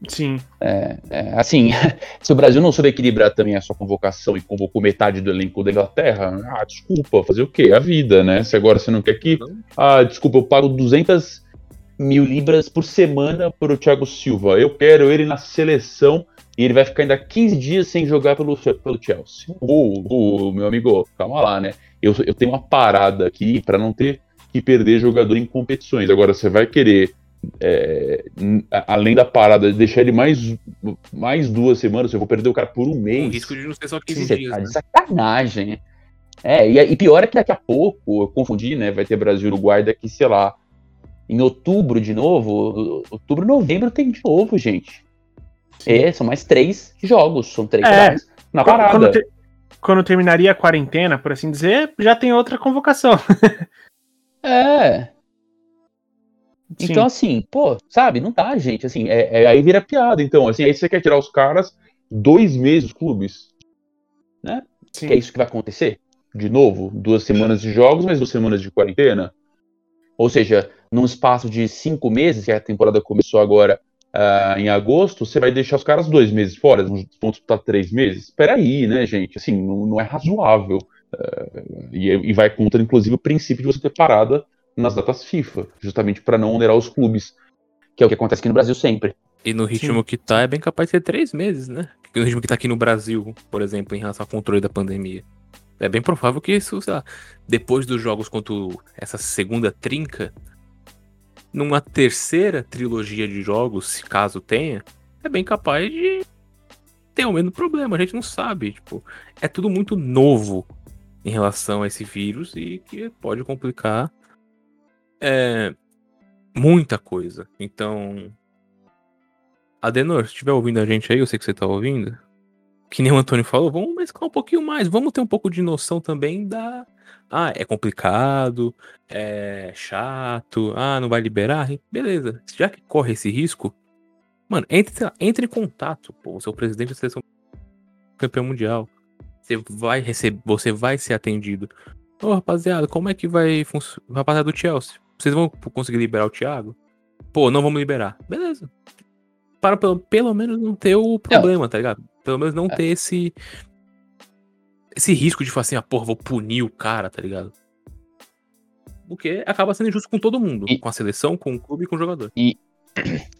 Sim. 0.08 0.38
É, 0.62 0.98
é, 1.10 1.34
assim, 1.34 1.72
se 2.22 2.32
o 2.32 2.36
Brasil 2.36 2.62
não 2.62 2.72
souber 2.72 2.92
equilibrar 2.92 3.34
também 3.34 3.56
a 3.56 3.62
sua 3.62 3.76
convocação 3.76 4.38
e 4.38 4.42
convocou 4.42 4.82
metade 4.82 5.22
do 5.22 5.32
elenco 5.32 5.64
da 5.64 5.72
Inglaterra, 5.72 6.40
ah, 6.46 6.64
desculpa, 6.64 7.24
fazer 7.24 7.42
o 7.42 7.48
quê? 7.48 7.72
A 7.74 7.80
vida, 7.80 8.24
né? 8.24 8.44
Se 8.44 8.56
agora 8.56 8.80
você 8.80 8.92
não 8.92 9.02
quer 9.02 9.16
que. 9.16 9.40
Ah, 9.76 10.04
desculpa, 10.04 10.38
eu 10.38 10.44
pago 10.44 10.68
200 10.68 11.44
mil 11.98 12.24
libras 12.24 12.70
por 12.70 12.84
semana 12.84 13.52
para 13.52 13.74
o 13.74 13.78
Thiago 13.78 14.06
Silva. 14.06 14.60
Eu 14.60 14.70
quero 14.70 15.12
ele 15.12 15.26
na 15.26 15.38
seleção 15.38 16.26
e 16.58 16.64
ele 16.64 16.74
vai 16.74 16.86
ficar 16.86 17.04
ainda 17.04 17.18
15 17.18 17.56
dias 17.56 17.88
sem 17.88 18.06
jogar 18.06 18.36
pelo, 18.36 18.56
pelo 18.56 19.00
Chelsea. 19.02 19.56
Ô, 19.60 20.04
oh, 20.10 20.48
oh, 20.48 20.52
meu 20.52 20.68
amigo, 20.68 21.08
calma 21.18 21.42
lá, 21.42 21.60
né? 21.60 21.74
Eu, 22.02 22.16
eu 22.26 22.34
tenho 22.34 22.52
uma 22.52 22.62
parada 22.62 23.26
aqui 23.26 23.62
para 23.62 23.78
não 23.78 23.92
ter 23.92 24.22
que 24.54 24.62
perder 24.62 25.00
jogador 25.00 25.36
em 25.38 25.46
competições. 25.46 26.10
Agora, 26.10 26.34
você 26.34 26.50
vai 26.50 26.68
querer 26.68 27.14
é, 27.60 28.24
além 28.88 29.16
da 29.16 29.26
parada, 29.26 29.72
deixar 29.72 30.02
ele 30.02 30.12
mais, 30.12 30.56
mais 31.12 31.50
duas 31.50 31.80
semanas, 31.80 32.14
eu 32.14 32.20
vou 32.20 32.28
perder 32.28 32.50
o 32.50 32.54
cara 32.54 32.68
por 32.68 32.88
um 32.88 33.00
mês. 33.00 33.28
O 33.28 33.32
risco 33.32 33.56
de 33.56 33.68
não 33.68 33.74
ser 33.74 33.88
só 33.88 34.00
15 34.00 34.36
dias. 34.36 34.52
Tá 34.52 34.58
de 34.58 34.64
né? 34.64 34.72
sacanagem. 34.72 35.82
É, 36.44 36.70
e, 36.70 36.80
e, 36.92 36.96
pior 36.96 37.24
é 37.24 37.28
que 37.28 37.36
daqui 37.36 37.52
a 37.52 37.56
pouco, 37.56 38.24
eu 38.24 38.28
confundi, 38.28 38.76
né? 38.76 38.92
Vai 38.92 39.06
ter 39.06 39.16
Brasil 39.16 39.50
e 39.50 39.52
Uruguai 39.52 39.84
daqui, 39.84 40.08
sei 40.08 40.28
lá, 40.28 40.54
em 41.28 41.42
outubro 41.42 42.00
de 42.00 42.14
novo. 42.14 43.04
Outubro, 43.10 43.46
novembro 43.46 43.90
tem 43.90 44.12
de 44.12 44.22
novo, 44.24 44.58
gente. 44.58 45.06
É, 45.86 46.12
são 46.12 46.26
mais 46.26 46.44
três 46.44 46.94
jogos, 47.02 47.52
são 47.52 47.66
três 47.66 47.88
é, 47.88 48.16
na 48.54 48.64
parada. 48.64 48.92
Quando, 48.92 49.12
te, 49.12 49.28
quando 49.82 50.04
terminaria 50.04 50.52
a 50.52 50.56
quarentena, 50.56 51.18
por 51.18 51.32
assim 51.32 51.50
dizer, 51.50 51.94
já 52.00 52.16
tem 52.16 52.34
outra 52.34 52.58
convocação. 52.58 53.14
é, 54.44 55.10
Sim. 56.78 56.92
Então, 56.92 57.06
assim, 57.06 57.44
pô, 57.50 57.78
sabe, 57.90 58.20
não 58.20 58.32
dá, 58.32 58.58
gente. 58.58 58.86
Assim, 58.86 59.08
é, 59.08 59.44
é, 59.44 59.48
aí 59.48 59.62
vira 59.62 59.82
piada. 59.82 60.22
Então, 60.22 60.48
assim, 60.48 60.64
aí 60.64 60.74
você 60.74 60.90
quer 60.90 61.02
tirar 61.02 61.18
os 61.18 61.30
caras 61.30 61.76
dois 62.10 62.56
meses 62.56 62.92
clubes. 62.92 63.50
Né? 64.44 64.62
Sim. 64.92 65.08
Que 65.08 65.14
é 65.14 65.18
isso 65.18 65.32
que 65.32 65.38
vai 65.38 65.48
acontecer? 65.48 66.00
De 66.36 66.50
novo, 66.50 66.92
duas 66.94 67.24
semanas 67.24 67.62
de 67.62 67.72
jogos, 67.72 68.06
mas 68.06 68.20
duas 68.20 68.30
semanas 68.30 68.62
de 68.62 68.70
quarentena. 68.70 69.34
Ou 70.18 70.30
seja, 70.30 70.70
num 70.92 71.06
espaço 71.06 71.50
de 71.50 71.68
cinco 71.68 72.10
meses, 72.10 72.46
que 72.46 72.52
a 72.52 72.60
temporada 72.60 73.02
começou 73.02 73.40
agora 73.40 73.80
uh, 74.14 74.60
em 74.60 74.70
agosto, 74.70 75.26
você 75.26 75.40
vai 75.40 75.52
deixar 75.52 75.78
os 75.78 75.84
caras 75.84 76.08
dois 76.08 76.32
meses 76.32 76.58
fora, 76.58 76.84
vão 76.84 77.32
disputar 77.32 77.60
três 77.60 77.92
meses? 77.92 78.26
Espera 78.26 78.56
aí, 78.56 78.88
né, 78.88 79.06
gente? 79.06 79.38
Assim, 79.38 79.56
não, 79.56 79.86
não 79.86 80.02
é 80.02 80.04
razoável. 80.04 80.80
Uh, 81.14 81.90
e, 81.94 82.10
e, 82.10 82.34
vai 82.34 82.50
contra, 82.50 82.82
inclusive, 82.82 83.16
o 83.16 83.20
princípio 83.20 83.66
de 83.66 83.74
você 83.74 83.80
ter 83.80 83.94
parada 83.94 84.44
nas 84.78 84.94
datas 84.94 85.24
FIFA, 85.24 85.68
justamente 85.80 86.22
para 86.22 86.38
não 86.38 86.54
onerar 86.54 86.76
os 86.76 86.88
clubes, 86.88 87.36
que 87.96 88.04
é 88.04 88.06
o 88.06 88.10
que 88.10 88.16
acontece 88.16 88.40
aqui 88.40 88.48
no 88.48 88.54
Brasil 88.54 88.76
sempre. 88.76 89.16
E 89.44 89.54
no 89.54 89.66
ritmo 89.66 90.00
Sim. 90.00 90.04
que 90.04 90.18
tá, 90.18 90.42
é 90.42 90.48
bem 90.48 90.60
capaz 90.60 90.88
de 90.88 90.92
ser 90.92 91.02
três 91.02 91.34
meses, 91.34 91.68
né? 91.68 91.90
No 92.16 92.24
ritmo 92.24 92.42
que 92.42 92.48
tá 92.48 92.56
aqui 92.56 92.68
no 92.68 92.76
Brasil, 92.76 93.34
por 93.50 93.62
exemplo, 93.62 93.96
em 93.96 94.00
relação 94.00 94.24
ao 94.24 94.28
controle 94.28 94.62
da 94.62 94.70
pandemia. 94.70 95.24
É 95.80 95.90
bem 95.90 96.02
provável 96.02 96.42
que 96.42 96.52
isso, 96.52 96.82
sei 96.82 96.94
lá, 96.94 97.04
depois 97.48 97.86
dos 97.86 98.02
jogos 98.02 98.30
contra 98.30 98.54
essa 98.96 99.18
segunda 99.18 99.72
trinca, 99.72 100.34
numa 101.54 101.80
terceira 101.80 102.64
trilogia 102.64 103.28
de 103.28 103.42
jogos, 103.42 103.88
se 103.88 104.04
caso 104.04 104.42
tenha, 104.42 104.84
é 105.24 105.30
bem 105.30 105.44
capaz 105.44 105.92
de 105.92 106.26
ter 107.14 107.26
o 107.26 107.34
mesmo 107.34 107.52
problema. 107.52 107.96
A 107.96 108.00
gente 108.00 108.14
não 108.14 108.22
sabe, 108.22 108.74
tipo, 108.74 109.04
é 109.42 109.48
tudo 109.48 109.70
muito 109.70 109.96
novo 109.96 110.66
em 111.24 111.30
relação 111.30 111.84
a 111.84 111.88
esse 111.88 112.04
vírus 112.04 112.56
e 112.56 112.80
que 112.80 113.10
pode 113.22 113.44
complicar 113.44 114.12
é 115.22 115.74
muita 116.56 116.98
coisa. 116.98 117.48
Então, 117.60 118.32
Adenor, 119.82 120.26
se 120.26 120.34
estiver 120.34 120.52
ouvindo 120.52 120.80
a 120.80 120.86
gente 120.86 121.12
aí, 121.12 121.20
eu 121.20 121.28
sei 121.28 121.38
que 121.38 121.46
você 121.46 121.54
tá 121.54 121.66
ouvindo. 121.66 122.18
Que 122.90 123.04
nem 123.04 123.12
o 123.12 123.18
Antônio 123.18 123.44
falou, 123.44 123.72
vamos 123.72 123.96
mesclar 123.96 124.28
um 124.28 124.32
pouquinho 124.32 124.62
mais, 124.62 124.88
vamos 124.88 125.12
ter 125.12 125.22
um 125.22 125.28
pouco 125.28 125.50
de 125.50 125.62
noção 125.62 126.00
também 126.00 126.48
da. 126.48 126.86
Ah, 127.30 127.52
é 127.56 127.66
complicado, 127.66 128.74
é 129.10 129.72
chato, 129.76 130.74
ah, 130.76 131.00
não 131.00 131.10
vai 131.10 131.20
liberar. 131.20 131.70
Beleza, 131.92 132.42
já 132.56 132.70
que 132.70 132.82
corre 132.82 133.14
esse 133.14 133.30
risco, 133.30 133.74
mano, 134.48 134.66
entre, 134.70 135.12
entre 135.20 135.46
em 135.46 135.50
contato, 135.50 136.14
pô, 136.14 136.40
seu 136.40 136.54
presidente 136.54 136.90
da 136.90 136.96
seleção 136.96 137.22
campeão 138.18 138.46
mundial. 138.46 138.90
Você 139.42 139.58
vai 139.70 140.00
receber, 140.00 140.42
você 140.46 140.72
vai 140.72 140.98
ser 140.98 141.14
atendido. 141.14 141.70
Ô, 142.22 142.28
oh, 142.28 142.34
rapaziada, 142.36 142.88
como 142.88 143.10
é 143.10 143.14
que 143.14 143.28
vai 143.28 143.64
funcionar? 143.64 144.20
Rapaziada 144.20 144.52
do 144.52 144.58
Chelsea, 144.58 144.96
vocês 145.18 145.34
vão 145.34 145.50
conseguir 145.50 145.98
liberar 145.98 146.26
o 146.26 146.30
Thiago? 146.30 146.76
Pô, 147.34 147.50
não 147.52 147.62
vamos 147.62 147.80
liberar. 147.80 148.18
Beleza. 148.28 148.70
Para 149.60 149.78
pelo, 149.78 150.00
pelo 150.00 150.34
menos 150.34 150.60
não 150.60 150.76
ter 150.76 150.96
o 150.96 151.20
problema, 151.20 151.64
não. 151.64 151.70
tá 151.70 151.78
ligado? 151.78 152.04
Pelo 152.24 152.38
menos 152.38 152.54
não 152.54 152.66
é. 152.66 152.76
ter 152.76 152.86
esse. 152.86 153.34
Esse 154.96 155.14
risco 155.14 155.44
de 155.44 155.52
falar 155.52 155.62
assim, 155.62 155.76
ah, 155.76 155.82
porra, 155.82 156.06
vou 156.06 156.16
punir 156.16 156.64
o 156.64 156.70
cara, 156.70 157.10
tá 157.10 157.22
ligado? 157.22 157.52
Porque 159.08 159.44
acaba 159.46 159.74
sendo 159.74 159.90
injusto 159.90 160.10
com 160.10 160.20
todo 160.20 160.40
mundo. 160.40 160.66
E... 160.68 160.80
Com 160.80 160.90
a 160.90 160.92
seleção, 160.92 161.38
com 161.38 161.56
o 161.56 161.60
clube 161.60 161.86
e 161.86 161.88
com 161.88 161.96
o 161.96 162.00
jogador. 162.00 162.32
E. 162.36 162.58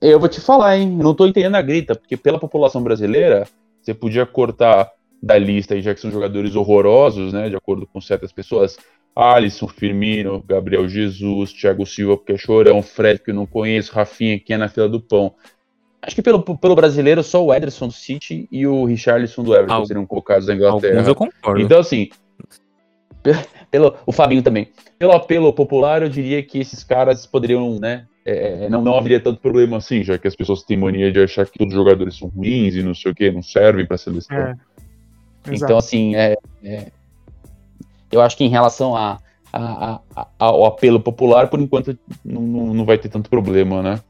Eu 0.00 0.20
vou 0.20 0.28
te 0.28 0.40
falar, 0.40 0.78
hein? 0.78 0.88
Não 0.88 1.12
tô 1.12 1.26
entendendo 1.26 1.56
a 1.56 1.62
grita, 1.62 1.94
porque 1.96 2.16
pela 2.16 2.38
população 2.38 2.80
brasileira, 2.80 3.48
você 3.82 3.92
podia 3.92 4.24
cortar 4.24 4.88
da 5.20 5.36
lista, 5.36 5.80
já 5.82 5.92
que 5.92 6.00
são 6.00 6.10
jogadores 6.10 6.54
horrorosos, 6.54 7.32
né? 7.32 7.48
De 7.48 7.56
acordo 7.56 7.84
com 7.86 8.00
certas 8.00 8.30
pessoas, 8.32 8.78
Alisson, 9.18 9.66
Firmino, 9.66 10.42
Gabriel 10.46 10.88
Jesus, 10.88 11.52
Thiago 11.52 11.84
Silva, 11.84 12.16
porque 12.16 12.32
é 12.32 12.36
chorão, 12.38 12.80
Fred, 12.80 13.20
que 13.20 13.30
eu 13.30 13.34
não 13.34 13.46
conheço, 13.46 13.92
Rafinha, 13.92 14.38
que 14.38 14.52
é 14.52 14.56
na 14.56 14.68
fila 14.68 14.88
do 14.88 15.00
pão. 15.00 15.34
Acho 16.00 16.14
que 16.14 16.22
pelo, 16.22 16.40
pelo 16.40 16.76
brasileiro, 16.76 17.22
só 17.24 17.44
o 17.44 17.52
Ederson 17.52 17.88
do 17.88 17.92
City 17.92 18.48
e 18.52 18.64
o 18.64 18.84
Richarlison 18.84 19.42
do 19.42 19.52
Everton 19.54 19.84
seriam 19.84 20.06
colocados 20.06 20.46
na 20.46 20.54
Inglaterra. 20.54 21.02
eu 21.04 21.14
concordo. 21.16 21.60
Então, 21.60 21.80
assim, 21.80 22.08
pelo, 23.70 23.96
o 24.06 24.12
Fabinho 24.12 24.42
também. 24.42 24.68
Pelo 24.96 25.12
apelo 25.12 25.52
popular, 25.52 26.02
eu 26.02 26.08
diria 26.08 26.40
que 26.40 26.60
esses 26.60 26.84
caras 26.84 27.26
poderiam, 27.26 27.78
né, 27.80 28.06
é, 28.24 28.66
é, 28.66 28.68
não, 28.68 28.82
não 28.82 28.96
haveria 28.96 29.18
tanto 29.18 29.40
problema 29.40 29.78
assim, 29.78 30.04
já 30.04 30.16
que 30.16 30.28
as 30.28 30.36
pessoas 30.36 30.62
têm 30.62 30.76
mania 30.76 31.10
de 31.10 31.20
achar 31.20 31.44
que 31.44 31.58
todos 31.58 31.74
os 31.74 31.78
jogadores 31.78 32.16
são 32.16 32.28
ruins 32.28 32.76
e 32.76 32.82
não 32.82 32.94
sei 32.94 33.10
o 33.10 33.14
que, 33.14 33.30
não 33.32 33.42
servem 33.42 33.84
para 33.84 33.96
a 33.96 33.98
seleção. 33.98 34.36
É, 34.36 34.54
então, 35.50 35.76
assim, 35.76 36.14
é, 36.14 36.36
é, 36.62 36.86
eu 38.10 38.20
acho 38.20 38.36
que 38.36 38.44
em 38.44 38.48
relação 38.48 38.96
a, 38.96 39.18
a, 39.52 40.00
a, 40.14 40.26
ao 40.38 40.66
apelo 40.66 41.00
popular, 41.00 41.48
por 41.48 41.60
enquanto 41.60 41.98
não, 42.24 42.42
não 42.42 42.84
vai 42.84 42.98
ter 42.98 43.08
tanto 43.08 43.30
problema, 43.30 43.82
né? 43.82 44.00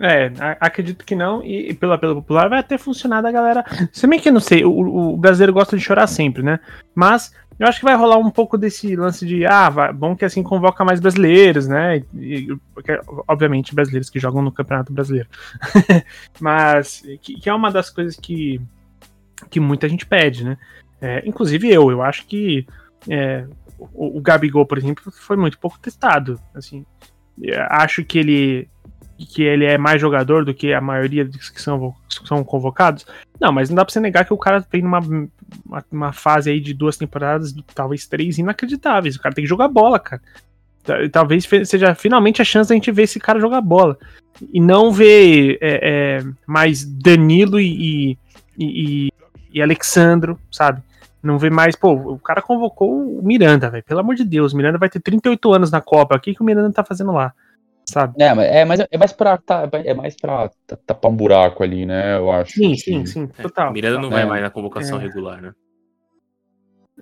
É, 0.00 0.32
acredito 0.58 1.04
que 1.04 1.14
não, 1.14 1.44
e 1.44 1.74
pela 1.74 1.98
pela 1.98 2.14
popular 2.14 2.48
vai 2.48 2.60
até 2.60 2.78
funcionar 2.78 3.20
da 3.20 3.30
galera. 3.30 3.62
Se 3.92 4.06
bem 4.06 4.18
que 4.18 4.30
eu 4.30 4.32
não 4.32 4.40
sei, 4.40 4.64
o, 4.64 4.70
o, 4.70 5.16
brasileiro 5.18 5.52
gosta 5.52 5.76
de 5.76 5.82
chorar 5.82 6.06
sempre, 6.06 6.42
né? 6.42 6.60
Mas 6.94 7.34
eu 7.58 7.66
acho 7.68 7.78
que 7.78 7.84
vai 7.84 7.94
rolar 7.94 8.16
um 8.16 8.30
pouco 8.30 8.56
desse 8.56 8.96
lance 8.96 9.26
de, 9.26 9.44
ah, 9.44 9.68
vai, 9.68 9.92
bom 9.92 10.16
que 10.16 10.24
assim 10.24 10.42
convoca 10.42 10.82
mais 10.82 10.98
brasileiros, 10.98 11.68
né? 11.68 12.02
E, 12.14 12.56
porque, 12.72 12.98
obviamente, 13.28 13.74
brasileiros 13.74 14.08
que 14.08 14.18
jogam 14.18 14.40
no 14.40 14.50
Campeonato 14.50 14.92
Brasileiro. 14.92 15.28
Mas 16.40 17.02
que, 17.20 17.34
que, 17.34 17.50
é 17.50 17.54
uma 17.54 17.70
das 17.70 17.90
coisas 17.90 18.16
que, 18.16 18.60
que 19.50 19.60
muita 19.60 19.88
gente 19.88 20.06
pede, 20.06 20.42
né? 20.42 20.56
É, 21.02 21.22
inclusive 21.26 21.68
eu, 21.68 21.90
eu 21.90 22.00
acho 22.00 22.24
que 22.26 22.64
é, 23.10 23.44
o, 23.76 24.18
o 24.18 24.20
Gabigol, 24.20 24.64
por 24.64 24.78
exemplo, 24.78 25.10
foi 25.10 25.36
muito 25.36 25.58
pouco 25.58 25.78
testado. 25.78 26.40
Assim, 26.54 26.86
acho 27.68 28.04
que 28.04 28.18
ele 28.18 28.68
que 29.18 29.42
ele 29.42 29.64
é 29.64 29.78
mais 29.78 30.00
jogador 30.00 30.44
do 30.44 30.52
que 30.52 30.72
a 30.72 30.80
maioria 30.80 31.24
dos 31.24 31.48
que 31.48 31.62
são, 31.62 31.94
são 32.24 32.42
convocados. 32.42 33.06
Não, 33.40 33.52
mas 33.52 33.68
não 33.68 33.76
dá 33.76 33.84
pra 33.84 33.92
você 33.92 34.00
negar 34.00 34.24
que 34.24 34.34
o 34.34 34.38
cara 34.38 34.60
tem 34.62 34.84
uma, 34.84 34.98
uma, 34.98 35.84
uma, 35.92 36.12
fase 36.12 36.50
aí 36.50 36.60
de 36.60 36.74
duas 36.74 36.96
temporadas, 36.96 37.54
talvez 37.72 38.04
três, 38.06 38.38
inacreditáveis. 38.38 39.14
O 39.14 39.20
cara 39.20 39.34
tem 39.34 39.44
que 39.44 39.48
jogar 39.48 39.68
bola, 39.68 39.98
cara. 40.00 40.20
Talvez 41.12 41.48
seja 41.64 41.94
finalmente 41.94 42.42
a 42.42 42.44
chance 42.44 42.70
da 42.70 42.74
gente 42.74 42.90
ver 42.90 43.04
esse 43.04 43.20
cara 43.20 43.38
jogar 43.38 43.60
bola. 43.60 43.96
E 44.52 44.60
não 44.60 44.90
ver 44.90 45.58
é, 45.60 46.18
é, 46.20 46.24
mais 46.44 46.84
Danilo 46.84 47.60
e, 47.60 48.12
e, 48.12 48.18
e, 48.58 49.08
e 49.52 49.62
Alexandro, 49.62 50.36
sabe? 50.50 50.82
Não 51.22 51.38
vê 51.38 51.50
mais, 51.50 51.76
pô, 51.76 51.92
o 51.92 52.18
cara 52.18 52.42
convocou 52.42 52.90
o 52.90 53.22
Miranda, 53.22 53.70
velho. 53.70 53.84
Pelo 53.84 54.00
amor 54.00 54.14
de 54.14 54.24
Deus, 54.24 54.52
o 54.52 54.56
Miranda 54.56 54.78
vai 54.78 54.88
ter 54.88 55.00
38 55.00 55.52
anos 55.52 55.70
na 55.70 55.80
Copa. 55.80 56.16
O 56.16 56.20
que, 56.20 56.34
que 56.34 56.42
o 56.42 56.44
Miranda 56.44 56.72
tá 56.72 56.84
fazendo 56.84 57.12
lá? 57.12 57.32
sabe? 57.86 58.14
É, 58.20 58.34
mas 58.34 58.46
é, 58.46 58.64
mais, 58.64 58.80
é 58.90 58.98
mais 58.98 59.12
pra, 59.12 59.36
tá, 59.36 59.68
é 59.72 59.94
mais 59.94 60.16
pra 60.16 60.50
tapar 60.86 61.10
um 61.10 61.16
buraco 61.16 61.62
ali, 61.62 61.84
né? 61.84 62.16
Eu 62.16 62.30
acho. 62.30 62.52
Sim, 62.52 62.74
sim, 62.74 63.06
sim, 63.06 63.28
é, 63.38 63.42
total. 63.42 63.68
É, 63.68 63.72
Miranda 63.72 63.98
não 63.98 64.10
vai 64.10 64.24
mais 64.24 64.42
na 64.42 64.50
convocação 64.50 64.98
é. 64.98 65.02
regular, 65.02 65.40
né? 65.40 65.52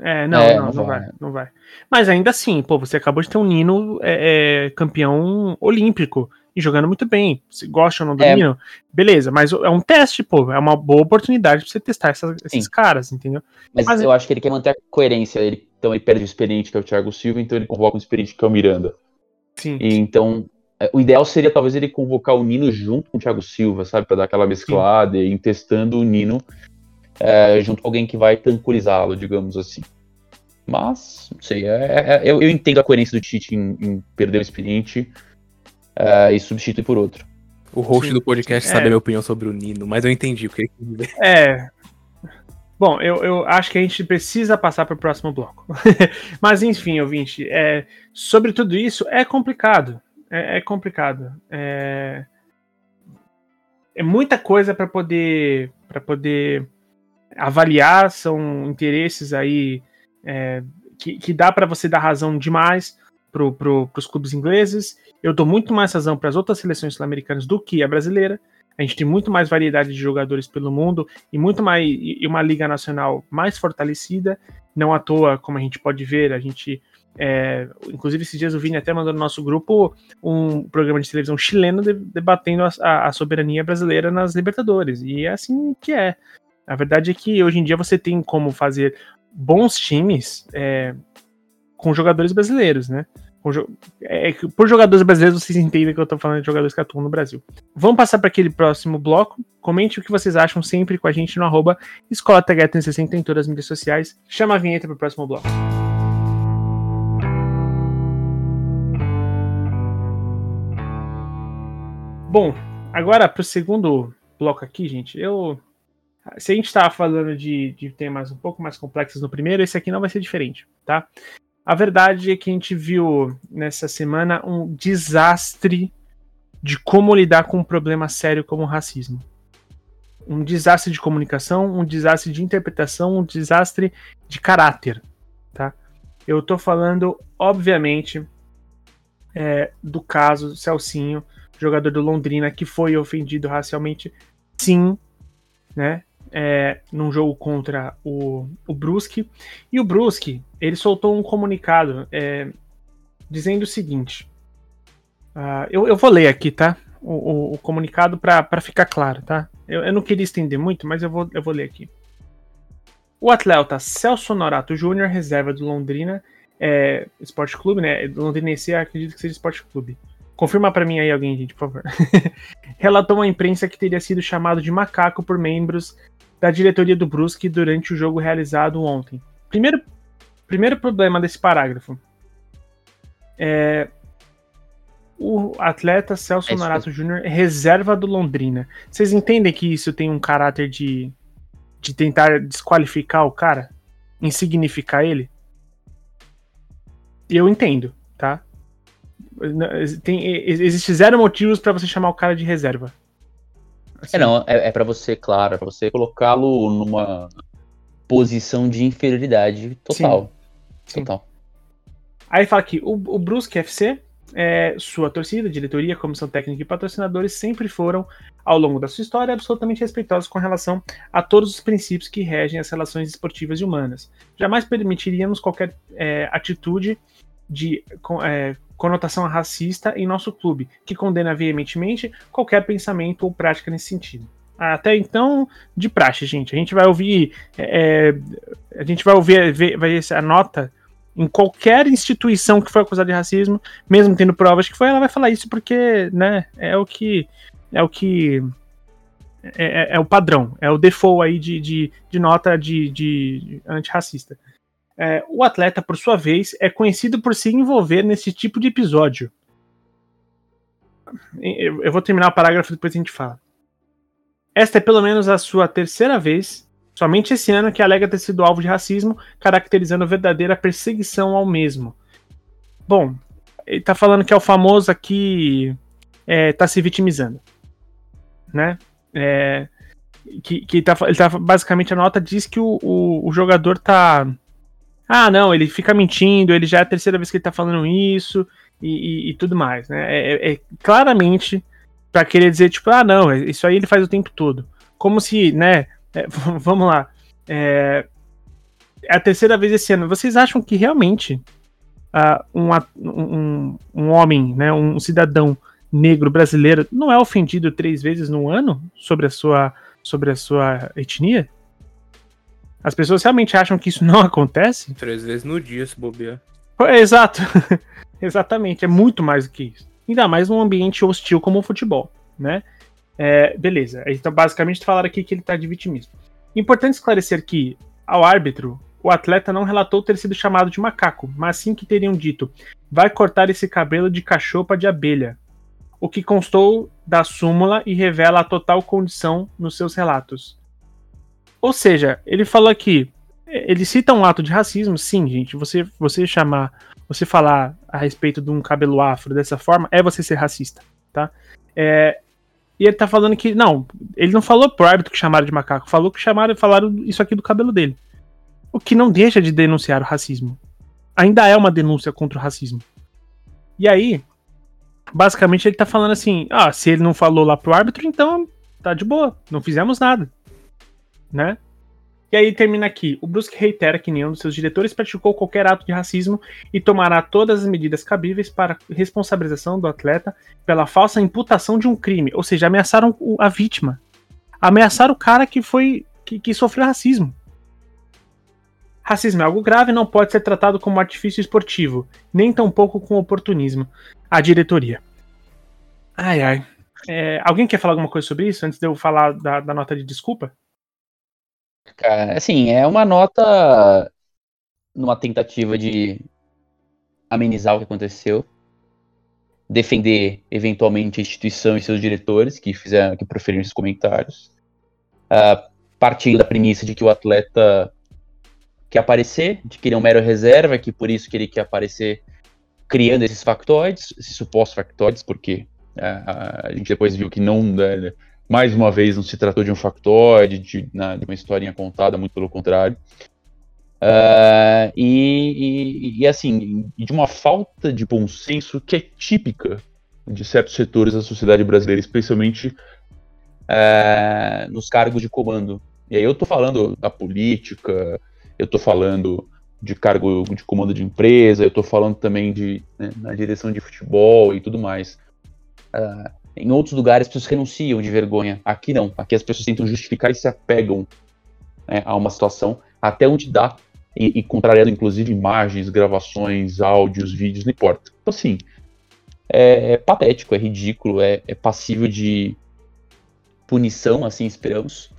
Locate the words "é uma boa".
10.53-11.03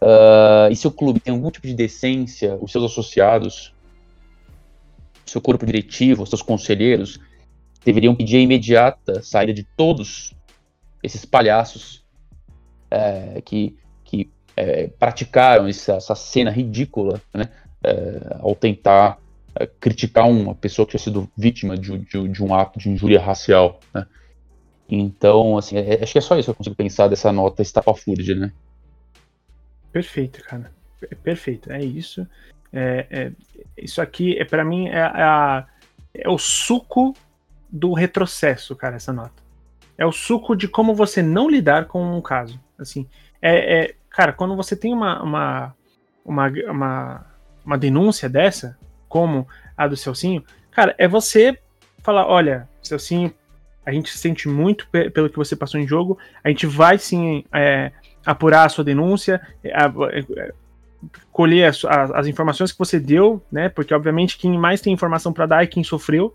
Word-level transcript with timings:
Uh, 0.00 0.70
e 0.70 0.76
se 0.76 0.86
o 0.86 0.90
clube 0.92 1.18
tem 1.18 1.34
algum 1.34 1.50
tipo 1.50 1.66
de 1.66 1.74
decência, 1.74 2.56
os 2.60 2.70
seus 2.70 2.84
associados, 2.84 3.74
seu 5.24 5.40
corpo 5.40 5.66
diretivo, 5.66 6.26
seus 6.26 6.42
conselheiros, 6.42 7.18
deveriam 7.84 8.14
pedir 8.14 8.36
a 8.36 8.40
imediata 8.40 9.22
saída 9.22 9.52
de 9.52 9.64
todos 9.64 10.34
esses 11.04 11.24
palhaços 11.26 12.02
é, 12.90 13.42
que, 13.42 13.76
que 14.02 14.30
é, 14.56 14.86
praticaram 14.86 15.68
essa, 15.68 15.94
essa, 15.94 16.14
cena 16.14 16.50
ridícula, 16.50 17.20
né, 17.32 17.50
é, 17.82 18.36
ao 18.40 18.54
tentar 18.54 19.18
é, 19.54 19.66
criticar 19.66 20.26
uma 20.26 20.54
pessoa 20.54 20.86
que 20.86 20.92
tinha 20.92 21.00
sido 21.00 21.30
vítima 21.36 21.76
de, 21.76 21.98
de, 21.98 22.28
de 22.28 22.42
um 22.42 22.54
ato 22.54 22.78
de 22.78 22.88
injúria 22.88 23.20
racial, 23.20 23.80
né. 23.92 24.06
Então, 24.88 25.58
assim, 25.58 25.76
é, 25.76 26.02
acho 26.02 26.12
que 26.12 26.18
é 26.18 26.22
só 26.22 26.38
isso 26.38 26.46
que 26.46 26.50
eu 26.50 26.54
consigo 26.54 26.76
pensar 26.76 27.08
dessa 27.08 27.32
nota 27.32 27.62
estapafúrdia, 27.62 28.34
né? 28.34 28.52
Perfeito, 29.90 30.42
cara. 30.42 30.70
Perfeito, 31.22 31.72
é 31.72 31.82
isso. 31.82 32.26
É, 32.72 33.32
isso 33.78 34.02
aqui, 34.02 34.36
é 34.38 34.44
para 34.44 34.64
mim, 34.64 34.88
é, 34.88 35.00
a, 35.00 35.66
é 36.12 36.28
o 36.28 36.36
suco 36.36 37.14
do 37.70 37.94
retrocesso, 37.94 38.76
cara, 38.76 38.96
essa 38.96 39.12
nota 39.12 39.43
é 39.98 40.04
o 40.06 40.12
suco 40.12 40.54
de 40.56 40.66
como 40.68 40.94
você 40.94 41.22
não 41.22 41.48
lidar 41.48 41.86
com 41.86 42.16
um 42.16 42.20
caso. 42.20 42.60
Assim, 42.78 43.06
é, 43.40 43.80
é 43.82 43.94
cara, 44.10 44.32
quando 44.32 44.56
você 44.56 44.74
tem 44.76 44.92
uma, 44.92 45.22
uma, 45.22 45.74
uma, 46.24 46.48
uma, 46.68 47.26
uma 47.64 47.78
denúncia 47.78 48.28
dessa, 48.28 48.78
como 49.08 49.46
a 49.76 49.86
do 49.88 49.96
Celcinho, 49.96 50.44
Cara, 50.74 50.92
é 50.98 51.06
você 51.06 51.56
falar, 52.02 52.26
olha, 52.26 52.68
Celcinho, 52.82 53.32
a 53.86 53.92
gente 53.92 54.10
se 54.10 54.18
sente 54.18 54.48
muito 54.48 54.88
pe- 54.88 55.08
pelo 55.08 55.30
que 55.30 55.36
você 55.36 55.54
passou 55.54 55.78
em 55.78 55.86
jogo, 55.86 56.18
a 56.42 56.48
gente 56.48 56.66
vai 56.66 56.98
sim 56.98 57.44
é, 57.52 57.92
apurar 58.26 58.64
a 58.64 58.68
sua 58.68 58.82
denúncia, 58.82 59.40
é, 59.62 59.72
a- 59.72 59.92
é, 60.10 60.52
colher 61.30 61.68
as, 61.68 61.84
as- 61.84 62.26
informações 62.26 62.72
que 62.72 62.78
você 62.78 62.98
deu, 62.98 63.40
né? 63.52 63.68
Porque 63.68 63.94
obviamente 63.94 64.36
quem 64.36 64.58
mais 64.58 64.80
tem 64.80 64.92
informação 64.92 65.32
pra 65.32 65.46
dar 65.46 65.62
é 65.62 65.66
quem 65.66 65.84
sofreu. 65.84 66.34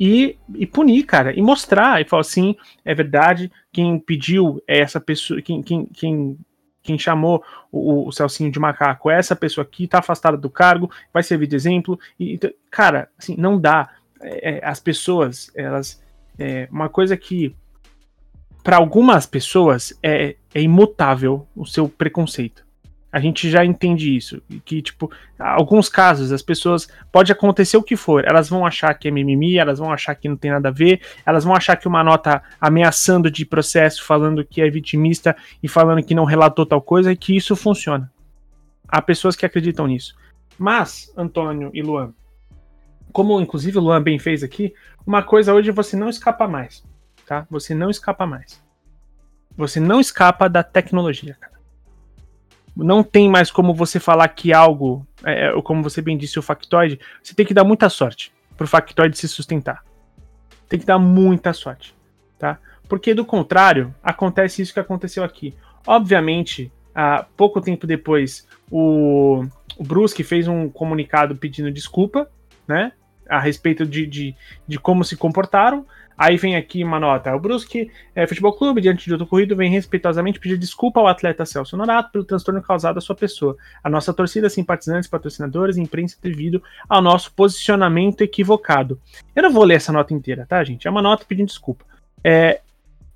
E, 0.00 0.38
e 0.54 0.66
punir, 0.66 1.02
cara, 1.02 1.38
e 1.38 1.42
mostrar, 1.42 2.00
e 2.00 2.06
falar 2.06 2.22
assim, 2.22 2.56
é 2.86 2.94
verdade, 2.94 3.52
quem 3.70 3.98
pediu 3.98 4.62
é 4.66 4.80
essa 4.80 4.98
pessoa, 4.98 5.42
quem, 5.42 5.62
quem, 5.62 5.84
quem, 5.84 6.38
quem 6.82 6.98
chamou 6.98 7.44
o, 7.70 8.08
o 8.08 8.12
Celcinho 8.12 8.50
de 8.50 8.58
macaco 8.58 9.10
é 9.10 9.18
essa 9.18 9.36
pessoa 9.36 9.62
aqui, 9.62 9.86
tá 9.86 9.98
afastada 9.98 10.38
do 10.38 10.48
cargo, 10.48 10.90
vai 11.12 11.22
servir 11.22 11.46
de 11.48 11.54
exemplo, 11.54 12.00
e, 12.18 12.40
cara, 12.70 13.10
assim, 13.18 13.36
não 13.36 13.60
dá. 13.60 13.90
É, 14.22 14.52
é, 14.52 14.66
as 14.66 14.80
pessoas, 14.80 15.50
elas, 15.54 16.02
é, 16.38 16.66
uma 16.70 16.88
coisa 16.88 17.14
que 17.14 17.54
para 18.62 18.76
algumas 18.76 19.26
pessoas 19.26 19.98
é, 20.02 20.36
é 20.54 20.62
imutável 20.62 21.46
o 21.54 21.66
seu 21.66 21.88
preconceito. 21.88 22.64
A 23.12 23.18
gente 23.18 23.50
já 23.50 23.64
entende 23.64 24.16
isso. 24.16 24.40
Que, 24.64 24.80
tipo, 24.80 25.10
alguns 25.38 25.88
casos 25.88 26.30
as 26.32 26.42
pessoas. 26.42 26.88
Pode 27.10 27.32
acontecer 27.32 27.76
o 27.76 27.82
que 27.82 27.96
for. 27.96 28.24
Elas 28.24 28.48
vão 28.48 28.64
achar 28.64 28.94
que 28.94 29.08
é 29.08 29.10
mimimi, 29.10 29.58
elas 29.58 29.78
vão 29.78 29.92
achar 29.92 30.14
que 30.14 30.28
não 30.28 30.36
tem 30.36 30.50
nada 30.50 30.68
a 30.68 30.72
ver, 30.72 31.00
elas 31.26 31.44
vão 31.44 31.54
achar 31.54 31.76
que 31.76 31.88
uma 31.88 32.04
nota 32.04 32.42
ameaçando 32.60 33.30
de 33.30 33.44
processo, 33.44 34.04
falando 34.04 34.44
que 34.44 34.60
é 34.62 34.70
vitimista 34.70 35.36
e 35.62 35.68
falando 35.68 36.04
que 36.04 36.14
não 36.14 36.24
relatou 36.24 36.64
tal 36.64 36.80
coisa, 36.80 37.12
e 37.12 37.16
que 37.16 37.36
isso 37.36 37.56
funciona. 37.56 38.10
Há 38.88 39.02
pessoas 39.02 39.34
que 39.34 39.46
acreditam 39.46 39.86
nisso. 39.86 40.14
Mas, 40.58 41.12
Antônio 41.16 41.70
e 41.72 41.82
Luan, 41.82 42.12
como 43.12 43.40
inclusive 43.40 43.78
o 43.78 43.80
Luan 43.80 44.02
bem 44.02 44.18
fez 44.18 44.42
aqui, 44.42 44.72
uma 45.06 45.22
coisa 45.22 45.54
hoje 45.54 45.70
você 45.70 45.96
não 45.96 46.08
escapa 46.08 46.46
mais. 46.46 46.84
Tá? 47.26 47.46
Você 47.50 47.74
não 47.74 47.90
escapa 47.90 48.26
mais. 48.26 48.62
Você 49.56 49.80
não 49.80 50.00
escapa 50.00 50.48
da 50.48 50.62
tecnologia, 50.62 51.36
cara. 51.38 51.49
Não 52.76 53.02
tem 53.02 53.28
mais 53.28 53.50
como 53.50 53.74
você 53.74 53.98
falar 53.98 54.28
que 54.28 54.52
algo, 54.52 55.06
é, 55.24 55.52
ou 55.52 55.62
como 55.62 55.82
você 55.82 56.00
bem 56.00 56.16
disse, 56.16 56.38
o 56.38 56.42
factoide, 56.42 56.98
você 57.22 57.34
tem 57.34 57.44
que 57.44 57.54
dar 57.54 57.64
muita 57.64 57.88
sorte 57.88 58.32
pro 58.56 58.66
factoide 58.66 59.16
se 59.16 59.28
sustentar. 59.28 59.84
Tem 60.68 60.78
que 60.78 60.86
dar 60.86 60.98
muita 60.98 61.52
sorte, 61.52 61.94
tá? 62.38 62.58
Porque 62.88 63.14
do 63.14 63.24
contrário, 63.24 63.94
acontece 64.02 64.62
isso 64.62 64.74
que 64.74 64.80
aconteceu 64.80 65.24
aqui. 65.24 65.54
Obviamente, 65.86 66.72
há 66.94 67.24
pouco 67.36 67.60
tempo 67.60 67.86
depois, 67.86 68.46
o, 68.70 69.44
o 69.76 69.84
Brusque 69.84 70.22
fez 70.22 70.46
um 70.46 70.68
comunicado 70.68 71.36
pedindo 71.36 71.70
desculpa, 71.70 72.28
né? 72.66 72.92
A 73.28 73.38
respeito 73.38 73.86
de, 73.86 74.06
de, 74.06 74.34
de 74.66 74.78
como 74.78 75.04
se 75.04 75.16
comportaram. 75.16 75.86
Aí 76.20 76.36
vem 76.36 76.54
aqui 76.54 76.84
uma 76.84 77.00
nota. 77.00 77.34
O 77.34 77.40
Brusque 77.40 77.90
é, 78.14 78.26
Futebol 78.26 78.52
Clube, 78.52 78.82
diante 78.82 79.06
de 79.06 79.12
outro 79.12 79.24
ocorrido, 79.24 79.56
vem 79.56 79.70
respeitosamente 79.70 80.38
pedir 80.38 80.58
desculpa 80.58 81.00
ao 81.00 81.06
atleta 81.06 81.46
Celso 81.46 81.78
Norato 81.78 82.12
pelo 82.12 82.26
transtorno 82.26 82.60
causado 82.60 82.98
à 82.98 83.00
sua 83.00 83.16
pessoa. 83.16 83.56
A 83.82 83.88
nossa 83.88 84.12
torcida, 84.12 84.50
simpatizantes, 84.50 85.08
patrocinadores 85.08 85.78
e 85.78 85.80
imprensa 85.80 86.18
devido 86.20 86.62
ao 86.86 87.00
nosso 87.00 87.32
posicionamento 87.32 88.20
equivocado. 88.20 89.00
Eu 89.34 89.44
não 89.44 89.50
vou 89.50 89.64
ler 89.64 89.76
essa 89.76 89.94
nota 89.94 90.12
inteira, 90.12 90.44
tá, 90.46 90.62
gente? 90.62 90.86
É 90.86 90.90
uma 90.90 91.00
nota 91.00 91.24
pedindo 91.26 91.46
desculpa. 91.46 91.86
É, 92.22 92.60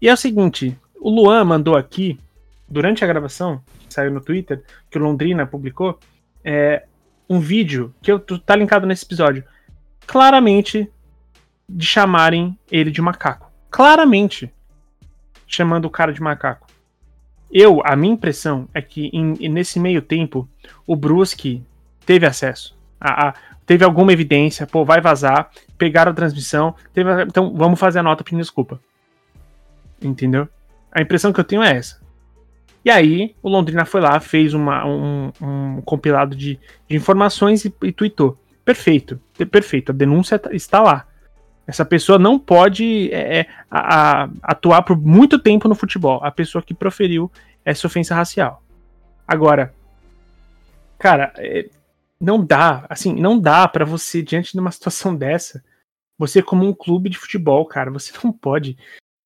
e 0.01 0.09
é 0.09 0.13
o 0.15 0.17
seguinte: 0.17 0.75
o 0.99 1.11
Luan 1.11 1.45
mandou 1.45 1.77
aqui, 1.77 2.19
durante 2.67 3.05
a 3.05 3.07
gravação, 3.07 3.61
que 3.87 3.93
saiu 3.93 4.13
no 4.13 4.23
Twitter, 4.23 4.63
que 4.91 4.97
o 4.97 5.03
Londrina 5.03 5.47
publicou, 5.47 5.99
é, 6.43 6.85
um 7.29 7.39
vídeo 7.39 7.95
que 8.01 8.11
eu, 8.11 8.19
tá 8.19 8.57
linkado 8.57 8.87
nesse 8.87 9.05
episódio. 9.05 9.45
Claramente 10.07 10.91
de 11.69 11.87
chamarem 11.87 12.59
ele 12.71 12.91
de 12.91 13.01
macaco. 13.03 13.51
Claramente 13.71 14.53
chamando 15.47 15.85
o 15.87 15.91
cara 15.91 16.13
de 16.13 16.21
macaco. 16.23 16.67
Eu, 17.53 17.81
a 17.85 17.95
minha 17.95 18.15
impressão 18.15 18.69
é 18.75 18.83
que 18.83 19.11
em- 19.13 19.49
nesse 19.49 19.79
meio 19.79 20.03
tempo 20.03 20.49
o 20.87 20.97
Brusque 20.97 21.63
teve 22.05 22.27
acesso. 22.27 22.77
A, 23.01 23.29
a- 23.29 23.35
teve 23.67 23.85
alguma 23.85 24.13
evidência, 24.13 24.67
pô, 24.67 24.85
vai 24.85 25.01
vazar, 25.01 25.51
pegaram 25.79 26.11
a 26.13 26.15
transmissão, 26.15 26.75
teve 26.93 27.09
então 27.23 27.55
vamos 27.55 27.79
fazer 27.79 28.01
a 28.01 28.03
nota 28.03 28.25
pedindo 28.25 28.41
desculpa. 28.41 28.81
Entendeu? 30.03 30.49
A 30.93 31.01
impressão 31.01 31.33
que 31.33 31.41
eu 31.41 31.45
tenho 31.45 31.63
é 31.63 31.77
essa. 31.77 32.03
E 32.85 32.91
aí, 32.91 33.35
o 33.43 33.49
Londrina 33.49 33.85
foi 33.85 34.01
lá, 34.01 34.21
fez 34.21 34.53
uma- 34.53 34.85
um, 34.87 35.33
um 35.41 35.81
compilado 35.83 36.37
de, 36.37 36.59
de 36.89 36.97
informações 36.97 37.65
e, 37.65 37.75
e 37.83 37.93
tweetou. 37.93 38.37
Perfeito, 38.65 39.19
perfeito, 39.51 39.91
a 39.93 39.95
denúncia 39.95 40.39
tá- 40.39 40.53
está 40.53 40.81
lá. 40.83 41.07
Essa 41.67 41.85
pessoa 41.85 42.19
não 42.19 42.39
pode 42.39 43.11
é, 43.13 43.41
é, 43.41 43.47
a- 43.71 44.25
a- 44.25 44.31
atuar 44.43 44.83
por 44.83 44.97
muito 44.97 45.39
tempo 45.39 45.69
no 45.69 45.75
futebol. 45.75 46.21
A 46.23 46.31
pessoa 46.31 46.63
que 46.63 46.75
proferiu 46.75 47.31
essa 47.65 47.87
ofensa 47.87 48.15
racial. 48.15 48.63
Agora, 49.27 49.73
cara, 50.99 51.33
é, 51.39 51.69
não 52.21 52.45
dá, 52.45 52.85
assim, 52.89 53.15
não 53.15 53.39
dá 53.39 53.67
pra 53.67 53.85
você 53.85 54.23
diante 54.23 54.53
de 54.53 54.61
uma 54.61 54.71
situação 54.71 55.15
dessa, 55.17 55.63
você 56.19 56.43
como 56.43 56.67
um 56.67 56.73
clube 56.75 57.09
de 57.09 57.19
futebol, 57.19 57.65
cara, 57.65 57.91
você 57.91 58.13
não 58.23 58.31
pode 58.33 58.77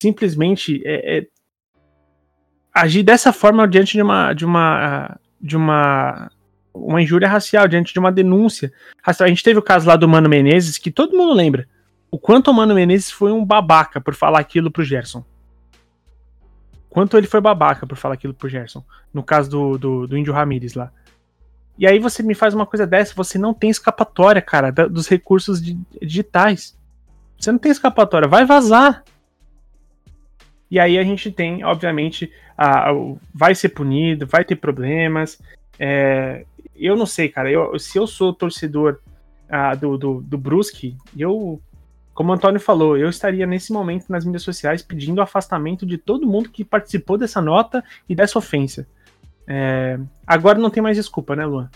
simplesmente 0.01 0.81
é, 0.87 1.19
é, 1.19 1.27
agir 2.73 3.03
dessa 3.03 3.33
forma 3.33 3.67
diante 3.67 3.95
de 3.95 4.03
uma 4.03 4.33
de 4.33 4.45
uma 4.45 5.19
de 5.41 5.57
uma 5.57 6.31
uma 6.73 7.03
injúria 7.03 7.29
racial, 7.29 7.67
diante 7.67 7.93
de 7.93 7.99
uma 7.99 8.13
denúncia. 8.13 8.73
A 9.05 9.27
gente 9.27 9.43
teve 9.43 9.59
o 9.59 9.63
caso 9.63 9.89
lá 9.89 9.97
do 9.97 10.09
Mano 10.09 10.29
Menezes, 10.29 10.79
que 10.79 10.93
todo 10.93 11.17
mundo 11.17 11.35
lembra 11.35 11.67
o 12.11 12.19
quanto 12.19 12.51
o 12.51 12.55
Mano 12.55 12.75
Menezes 12.75 13.11
foi 13.11 13.33
um 13.33 13.45
babaca 13.45 14.01
por 14.01 14.15
falar 14.15 14.39
aquilo 14.41 14.71
pro 14.71 14.85
Gerson. 14.85 15.25
Quanto 16.89 17.17
ele 17.19 17.27
foi 17.27 17.41
babaca 17.41 17.87
por 17.87 17.97
falar 17.97 18.15
aquilo 18.15 18.33
pro 18.35 18.49
Gerson. 18.49 18.83
No 19.13 19.23
caso 19.23 19.51
do, 19.51 19.79
do, 19.79 20.07
do 20.07 20.17
Índio 20.19 20.33
Ramírez 20.33 20.75
lá. 20.75 20.91
E 21.79 21.87
aí 21.87 21.99
você 21.99 22.23
me 22.23 22.35
faz 22.35 22.55
uma 22.55 22.67
coisa 22.67 22.87
dessa, 22.87 23.15
você 23.15 23.39
não 23.39 23.55
tem 23.55 23.71
escapatória, 23.71 24.43
cara, 24.43 24.73
da- 24.73 24.87
dos 24.89 25.07
recursos 25.07 25.63
di- 25.63 25.79
digitais. 26.03 26.77
Você 27.39 27.53
não 27.53 27.59
tem 27.59 27.71
escapatória, 27.71 28.27
vai 28.27 28.45
vazar. 28.45 29.05
E 30.71 30.79
aí 30.81 30.99
a 30.99 31.05
gente 31.05 31.31
tem, 31.31 31.63
obviamente, 31.65 32.33
a, 32.57 32.91
a- 32.91 33.15
vai 33.33 33.55
ser 33.55 33.69
punido, 33.69 34.27
vai 34.27 34.45
ter 34.45 34.57
problemas. 34.57 35.41
É, 35.79 36.45
eu 36.75 36.97
não 36.97 37.07
sei, 37.07 37.29
cara. 37.29 37.51
Eu, 37.51 37.79
se 37.79 37.97
eu 37.97 38.07
sou 38.07 38.33
torcedor 38.35 38.99
ah, 39.49 39.75
do, 39.75 39.97
do, 39.97 40.21
do 40.21 40.37
Brusque, 40.37 40.97
eu, 41.17 41.61
como 42.19 42.33
o 42.33 42.35
Antônio 42.35 42.59
falou, 42.59 42.97
eu 42.97 43.09
estaria 43.09 43.47
nesse 43.47 43.73
momento 43.73 44.07
nas 44.09 44.25
mídias 44.25 44.43
sociais 44.43 44.83
pedindo 44.83 45.19
o 45.19 45.23
afastamento 45.23 45.87
de 45.87 45.97
todo 45.97 46.27
mundo 46.27 46.51
que 46.51 46.65
participou 46.65 47.17
dessa 47.17 47.41
nota 47.41 47.81
e 48.09 48.15
dessa 48.17 48.37
ofensa. 48.37 48.89
É, 49.47 50.01
agora 50.27 50.59
não 50.59 50.69
tem 50.69 50.83
mais 50.83 50.97
desculpa, 50.97 51.37
né, 51.37 51.47
Luan? 51.47 51.71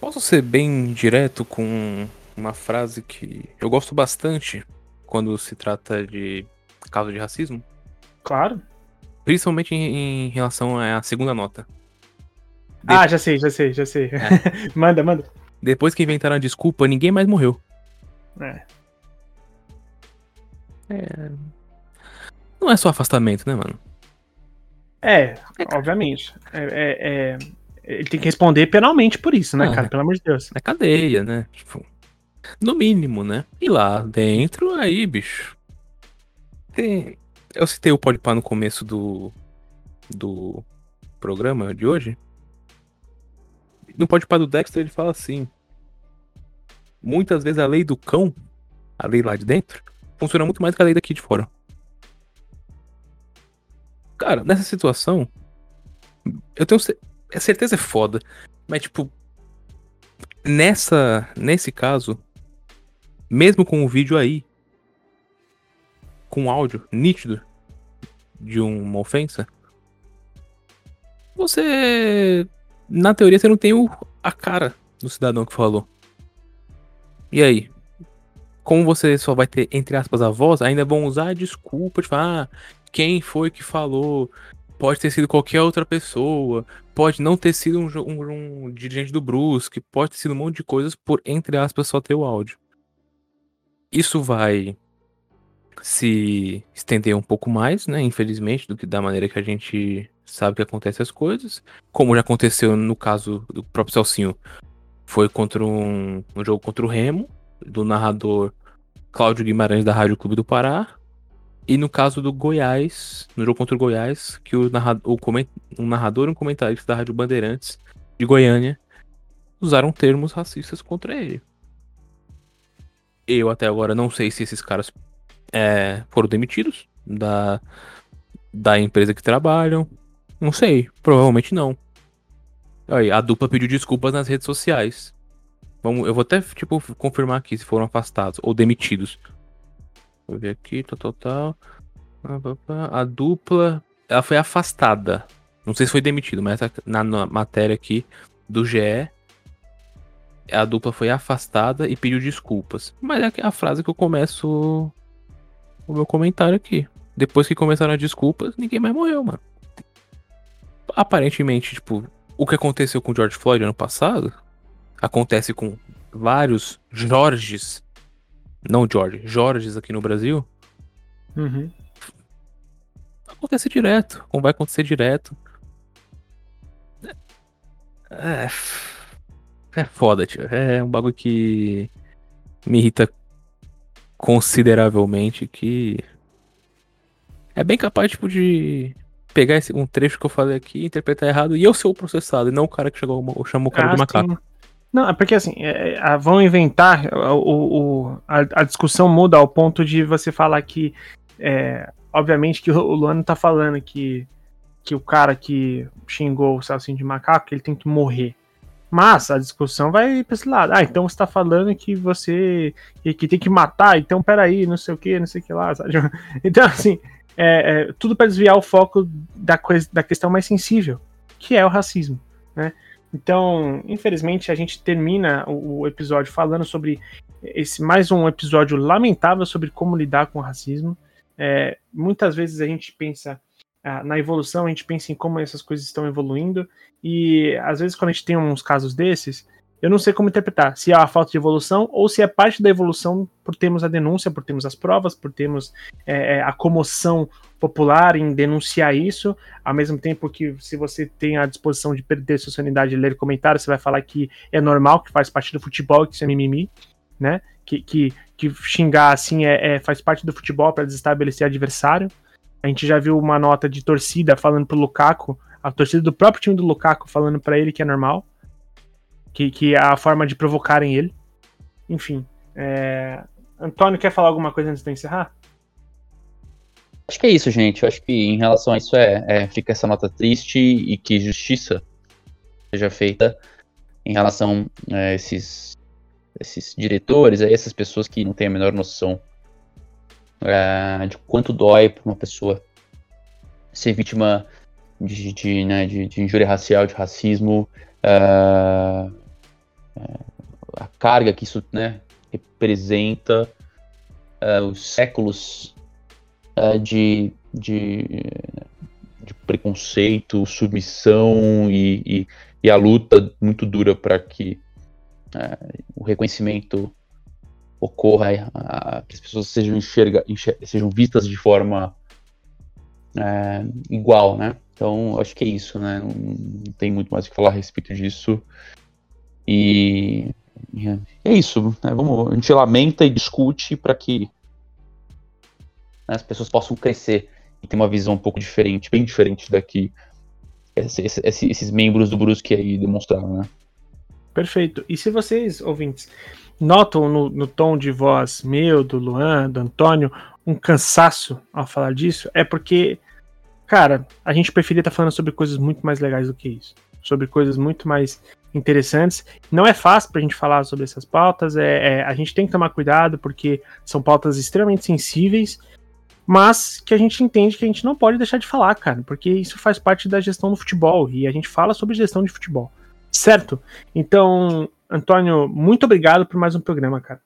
Posso 0.00 0.20
ser 0.20 0.42
bem 0.42 0.92
direto 0.92 1.44
com 1.44 2.08
uma 2.36 2.52
frase 2.52 3.02
que 3.02 3.48
eu 3.60 3.70
gosto 3.70 3.94
bastante 3.94 4.66
quando 5.06 5.38
se 5.38 5.54
trata 5.54 6.04
de 6.04 6.44
caso 6.90 7.12
de 7.12 7.18
racismo? 7.20 7.62
Claro. 8.24 8.60
Principalmente 9.24 9.76
em, 9.76 10.28
relação 10.30 10.76
à 10.76 11.00
segunda 11.04 11.32
nota. 11.32 11.64
De- 12.82 12.92
Ah, 12.92 13.06
já 13.06 13.18
sei, 13.18 13.38
já 13.38 13.48
sei, 13.48 13.72
já 13.72 13.86
sei. 13.86 14.10
manda, 14.74 15.04
manda. 15.04 15.22
Depois 15.62 15.94
que 15.94 16.02
inventaram 16.02 16.34
a 16.34 16.40
desculpa, 16.40 16.88
ninguém 16.88 17.12
mais 17.12 17.28
morreu. 17.28 17.60
É. 18.40 18.62
Não 22.60 22.70
é 22.70 22.76
só 22.76 22.88
afastamento, 22.88 23.44
né, 23.46 23.54
mano? 23.54 23.78
É, 25.02 25.34
obviamente. 25.72 26.34
É, 26.52 26.64
é- 26.64 27.08
é- 27.08 27.38
ele 27.84 28.08
tem 28.08 28.18
que 28.18 28.24
responder 28.26 28.66
penalmente 28.68 29.18
por 29.18 29.34
isso, 29.34 29.56
né, 29.56 29.68
Ah, 29.68 29.74
cara? 29.74 29.88
Pelo 29.88 30.02
amor 30.02 30.14
de 30.14 30.22
Deus. 30.24 30.50
É 30.54 30.60
cadeia, 30.60 31.22
né? 31.22 31.46
Tipo, 31.52 31.84
no 32.60 32.74
mínimo, 32.74 33.22
né? 33.22 33.44
E 33.60 33.68
lá 33.68 34.00
dentro, 34.00 34.74
aí, 34.74 35.06
bicho. 35.06 35.56
Tem... 36.72 37.18
Eu 37.54 37.66
citei 37.66 37.92
o 37.92 37.98
Podpah 37.98 38.34
no 38.34 38.42
começo 38.42 38.84
do, 38.84 39.30
do 40.10 40.64
programa 41.20 41.74
de 41.74 41.86
hoje. 41.86 42.16
No 43.96 44.08
Podpah 44.08 44.38
do 44.38 44.46
Dexter, 44.46 44.80
ele 44.80 44.90
fala 44.90 45.10
assim. 45.12 45.46
Muitas 47.02 47.44
vezes 47.44 47.58
a 47.58 47.66
lei 47.66 47.84
do 47.84 47.96
cão, 47.96 48.34
a 48.98 49.06
lei 49.06 49.22
lá 49.22 49.36
de 49.36 49.44
dentro, 49.44 49.82
funciona 50.18 50.44
muito 50.44 50.62
mais 50.62 50.74
que 50.74 50.82
a 50.82 50.84
lei 50.84 50.94
daqui 50.94 51.14
de 51.14 51.20
fora. 51.20 51.48
Cara, 54.16 54.44
nessa 54.44 54.62
situação, 54.62 55.28
eu 56.56 56.64
tenho 56.64 56.80
a 57.34 57.40
certeza 57.40 57.74
é 57.74 57.78
foda, 57.78 58.20
mas 58.68 58.82
tipo, 58.82 59.10
nessa 60.44 61.28
nesse 61.36 61.72
caso, 61.72 62.18
mesmo 63.28 63.64
com 63.64 63.84
o 63.84 63.88
vídeo 63.88 64.16
aí, 64.16 64.44
com 66.30 66.50
áudio 66.50 66.86
nítido 66.92 67.40
de 68.40 68.60
uma 68.60 69.00
ofensa, 69.00 69.46
você 71.34 72.46
na 72.88 73.14
teoria 73.14 73.38
você 73.38 73.48
não 73.48 73.56
tem 73.56 73.72
o, 73.72 73.90
a 74.22 74.30
cara 74.30 74.74
do 75.00 75.08
cidadão 75.08 75.44
que 75.44 75.52
falou. 75.52 75.88
E 77.32 77.42
aí, 77.42 77.70
como 78.64 78.84
você 78.84 79.16
só 79.18 79.34
vai 79.34 79.46
ter, 79.46 79.68
entre 79.70 79.94
aspas, 79.96 80.22
a 80.22 80.30
voz, 80.30 80.62
ainda 80.62 80.84
vão 80.84 81.04
usar 81.04 81.28
a 81.28 81.34
desculpa 81.34 82.00
de 82.00 82.08
falar, 82.08 82.48
ah, 82.50 82.56
quem 82.90 83.20
foi 83.20 83.50
que 83.50 83.62
falou? 83.62 84.30
Pode 84.78 84.98
ter 84.98 85.10
sido 85.10 85.28
qualquer 85.28 85.60
outra 85.60 85.84
pessoa, 85.84 86.64
pode 86.94 87.22
não 87.22 87.36
ter 87.36 87.52
sido 87.52 87.78
um, 87.78 87.88
um, 88.00 88.64
um 88.64 88.72
dirigente 88.72 89.12
do 89.12 89.20
Brusque, 89.20 89.80
pode 89.80 90.12
ter 90.12 90.16
sido 90.16 90.32
um 90.32 90.36
monte 90.36 90.56
de 90.56 90.64
coisas 90.64 90.94
por, 90.94 91.20
entre 91.26 91.58
aspas, 91.58 91.86
só 91.86 92.00
ter 92.00 92.14
o 92.14 92.24
áudio. 92.24 92.58
Isso 93.92 94.22
vai 94.22 94.76
se 95.82 96.64
estender 96.74 97.14
um 97.14 97.22
pouco 97.22 97.50
mais, 97.50 97.86
né? 97.86 98.00
Infelizmente, 98.00 98.66
do 98.66 98.76
que 98.76 98.86
da 98.86 99.02
maneira 99.02 99.28
que 99.28 99.38
a 99.38 99.42
gente 99.42 100.10
sabe 100.24 100.56
que 100.56 100.62
acontecem 100.62 101.02
as 101.02 101.10
coisas. 101.10 101.62
Como 101.92 102.14
já 102.14 102.22
aconteceu 102.22 102.74
no 102.74 102.96
caso 102.96 103.44
do 103.52 103.62
próprio 103.62 103.92
Celcinho. 103.92 104.36
Foi 105.04 105.28
contra 105.28 105.62
um, 105.62 106.24
um 106.34 106.44
jogo 106.44 106.58
contra 106.60 106.84
o 106.84 106.88
Remo, 106.88 107.28
do 107.64 107.84
narrador 107.84 108.52
Cláudio 109.10 109.44
Guimarães 109.44 109.84
da 109.84 109.92
Rádio 109.92 110.16
Clube 110.16 110.36
do 110.36 110.44
Pará. 110.44 110.88
E 111.66 111.78
no 111.78 111.88
caso 111.88 112.20
do 112.20 112.32
Goiás, 112.32 113.26
no 113.36 113.44
jogo 113.44 113.56
contra 113.56 113.74
o 113.74 113.78
Goiás, 113.78 114.38
que 114.44 114.54
o 114.54 114.68
narrador, 114.68 115.02
o 115.14 115.82
um 115.82 115.86
narrador 115.86 116.28
e 116.28 116.30
um 116.30 116.34
comentarista 116.34 116.92
da 116.92 116.96
Rádio 116.96 117.14
Bandeirantes 117.14 117.78
de 118.18 118.26
Goiânia 118.26 118.78
usaram 119.60 119.90
termos 119.90 120.32
racistas 120.32 120.82
contra 120.82 121.14
ele. 121.14 121.40
Eu 123.26 123.48
até 123.48 123.66
agora 123.66 123.94
não 123.94 124.10
sei 124.10 124.30
se 124.30 124.42
esses 124.42 124.60
caras 124.60 124.92
é, 125.50 126.02
foram 126.10 126.28
demitidos 126.28 126.86
da, 127.06 127.60
da 128.52 128.78
empresa 128.78 129.14
que 129.14 129.22
trabalham. 129.22 129.88
Não 130.38 130.52
sei, 130.52 130.88
provavelmente 131.02 131.54
não. 131.54 131.76
Aí, 132.86 133.10
a 133.10 133.20
dupla 133.20 133.48
pediu 133.48 133.68
desculpas 133.68 134.12
nas 134.12 134.28
redes 134.28 134.44
sociais. 134.44 135.13
Vamos, 135.84 136.06
eu 136.06 136.14
vou 136.14 136.22
até, 136.22 136.40
tipo, 136.40 136.82
confirmar 136.94 137.36
aqui 137.36 137.58
se 137.58 137.64
foram 137.64 137.84
afastados 137.84 138.40
ou 138.42 138.54
demitidos. 138.54 139.18
Vou 140.26 140.38
ver 140.38 140.48
aqui, 140.48 140.82
tal, 140.82 140.98
tal, 140.98 141.12
tal. 141.12 141.56
A 142.90 143.04
dupla, 143.04 143.84
ela 144.08 144.22
foi 144.22 144.38
afastada. 144.38 145.26
Não 145.66 145.74
sei 145.74 145.84
se 145.84 145.92
foi 145.92 146.00
demitido, 146.00 146.42
mas 146.42 146.58
na, 146.86 147.04
na 147.04 147.26
matéria 147.26 147.74
aqui 147.74 148.02
do 148.48 148.64
GE, 148.64 149.10
a 150.50 150.64
dupla 150.64 150.90
foi 150.90 151.10
afastada 151.10 151.86
e 151.86 151.94
pediu 151.94 152.18
desculpas. 152.18 152.94
Mas 152.98 153.22
é 153.22 153.42
a 153.42 153.50
frase 153.50 153.84
que 153.84 153.90
eu 153.90 153.94
começo 153.94 154.90
o 155.86 155.92
meu 155.92 156.06
comentário 156.06 156.56
aqui. 156.56 156.88
Depois 157.14 157.46
que 157.46 157.54
começaram 157.54 157.92
as 157.92 158.00
desculpas, 158.00 158.56
ninguém 158.56 158.80
mais 158.80 158.94
morreu, 158.94 159.22
mano. 159.22 159.40
Aparentemente, 160.96 161.74
tipo, 161.74 162.04
o 162.38 162.46
que 162.46 162.54
aconteceu 162.54 163.02
com 163.02 163.12
o 163.12 163.14
George 163.14 163.36
Floyd 163.36 163.62
ano 163.62 163.74
passado 163.74 164.32
acontece 165.04 165.52
com 165.52 165.76
vários 166.12 166.80
Jorges, 166.90 167.82
não 168.68 168.86
George, 168.90 169.22
Jorges 169.24 169.76
aqui 169.76 169.92
no 169.92 170.00
Brasil. 170.00 170.46
Uhum. 171.36 171.70
Acontece 173.26 173.68
direto, 173.68 174.24
como 174.28 174.42
vai 174.42 174.50
acontecer 174.50 174.82
direto. 174.82 175.36
É, 178.10 178.48
é 179.76 179.84
foda, 179.84 180.26
tio. 180.26 180.42
É 180.50 180.82
um 180.82 180.88
bagulho 180.88 181.12
que 181.12 181.90
me 182.66 182.78
irrita 182.78 183.08
consideravelmente 184.16 185.46
que 185.46 185.98
é 187.54 187.62
bem 187.62 187.76
capaz 187.76 188.10
tipo 188.10 188.28
de 188.28 188.96
pegar 189.34 189.56
esse, 189.56 189.74
um 189.74 189.86
trecho 189.86 190.18
que 190.18 190.24
eu 190.24 190.30
falei 190.30 190.56
aqui, 190.56 190.86
interpretar 190.86 191.28
errado 191.28 191.56
e 191.56 191.64
eu 191.64 191.74
ser 191.74 191.88
o 191.88 191.94
processado, 191.94 192.48
e 192.48 192.52
não 192.52 192.64
o 192.64 192.68
cara 192.68 192.90
que 192.90 192.98
chegou 192.98 193.22
ou 193.36 193.44
chamou 193.44 193.68
o 193.68 193.74
cara 193.74 193.88
ah, 193.88 193.94
de 193.94 193.98
macaco. 193.98 194.30
Sim. 194.30 194.53
Não, 194.94 195.08
é 195.08 195.12
porque 195.12 195.34
assim, 195.34 195.54
é, 195.56 195.94
é, 195.94 196.16
vão 196.16 196.40
inventar, 196.40 197.12
o, 197.12 198.12
o 198.12 198.18
a, 198.28 198.60
a, 198.60 198.62
discussão 198.62 199.08
muda 199.08 199.36
ao 199.36 199.48
ponto 199.48 199.84
de 199.84 200.04
você 200.04 200.30
falar 200.30 200.62
que, 200.62 200.94
é, 201.36 201.92
obviamente, 202.12 202.62
que 202.62 202.70
o 202.70 202.80
Luano 202.80 203.24
tá 203.24 203.34
falando 203.34 203.80
que, 203.80 204.24
que 204.84 204.94
o 204.94 205.00
cara 205.00 205.34
que 205.34 205.84
xingou 206.06 206.56
o 206.56 206.62
Celcinho 206.62 206.96
de 206.96 207.02
macaco, 207.02 207.48
ele 207.50 207.60
tem 207.60 207.74
que 207.74 207.88
morrer. 207.88 208.36
Mas 208.88 209.32
a 209.32 209.38
discussão 209.38 209.90
vai 209.90 210.22
pra 210.22 210.34
esse 210.34 210.48
lado. 210.48 210.72
Ah, 210.72 210.84
então 210.84 211.08
você 211.08 211.16
tá 211.16 211.26
falando 211.26 211.74
que 211.74 211.96
você 211.96 212.72
que 213.02 213.26
tem 213.26 213.36
que 213.36 213.50
matar, 213.50 213.98
então 213.98 214.22
peraí, 214.22 214.64
não 214.64 214.76
sei 214.76 214.94
o 214.94 214.96
que, 214.96 215.18
não 215.18 215.26
sei 215.26 215.40
o 215.40 215.44
que 215.44 215.52
lá, 215.52 215.74
sabe? 215.74 215.90
Então, 216.44 216.64
assim, 216.66 217.00
é, 217.36 217.88
é, 217.88 217.92
tudo 217.98 218.14
para 218.14 218.28
desviar 218.28 218.56
o 218.56 218.62
foco 218.62 219.08
da, 219.34 219.58
coisa, 219.58 219.88
da 219.92 220.04
questão 220.04 220.30
mais 220.30 220.46
sensível, 220.46 221.00
que 221.36 221.56
é 221.56 221.66
o 221.66 221.68
racismo, 221.68 222.20
né? 222.54 222.72
Então, 223.14 223.80
infelizmente, 223.86 224.50
a 224.50 224.56
gente 224.56 224.82
termina 224.82 225.44
o, 225.48 225.80
o 225.80 225.86
episódio 225.86 226.32
falando 226.32 226.64
sobre 226.64 227.00
esse 227.44 227.80
mais 227.80 228.10
um 228.10 228.26
episódio 228.26 228.76
lamentável 228.76 229.46
sobre 229.46 229.70
como 229.70 229.96
lidar 229.96 230.26
com 230.26 230.40
o 230.40 230.42
racismo. 230.42 230.98
É, 231.38 231.78
muitas 231.92 232.34
vezes 232.34 232.60
a 232.60 232.66
gente 232.66 232.92
pensa 232.92 233.40
na 234.02 234.18
evolução, 234.18 234.64
a 234.64 234.68
gente 234.70 234.84
pensa 234.84 235.12
em 235.12 235.14
como 235.14 235.38
essas 235.38 235.60
coisas 235.60 235.84
estão 235.84 236.06
evoluindo, 236.06 236.66
e 237.02 237.54
às 237.62 237.80
vezes 237.80 237.94
quando 237.94 238.08
a 238.08 238.12
gente 238.12 238.24
tem 238.24 238.34
uns 238.34 238.62
casos 238.62 238.94
desses, 238.94 239.46
eu 239.84 239.90
não 239.90 239.98
sei 239.98 240.14
como 240.14 240.30
interpretar, 240.30 240.78
se 240.78 240.92
é 240.92 240.94
a 240.94 241.06
falta 241.06 241.32
de 241.32 241.36
evolução 241.36 241.86
ou 241.92 242.08
se 242.08 242.22
é 242.22 242.26
parte 242.26 242.62
da 242.62 242.70
evolução 242.70 243.28
por 243.44 243.54
termos 243.54 243.84
a 243.84 243.88
denúncia, 243.88 244.30
por 244.30 244.42
termos 244.42 244.64
as 244.64 244.74
provas, 244.74 245.14
por 245.14 245.30
termos 245.30 245.74
é, 246.06 246.36
é, 246.36 246.42
a 246.42 246.54
comoção 246.54 247.28
popular 247.60 248.16
em 248.16 248.32
denunciar 248.32 248.96
isso, 248.96 249.36
ao 249.62 249.74
mesmo 249.74 249.98
tempo 249.98 250.30
que 250.30 250.56
se 250.58 250.74
você 250.74 251.04
tem 251.04 251.36
a 251.36 251.44
disposição 251.44 251.94
de 251.94 252.02
perder 252.02 252.38
sua 252.38 252.50
sanidade 252.50 252.94
e 252.94 252.96
ler 252.96 253.14
comentários, 253.14 253.62
você 253.62 253.72
vai 253.72 253.78
falar 253.78 254.00
que 254.00 254.30
é 254.50 254.58
normal, 254.58 255.02
que 255.02 255.12
faz 255.12 255.28
parte 255.28 255.52
do 255.52 255.60
futebol, 255.60 256.06
que 256.06 256.14
isso 256.14 256.24
é 256.24 256.26
mimimi, 256.26 256.70
né? 257.20 257.42
Que, 257.66 257.82
que, 257.82 258.10
que 258.38 258.48
xingar 258.54 259.12
assim 259.12 259.44
é, 259.44 259.74
é 259.74 259.78
faz 259.80 260.00
parte 260.00 260.24
do 260.24 260.32
futebol 260.32 260.72
para 260.72 260.86
desestabilizar 260.86 261.46
adversário. 261.46 262.10
A 262.62 262.68
gente 262.68 262.86
já 262.86 262.98
viu 262.98 263.18
uma 263.18 263.38
nota 263.38 263.68
de 263.68 263.84
torcida 263.84 264.34
falando 264.34 264.64
pro 264.64 264.78
Lukaku, 264.78 265.38
a 265.62 265.70
torcida 265.70 266.02
do 266.02 266.10
próprio 266.10 266.40
time 266.40 266.56
do 266.56 266.64
Lukaku 266.64 267.06
falando 267.06 267.38
para 267.38 267.58
ele 267.58 267.70
que 267.70 267.82
é 267.82 267.84
normal, 267.84 268.26
que, 269.34 269.50
que 269.50 269.74
é 269.74 269.78
a 269.78 269.96
forma 269.96 270.26
de 270.26 270.34
provocarem 270.34 270.94
ele. 270.94 271.12
Enfim. 271.88 272.24
É... 272.54 273.22
Antônio, 273.60 273.98
quer 273.98 274.10
falar 274.10 274.28
alguma 274.28 274.52
coisa 274.52 274.70
antes 274.70 274.82
de 274.82 274.90
encerrar? 274.90 275.34
Acho 277.06 277.20
que 277.20 277.26
é 277.26 277.30
isso, 277.30 277.50
gente. 277.50 277.82
Eu 277.82 277.88
acho 277.88 278.00
que 278.02 278.12
em 278.12 278.38
relação 278.38 278.72
a 278.72 278.78
isso 278.78 278.96
é, 278.96 279.24
é 279.28 279.48
fica 279.48 279.72
essa 279.72 279.86
nota 279.86 280.08
triste 280.08 280.58
e 280.58 280.96
que 280.96 281.20
justiça 281.20 281.82
seja 282.70 282.88
feita 282.88 283.36
em 284.06 284.12
relação 284.12 284.66
a 284.90 285.12
esses, 285.12 285.76
esses 286.40 286.74
diretores, 286.76 287.42
a 287.42 287.50
essas 287.50 287.72
pessoas 287.72 288.08
que 288.08 288.24
não 288.24 288.32
têm 288.32 288.46
a 288.46 288.50
menor 288.50 288.72
noção 288.72 289.20
uh, 290.42 291.06
de 291.06 291.18
quanto 291.18 291.52
dói 291.52 291.88
para 291.88 292.02
uma 292.04 292.16
pessoa 292.16 292.62
ser 293.72 293.92
vítima 293.92 294.46
de, 295.00 295.32
de, 295.32 295.64
né, 295.64 295.86
de, 295.86 296.06
de 296.06 296.22
injúria 296.22 296.46
racial, 296.46 296.86
de 296.86 296.94
racismo, 296.94 297.68
uh, 298.04 299.23
a 300.76 300.86
carga 300.98 301.32
que 301.32 301.44
isso 301.44 301.62
né, 301.72 302.00
representa, 302.32 303.50
uh, 304.42 304.64
os 304.66 304.86
séculos 304.86 305.74
de, 306.82 307.32
de, 307.52 308.04
de, 309.24 309.34
preconceito, 309.44 310.46
submissão 310.46 311.68
e, 311.68 312.02
e, 312.06 312.28
e, 312.62 312.70
a 312.70 312.76
luta 312.76 313.32
muito 313.40 313.66
dura 313.66 313.92
para 313.92 314.20
que 314.20 314.60
o 315.96 316.04
reconhecimento 316.04 316.94
ocorra, 317.80 318.52
que 319.08 319.16
as 319.16 319.20
pessoas 319.20 319.48
sejam, 319.48 319.76
enxerga, 319.76 320.24
enxer, 320.28 320.56
sejam 320.62 320.88
vistas 320.88 321.26
de 321.26 321.36
forma 321.36 321.94
é, 323.16 323.64
igual, 323.90 324.36
né? 324.36 324.56
Então, 324.72 325.20
acho 325.20 325.34
que 325.36 325.44
é 325.44 325.48
isso, 325.48 325.78
né? 325.78 326.00
Não, 326.00 326.08
não 326.08 326.72
tem 326.72 326.90
muito 326.90 327.10
mais 327.10 327.26
o 327.26 327.30
que 327.30 327.36
falar 327.36 327.50
a 327.50 327.52
respeito 327.52 327.94
disso. 327.94 328.42
E 329.46 330.34
é 331.24 331.32
isso, 331.32 331.76
né? 331.82 331.94
Vamos, 331.94 332.32
a 332.32 332.34
gente 332.34 332.52
lamenta 332.52 333.04
e 333.04 333.10
discute 333.10 333.76
para 333.76 333.94
que 333.94 334.30
né, 336.08 336.14
as 336.16 336.22
pessoas 336.22 336.48
possam 336.48 336.76
crescer 336.76 337.28
e 337.62 337.66
ter 337.66 337.76
uma 337.76 337.88
visão 337.88 338.14
um 338.14 338.18
pouco 338.18 338.40
diferente, 338.40 338.90
bem 338.90 339.04
diferente 339.04 339.50
daqui 339.50 339.92
esses, 340.76 341.18
esses 341.42 341.70
membros 341.70 342.10
do 342.10 342.16
Brusque 342.16 342.54
aí 342.54 342.76
demonstraram, 342.76 343.38
né? 343.38 343.48
Perfeito. 344.32 344.84
E 344.88 344.96
se 344.96 345.10
vocês, 345.10 345.60
ouvintes, 345.60 346.10
notam 346.58 347.08
no, 347.08 347.30
no, 347.30 347.46
tom 347.46 347.78
de 347.78 347.92
voz 347.92 348.42
meu, 348.42 348.82
do 348.82 348.98
Luan, 348.98 349.48
do 349.48 349.60
Antônio, 349.60 350.10
um 350.44 350.54
cansaço 350.54 351.40
ao 351.52 351.66
falar 351.66 351.94
disso, 351.94 352.28
é 352.34 352.42
porque, 352.42 352.98
cara, 353.66 354.06
a 354.24 354.32
gente 354.32 354.50
preferia 354.50 354.80
estar 354.80 354.90
falando 354.90 355.12
sobre 355.12 355.30
coisas 355.30 355.56
muito 355.56 355.86
mais 355.86 356.00
legais 356.00 356.26
do 356.26 356.34
que 356.34 356.48
isso. 356.48 356.74
Sobre 357.00 357.28
coisas 357.28 357.56
muito 357.56 357.86
mais 357.86 358.20
interessantes. 358.54 359.24
Não 359.50 359.66
é 359.66 359.74
fácil 359.74 360.12
pra 360.12 360.20
gente 360.20 360.34
falar 360.34 360.64
sobre 360.64 360.84
essas 360.84 361.04
pautas, 361.04 361.56
é, 361.56 361.98
é 361.98 362.02
a 362.04 362.14
gente 362.14 362.34
tem 362.34 362.46
que 362.46 362.52
tomar 362.52 362.70
cuidado 362.70 363.18
porque 363.18 363.60
são 363.84 364.00
pautas 364.00 364.38
extremamente 364.38 364.84
sensíveis, 364.84 365.58
mas 366.26 366.80
que 366.80 366.94
a 366.94 366.98
gente 366.98 367.22
entende 367.22 367.56
que 367.56 367.64
a 367.64 367.68
gente 367.68 367.84
não 367.84 367.94
pode 367.94 368.16
deixar 368.16 368.38
de 368.38 368.46
falar, 368.46 368.74
cara, 368.76 369.02
porque 369.06 369.28
isso 369.28 369.58
faz 369.58 369.78
parte 369.78 370.08
da 370.08 370.20
gestão 370.20 370.50
do 370.50 370.56
futebol 370.56 371.10
e 371.10 371.26
a 371.26 371.32
gente 371.32 371.48
fala 371.48 371.74
sobre 371.74 371.94
gestão 371.94 372.22
de 372.22 372.32
futebol. 372.32 372.72
Certo? 373.10 373.60
Então, 373.94 374.68
Antônio, 374.90 375.48
muito 375.48 375.84
obrigado 375.84 376.26
por 376.26 376.38
mais 376.38 376.54
um 376.54 376.60
programa, 376.60 377.00
cara. 377.00 377.20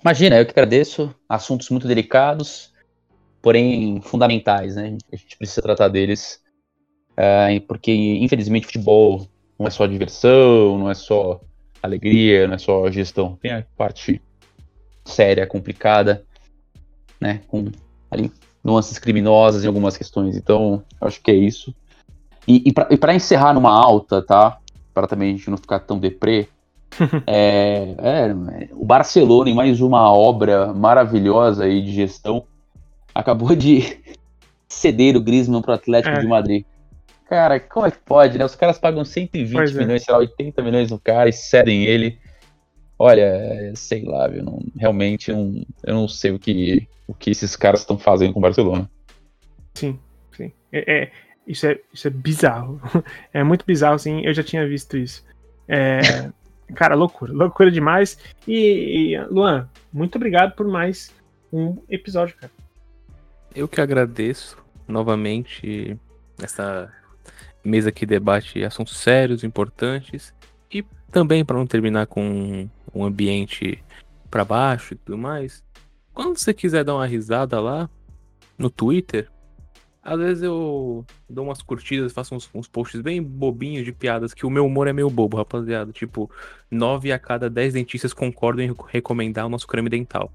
Imagina, 0.00 0.38
eu 0.38 0.44
que 0.44 0.52
agradeço. 0.52 1.12
Assuntos 1.28 1.70
muito 1.70 1.88
delicados, 1.88 2.72
porém 3.42 4.00
fundamentais, 4.02 4.76
né? 4.76 4.96
A 5.12 5.16
gente 5.16 5.36
precisa 5.36 5.62
tratar 5.62 5.88
deles. 5.88 6.40
É, 7.16 7.58
porque, 7.60 7.92
infelizmente, 7.92 8.66
futebol 8.66 9.26
não 9.58 9.66
é 9.66 9.70
só 9.70 9.86
diversão, 9.86 10.78
não 10.78 10.90
é 10.90 10.94
só 10.94 11.40
alegria, 11.82 12.46
não 12.46 12.54
é 12.54 12.58
só 12.58 12.90
gestão. 12.90 13.38
Tem 13.40 13.52
a 13.52 13.64
parte 13.76 14.20
séria, 15.04 15.46
complicada, 15.46 16.24
né? 17.20 17.40
Com 17.48 17.70
ali, 18.10 18.30
nuances 18.62 18.98
criminosas 18.98 19.64
em 19.64 19.68
algumas 19.68 19.96
questões. 19.96 20.36
Então, 20.36 20.82
acho 21.00 21.22
que 21.22 21.30
é 21.30 21.34
isso. 21.34 21.74
E, 22.46 22.62
e 22.90 22.96
para 22.96 23.14
encerrar 23.14 23.54
numa 23.54 23.72
alta, 23.72 24.22
tá? 24.22 24.58
Para 24.92 25.06
também 25.06 25.34
a 25.34 25.36
gente 25.36 25.50
não 25.50 25.56
ficar 25.56 25.80
tão 25.80 25.98
deprê, 25.98 26.48
é, 27.26 27.94
é, 27.98 28.68
o 28.72 28.84
Barcelona, 28.84 29.50
em 29.50 29.54
mais 29.54 29.80
uma 29.80 30.10
obra 30.12 30.72
maravilhosa 30.72 31.64
aí 31.64 31.82
de 31.82 31.92
gestão, 31.92 32.44
acabou 33.14 33.54
de 33.54 33.98
ceder 34.68 35.16
o 35.16 35.20
Griezmann 35.20 35.62
para 35.62 35.72
o 35.72 35.74
Atlético 35.74 36.16
é. 36.16 36.20
de 36.20 36.26
Madrid. 36.26 36.64
Cara, 37.28 37.58
como 37.58 37.86
é 37.86 37.90
que 37.90 37.98
pode, 37.98 38.38
né? 38.38 38.44
Os 38.44 38.54
caras 38.54 38.78
pagam 38.78 39.04
120 39.04 39.52
pois 39.52 39.76
é. 39.76 39.78
milhões, 39.78 40.02
é. 40.02 40.04
sei 40.04 40.14
lá, 40.14 40.20
80 40.20 40.62
milhões 40.62 40.90
no 40.90 40.98
cara 40.98 41.28
e 41.28 41.32
cedem 41.32 41.84
ele. 41.84 42.18
Olha, 42.98 43.72
sei 43.74 44.04
lá, 44.04 44.28
eu 44.28 44.44
não, 44.44 44.62
realmente 44.78 45.32
não, 45.32 45.66
eu 45.84 45.94
não 45.94 46.08
sei 46.08 46.30
o 46.30 46.38
que, 46.38 46.88
o 47.06 47.12
que 47.12 47.30
esses 47.30 47.56
caras 47.56 47.80
estão 47.80 47.98
fazendo 47.98 48.32
com 48.32 48.38
o 48.38 48.42
Barcelona. 48.42 48.88
Sim, 49.74 49.98
sim. 50.34 50.52
É, 50.72 51.02
é, 51.02 51.12
isso, 51.46 51.66
é, 51.66 51.78
isso 51.92 52.06
é 52.06 52.10
bizarro. 52.10 52.80
É 53.34 53.42
muito 53.42 53.66
bizarro, 53.66 53.98
sim. 53.98 54.24
Eu 54.24 54.32
já 54.32 54.42
tinha 54.42 54.66
visto 54.66 54.96
isso. 54.96 55.24
É, 55.68 56.00
cara, 56.74 56.94
loucura. 56.94 57.32
Loucura 57.32 57.70
demais. 57.70 58.18
E, 58.46 59.14
e, 59.14 59.20
Luan, 59.24 59.68
muito 59.92 60.16
obrigado 60.16 60.54
por 60.54 60.66
mais 60.66 61.12
um 61.52 61.76
episódio, 61.90 62.36
cara. 62.36 62.52
Eu 63.54 63.66
que 63.66 63.80
agradeço 63.80 64.56
novamente 64.86 65.98
essa 66.42 66.92
mesa 67.66 67.92
que 67.92 68.06
debate 68.06 68.64
assuntos 68.64 68.96
sérios, 68.98 69.44
importantes 69.44 70.34
e 70.70 70.84
também 71.10 71.44
para 71.44 71.58
não 71.58 71.66
terminar 71.66 72.06
com 72.06 72.68
um 72.94 73.04
ambiente 73.04 73.82
para 74.30 74.44
baixo 74.44 74.94
e 74.94 74.96
tudo 74.96 75.18
mais. 75.18 75.62
Quando 76.12 76.38
você 76.38 76.54
quiser 76.54 76.84
dar 76.84 76.94
uma 76.94 77.06
risada 77.06 77.60
lá 77.60 77.90
no 78.56 78.70
Twitter, 78.70 79.28
às 80.02 80.18
vezes 80.18 80.44
eu 80.44 81.04
dou 81.28 81.46
umas 81.46 81.60
curtidas, 81.60 82.12
faço 82.12 82.34
uns, 82.34 82.48
uns, 82.54 82.68
posts 82.68 83.00
bem 83.00 83.20
bobinhos 83.20 83.84
de 83.84 83.92
piadas, 83.92 84.32
que 84.32 84.46
o 84.46 84.50
meu 84.50 84.64
humor 84.64 84.86
é 84.86 84.92
meio 84.92 85.10
bobo, 85.10 85.36
rapaziada. 85.36 85.90
Tipo, 85.92 86.30
9 86.70 87.10
a 87.10 87.18
cada 87.18 87.50
10 87.50 87.74
dentistas 87.74 88.14
concordam 88.14 88.64
em 88.64 88.74
recomendar 88.86 89.44
o 89.46 89.48
nosso 89.48 89.66
creme 89.66 89.90
dental. 89.90 90.32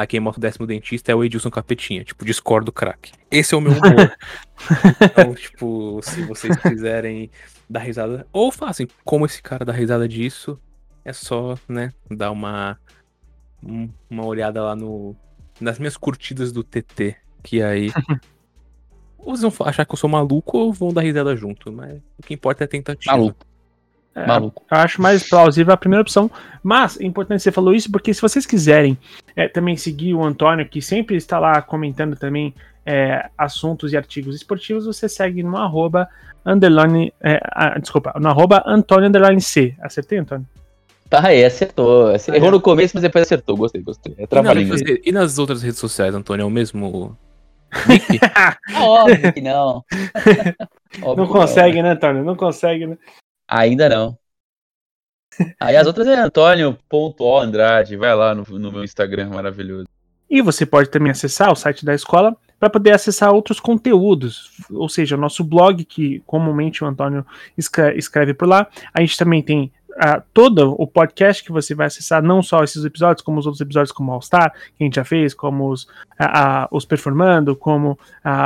A 0.00 0.06
quem 0.06 0.18
mostra 0.18 0.38
o 0.38 0.40
décimo 0.40 0.66
dentista 0.66 1.12
é 1.12 1.14
o 1.14 1.22
Edilson 1.22 1.50
Capetinha, 1.50 2.02
tipo, 2.02 2.24
discordo 2.24 2.72
craque. 2.72 3.12
Esse 3.30 3.54
é 3.54 3.58
o 3.58 3.60
meu 3.60 3.72
humor. 3.72 4.16
então, 5.04 5.34
tipo, 5.34 6.00
se 6.02 6.22
vocês 6.22 6.56
quiserem 6.56 7.30
dar 7.68 7.80
risada, 7.80 8.26
ou 8.32 8.50
fazem 8.50 8.88
como 9.04 9.26
esse 9.26 9.42
cara 9.42 9.62
dá 9.62 9.74
risada 9.74 10.08
disso, 10.08 10.58
é 11.04 11.12
só, 11.12 11.54
né, 11.68 11.92
dar 12.10 12.30
uma, 12.30 12.80
uma 14.08 14.24
olhada 14.24 14.62
lá 14.62 14.74
no, 14.74 15.14
nas 15.60 15.78
minhas 15.78 15.98
curtidas 15.98 16.50
do 16.50 16.64
TT, 16.64 17.16
que 17.42 17.62
aí 17.62 17.90
ou 19.18 19.36
vão 19.36 19.52
achar 19.66 19.84
que 19.84 19.92
eu 19.92 19.98
sou 19.98 20.08
maluco 20.08 20.56
ou 20.56 20.72
vão 20.72 20.94
dar 20.94 21.02
risada 21.02 21.36
junto, 21.36 21.70
mas 21.70 22.00
o 22.18 22.22
que 22.22 22.32
importa 22.32 22.64
é 22.64 22.66
a 22.66 22.68
tentativa. 22.68 23.14
Maluco. 23.14 23.49
É, 24.22 24.26
Maluco. 24.26 24.62
Eu 24.70 24.78
acho 24.78 25.00
mais 25.00 25.28
plausível 25.28 25.72
a 25.72 25.76
primeira 25.76 26.02
opção. 26.02 26.30
Mas 26.62 27.00
é 27.00 27.04
importante 27.04 27.42
você 27.42 27.52
falou 27.52 27.74
isso, 27.74 27.90
porque 27.90 28.12
se 28.12 28.20
vocês 28.20 28.44
quiserem 28.44 28.98
é, 29.34 29.48
também 29.48 29.76
seguir 29.76 30.14
o 30.14 30.22
Antônio, 30.22 30.68
que 30.68 30.82
sempre 30.82 31.16
está 31.16 31.38
lá 31.38 31.62
comentando 31.62 32.16
também 32.16 32.54
é, 32.84 33.28
assuntos 33.36 33.92
e 33.92 33.96
artigos 33.96 34.34
esportivos, 34.34 34.86
você 34.86 35.08
segue 35.08 35.42
no 35.42 35.56
arroba 35.56 36.08
underline. 36.44 37.12
É, 37.20 37.40
ah, 37.52 37.78
desculpa, 37.78 38.12
no 38.18 38.28
arroba 38.28 38.62
Antônio 38.66 39.08
underline 39.08 39.40
C. 39.40 39.74
Acertei, 39.80 40.18
Antônio? 40.18 40.46
Tá 41.08 41.26
aí, 41.26 41.44
acertou. 41.44 42.12
Errou 42.32 42.52
no 42.52 42.60
começo, 42.60 42.92
mas 42.94 43.02
depois 43.02 43.22
acertou. 43.22 43.56
Gostei, 43.56 43.82
gostei. 43.82 44.14
É 44.16 44.26
trabalhinho. 44.26 44.76
E, 44.76 45.02
e 45.06 45.12
nas 45.12 45.38
outras 45.38 45.60
redes 45.60 45.78
sociais, 45.78 46.14
Antônio, 46.14 46.44
é 46.44 46.46
o 46.46 46.50
mesmo 46.50 47.16
Óbvio 48.80 49.32
que 49.32 49.40
não. 49.40 49.84
Óbvio 51.02 51.24
não 51.24 51.26
consegue, 51.26 51.76
não. 51.76 51.82
né, 51.82 51.90
Antônio? 51.90 52.24
Não 52.24 52.36
consegue, 52.36 52.86
né? 52.86 52.98
Ainda 53.50 53.88
não. 53.88 54.16
Aí 55.58 55.76
as 55.76 55.86
outras 55.86 56.06
é 56.06 56.14
Antônio.andrade. 56.14 57.96
Vai 57.96 58.14
lá 58.14 58.34
no, 58.34 58.44
no 58.44 58.70
meu 58.70 58.84
Instagram 58.84 59.30
maravilhoso. 59.30 59.88
E 60.28 60.40
você 60.40 60.64
pode 60.64 60.88
também 60.88 61.10
acessar 61.10 61.50
o 61.50 61.56
site 61.56 61.84
da 61.84 61.92
escola 61.92 62.36
para 62.60 62.68
poder 62.68 62.92
acessar 62.92 63.32
outros 63.32 63.58
conteúdos, 63.58 64.50
ou 64.70 64.88
seja, 64.88 65.16
o 65.16 65.18
nosso 65.18 65.42
blog, 65.42 65.82
que 65.82 66.22
comumente 66.26 66.84
o 66.84 66.86
Antônio 66.86 67.24
escreve 67.56 68.34
por 68.34 68.46
lá. 68.46 68.66
A 68.92 69.00
gente 69.00 69.16
também 69.16 69.42
tem 69.42 69.72
uh, 69.92 70.22
todo 70.34 70.74
o 70.78 70.86
podcast 70.86 71.42
que 71.42 71.50
você 71.50 71.74
vai 71.74 71.86
acessar, 71.86 72.22
não 72.22 72.42
só 72.42 72.62
esses 72.62 72.84
episódios, 72.84 73.22
como 73.22 73.38
os 73.38 73.46
outros 73.46 73.62
episódios, 73.62 73.90
como 73.90 74.12
All 74.12 74.20
Star, 74.20 74.52
que 74.76 74.82
a 74.82 74.84
gente 74.84 74.96
já 74.96 75.04
fez, 75.04 75.32
como 75.32 75.70
os, 75.70 75.84
uh, 75.84 76.68
os 76.70 76.84
Performando, 76.84 77.56
como 77.56 77.98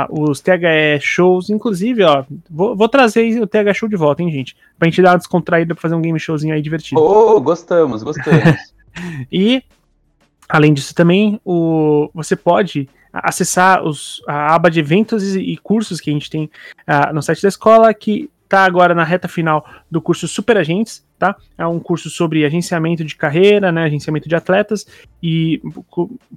os 0.09 0.39
THE 0.39 0.97
Shows. 1.01 1.49
Inclusive, 1.49 2.03
ó, 2.03 2.23
vou, 2.49 2.73
vou, 2.73 2.87
trazer 2.87 3.41
o 3.41 3.47
THE 3.47 3.73
Show 3.73 3.89
de 3.89 3.97
volta, 3.97 4.23
hein, 4.23 4.31
gente? 4.31 4.55
Pra 4.79 4.87
gente 4.87 5.01
dar 5.01 5.11
uma 5.11 5.17
descontraída 5.17 5.75
pra 5.75 5.81
fazer 5.81 5.95
um 5.95 6.01
game 6.01 6.17
showzinho 6.17 6.53
aí 6.53 6.61
divertido. 6.61 7.01
Oh, 7.01 7.41
gostamos, 7.41 8.01
gostamos. 8.01 8.73
e, 9.29 9.61
além 10.47 10.73
disso, 10.73 10.95
também, 10.95 11.37
o, 11.43 12.09
você 12.13 12.35
pode 12.35 12.87
acessar 13.23 13.83
os, 13.83 14.21
a 14.27 14.55
aba 14.55 14.69
de 14.69 14.79
eventos 14.79 15.35
e, 15.35 15.39
e 15.39 15.57
cursos 15.57 16.01
que 16.01 16.09
a 16.09 16.13
gente 16.13 16.29
tem 16.29 16.45
uh, 16.87 17.13
no 17.13 17.21
site 17.21 17.41
da 17.41 17.49
escola, 17.49 17.93
que 17.93 18.29
está 18.43 18.65
agora 18.65 18.95
na 18.95 19.03
reta 19.03 19.27
final 19.27 19.65
do 19.89 20.01
curso 20.01 20.27
Super 20.27 20.57
Agentes, 20.57 21.04
tá? 21.17 21.35
É 21.57 21.65
um 21.65 21.79
curso 21.79 22.09
sobre 22.09 22.45
agenciamento 22.45 23.03
de 23.03 23.15
carreira, 23.15 23.71
né, 23.71 23.83
agenciamento 23.83 24.27
de 24.27 24.35
atletas 24.35 24.85
e 25.21 25.61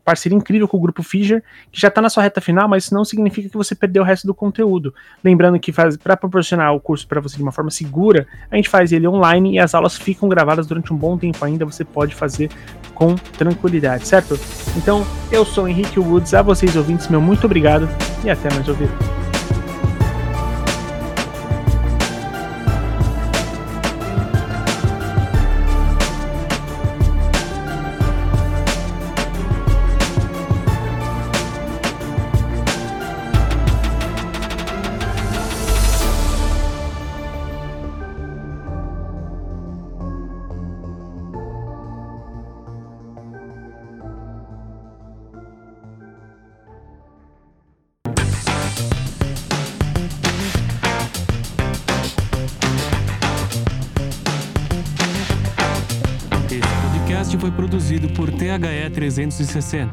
parceria 0.04 0.36
incrível 0.36 0.68
com 0.68 0.76
o 0.76 0.80
grupo 0.80 1.02
Fischer, 1.02 1.42
que 1.70 1.80
já 1.80 1.88
está 1.88 2.00
na 2.00 2.08
sua 2.08 2.22
reta 2.22 2.40
final, 2.40 2.68
mas 2.68 2.84
isso 2.84 2.94
não 2.94 3.04
significa 3.04 3.48
que 3.48 3.56
você 3.56 3.74
perdeu 3.74 4.02
o 4.02 4.06
resto 4.06 4.26
do 4.26 4.34
conteúdo. 4.34 4.94
Lembrando 5.22 5.58
que 5.58 5.72
para 5.72 6.16
proporcionar 6.16 6.74
o 6.74 6.80
curso 6.80 7.06
para 7.06 7.20
você 7.20 7.36
de 7.36 7.42
uma 7.42 7.52
forma 7.52 7.70
segura, 7.70 8.26
a 8.50 8.56
gente 8.56 8.68
faz 8.68 8.92
ele 8.92 9.06
online 9.06 9.54
e 9.54 9.58
as 9.58 9.74
aulas 9.74 9.96
ficam 9.96 10.28
gravadas 10.28 10.66
durante 10.66 10.92
um 10.92 10.96
bom 10.96 11.18
tempo 11.18 11.44
ainda, 11.44 11.64
você 11.64 11.84
pode 11.84 12.14
fazer 12.14 12.50
com 12.94 13.14
tranquilidade, 13.14 14.06
certo? 14.06 14.38
Então, 14.76 15.06
eu 15.30 15.44
sou 15.44 15.64
o 15.64 15.68
Henrique 15.68 16.00
Woods, 16.00 16.34
a 16.34 16.42
vocês 16.42 16.76
ouvintes, 16.76 17.08
meu 17.08 17.20
muito 17.20 17.44
obrigado 17.44 17.88
e 18.24 18.30
até 18.30 18.52
mais 18.54 18.68
ouvir. 18.68 18.88
360. 58.98 59.88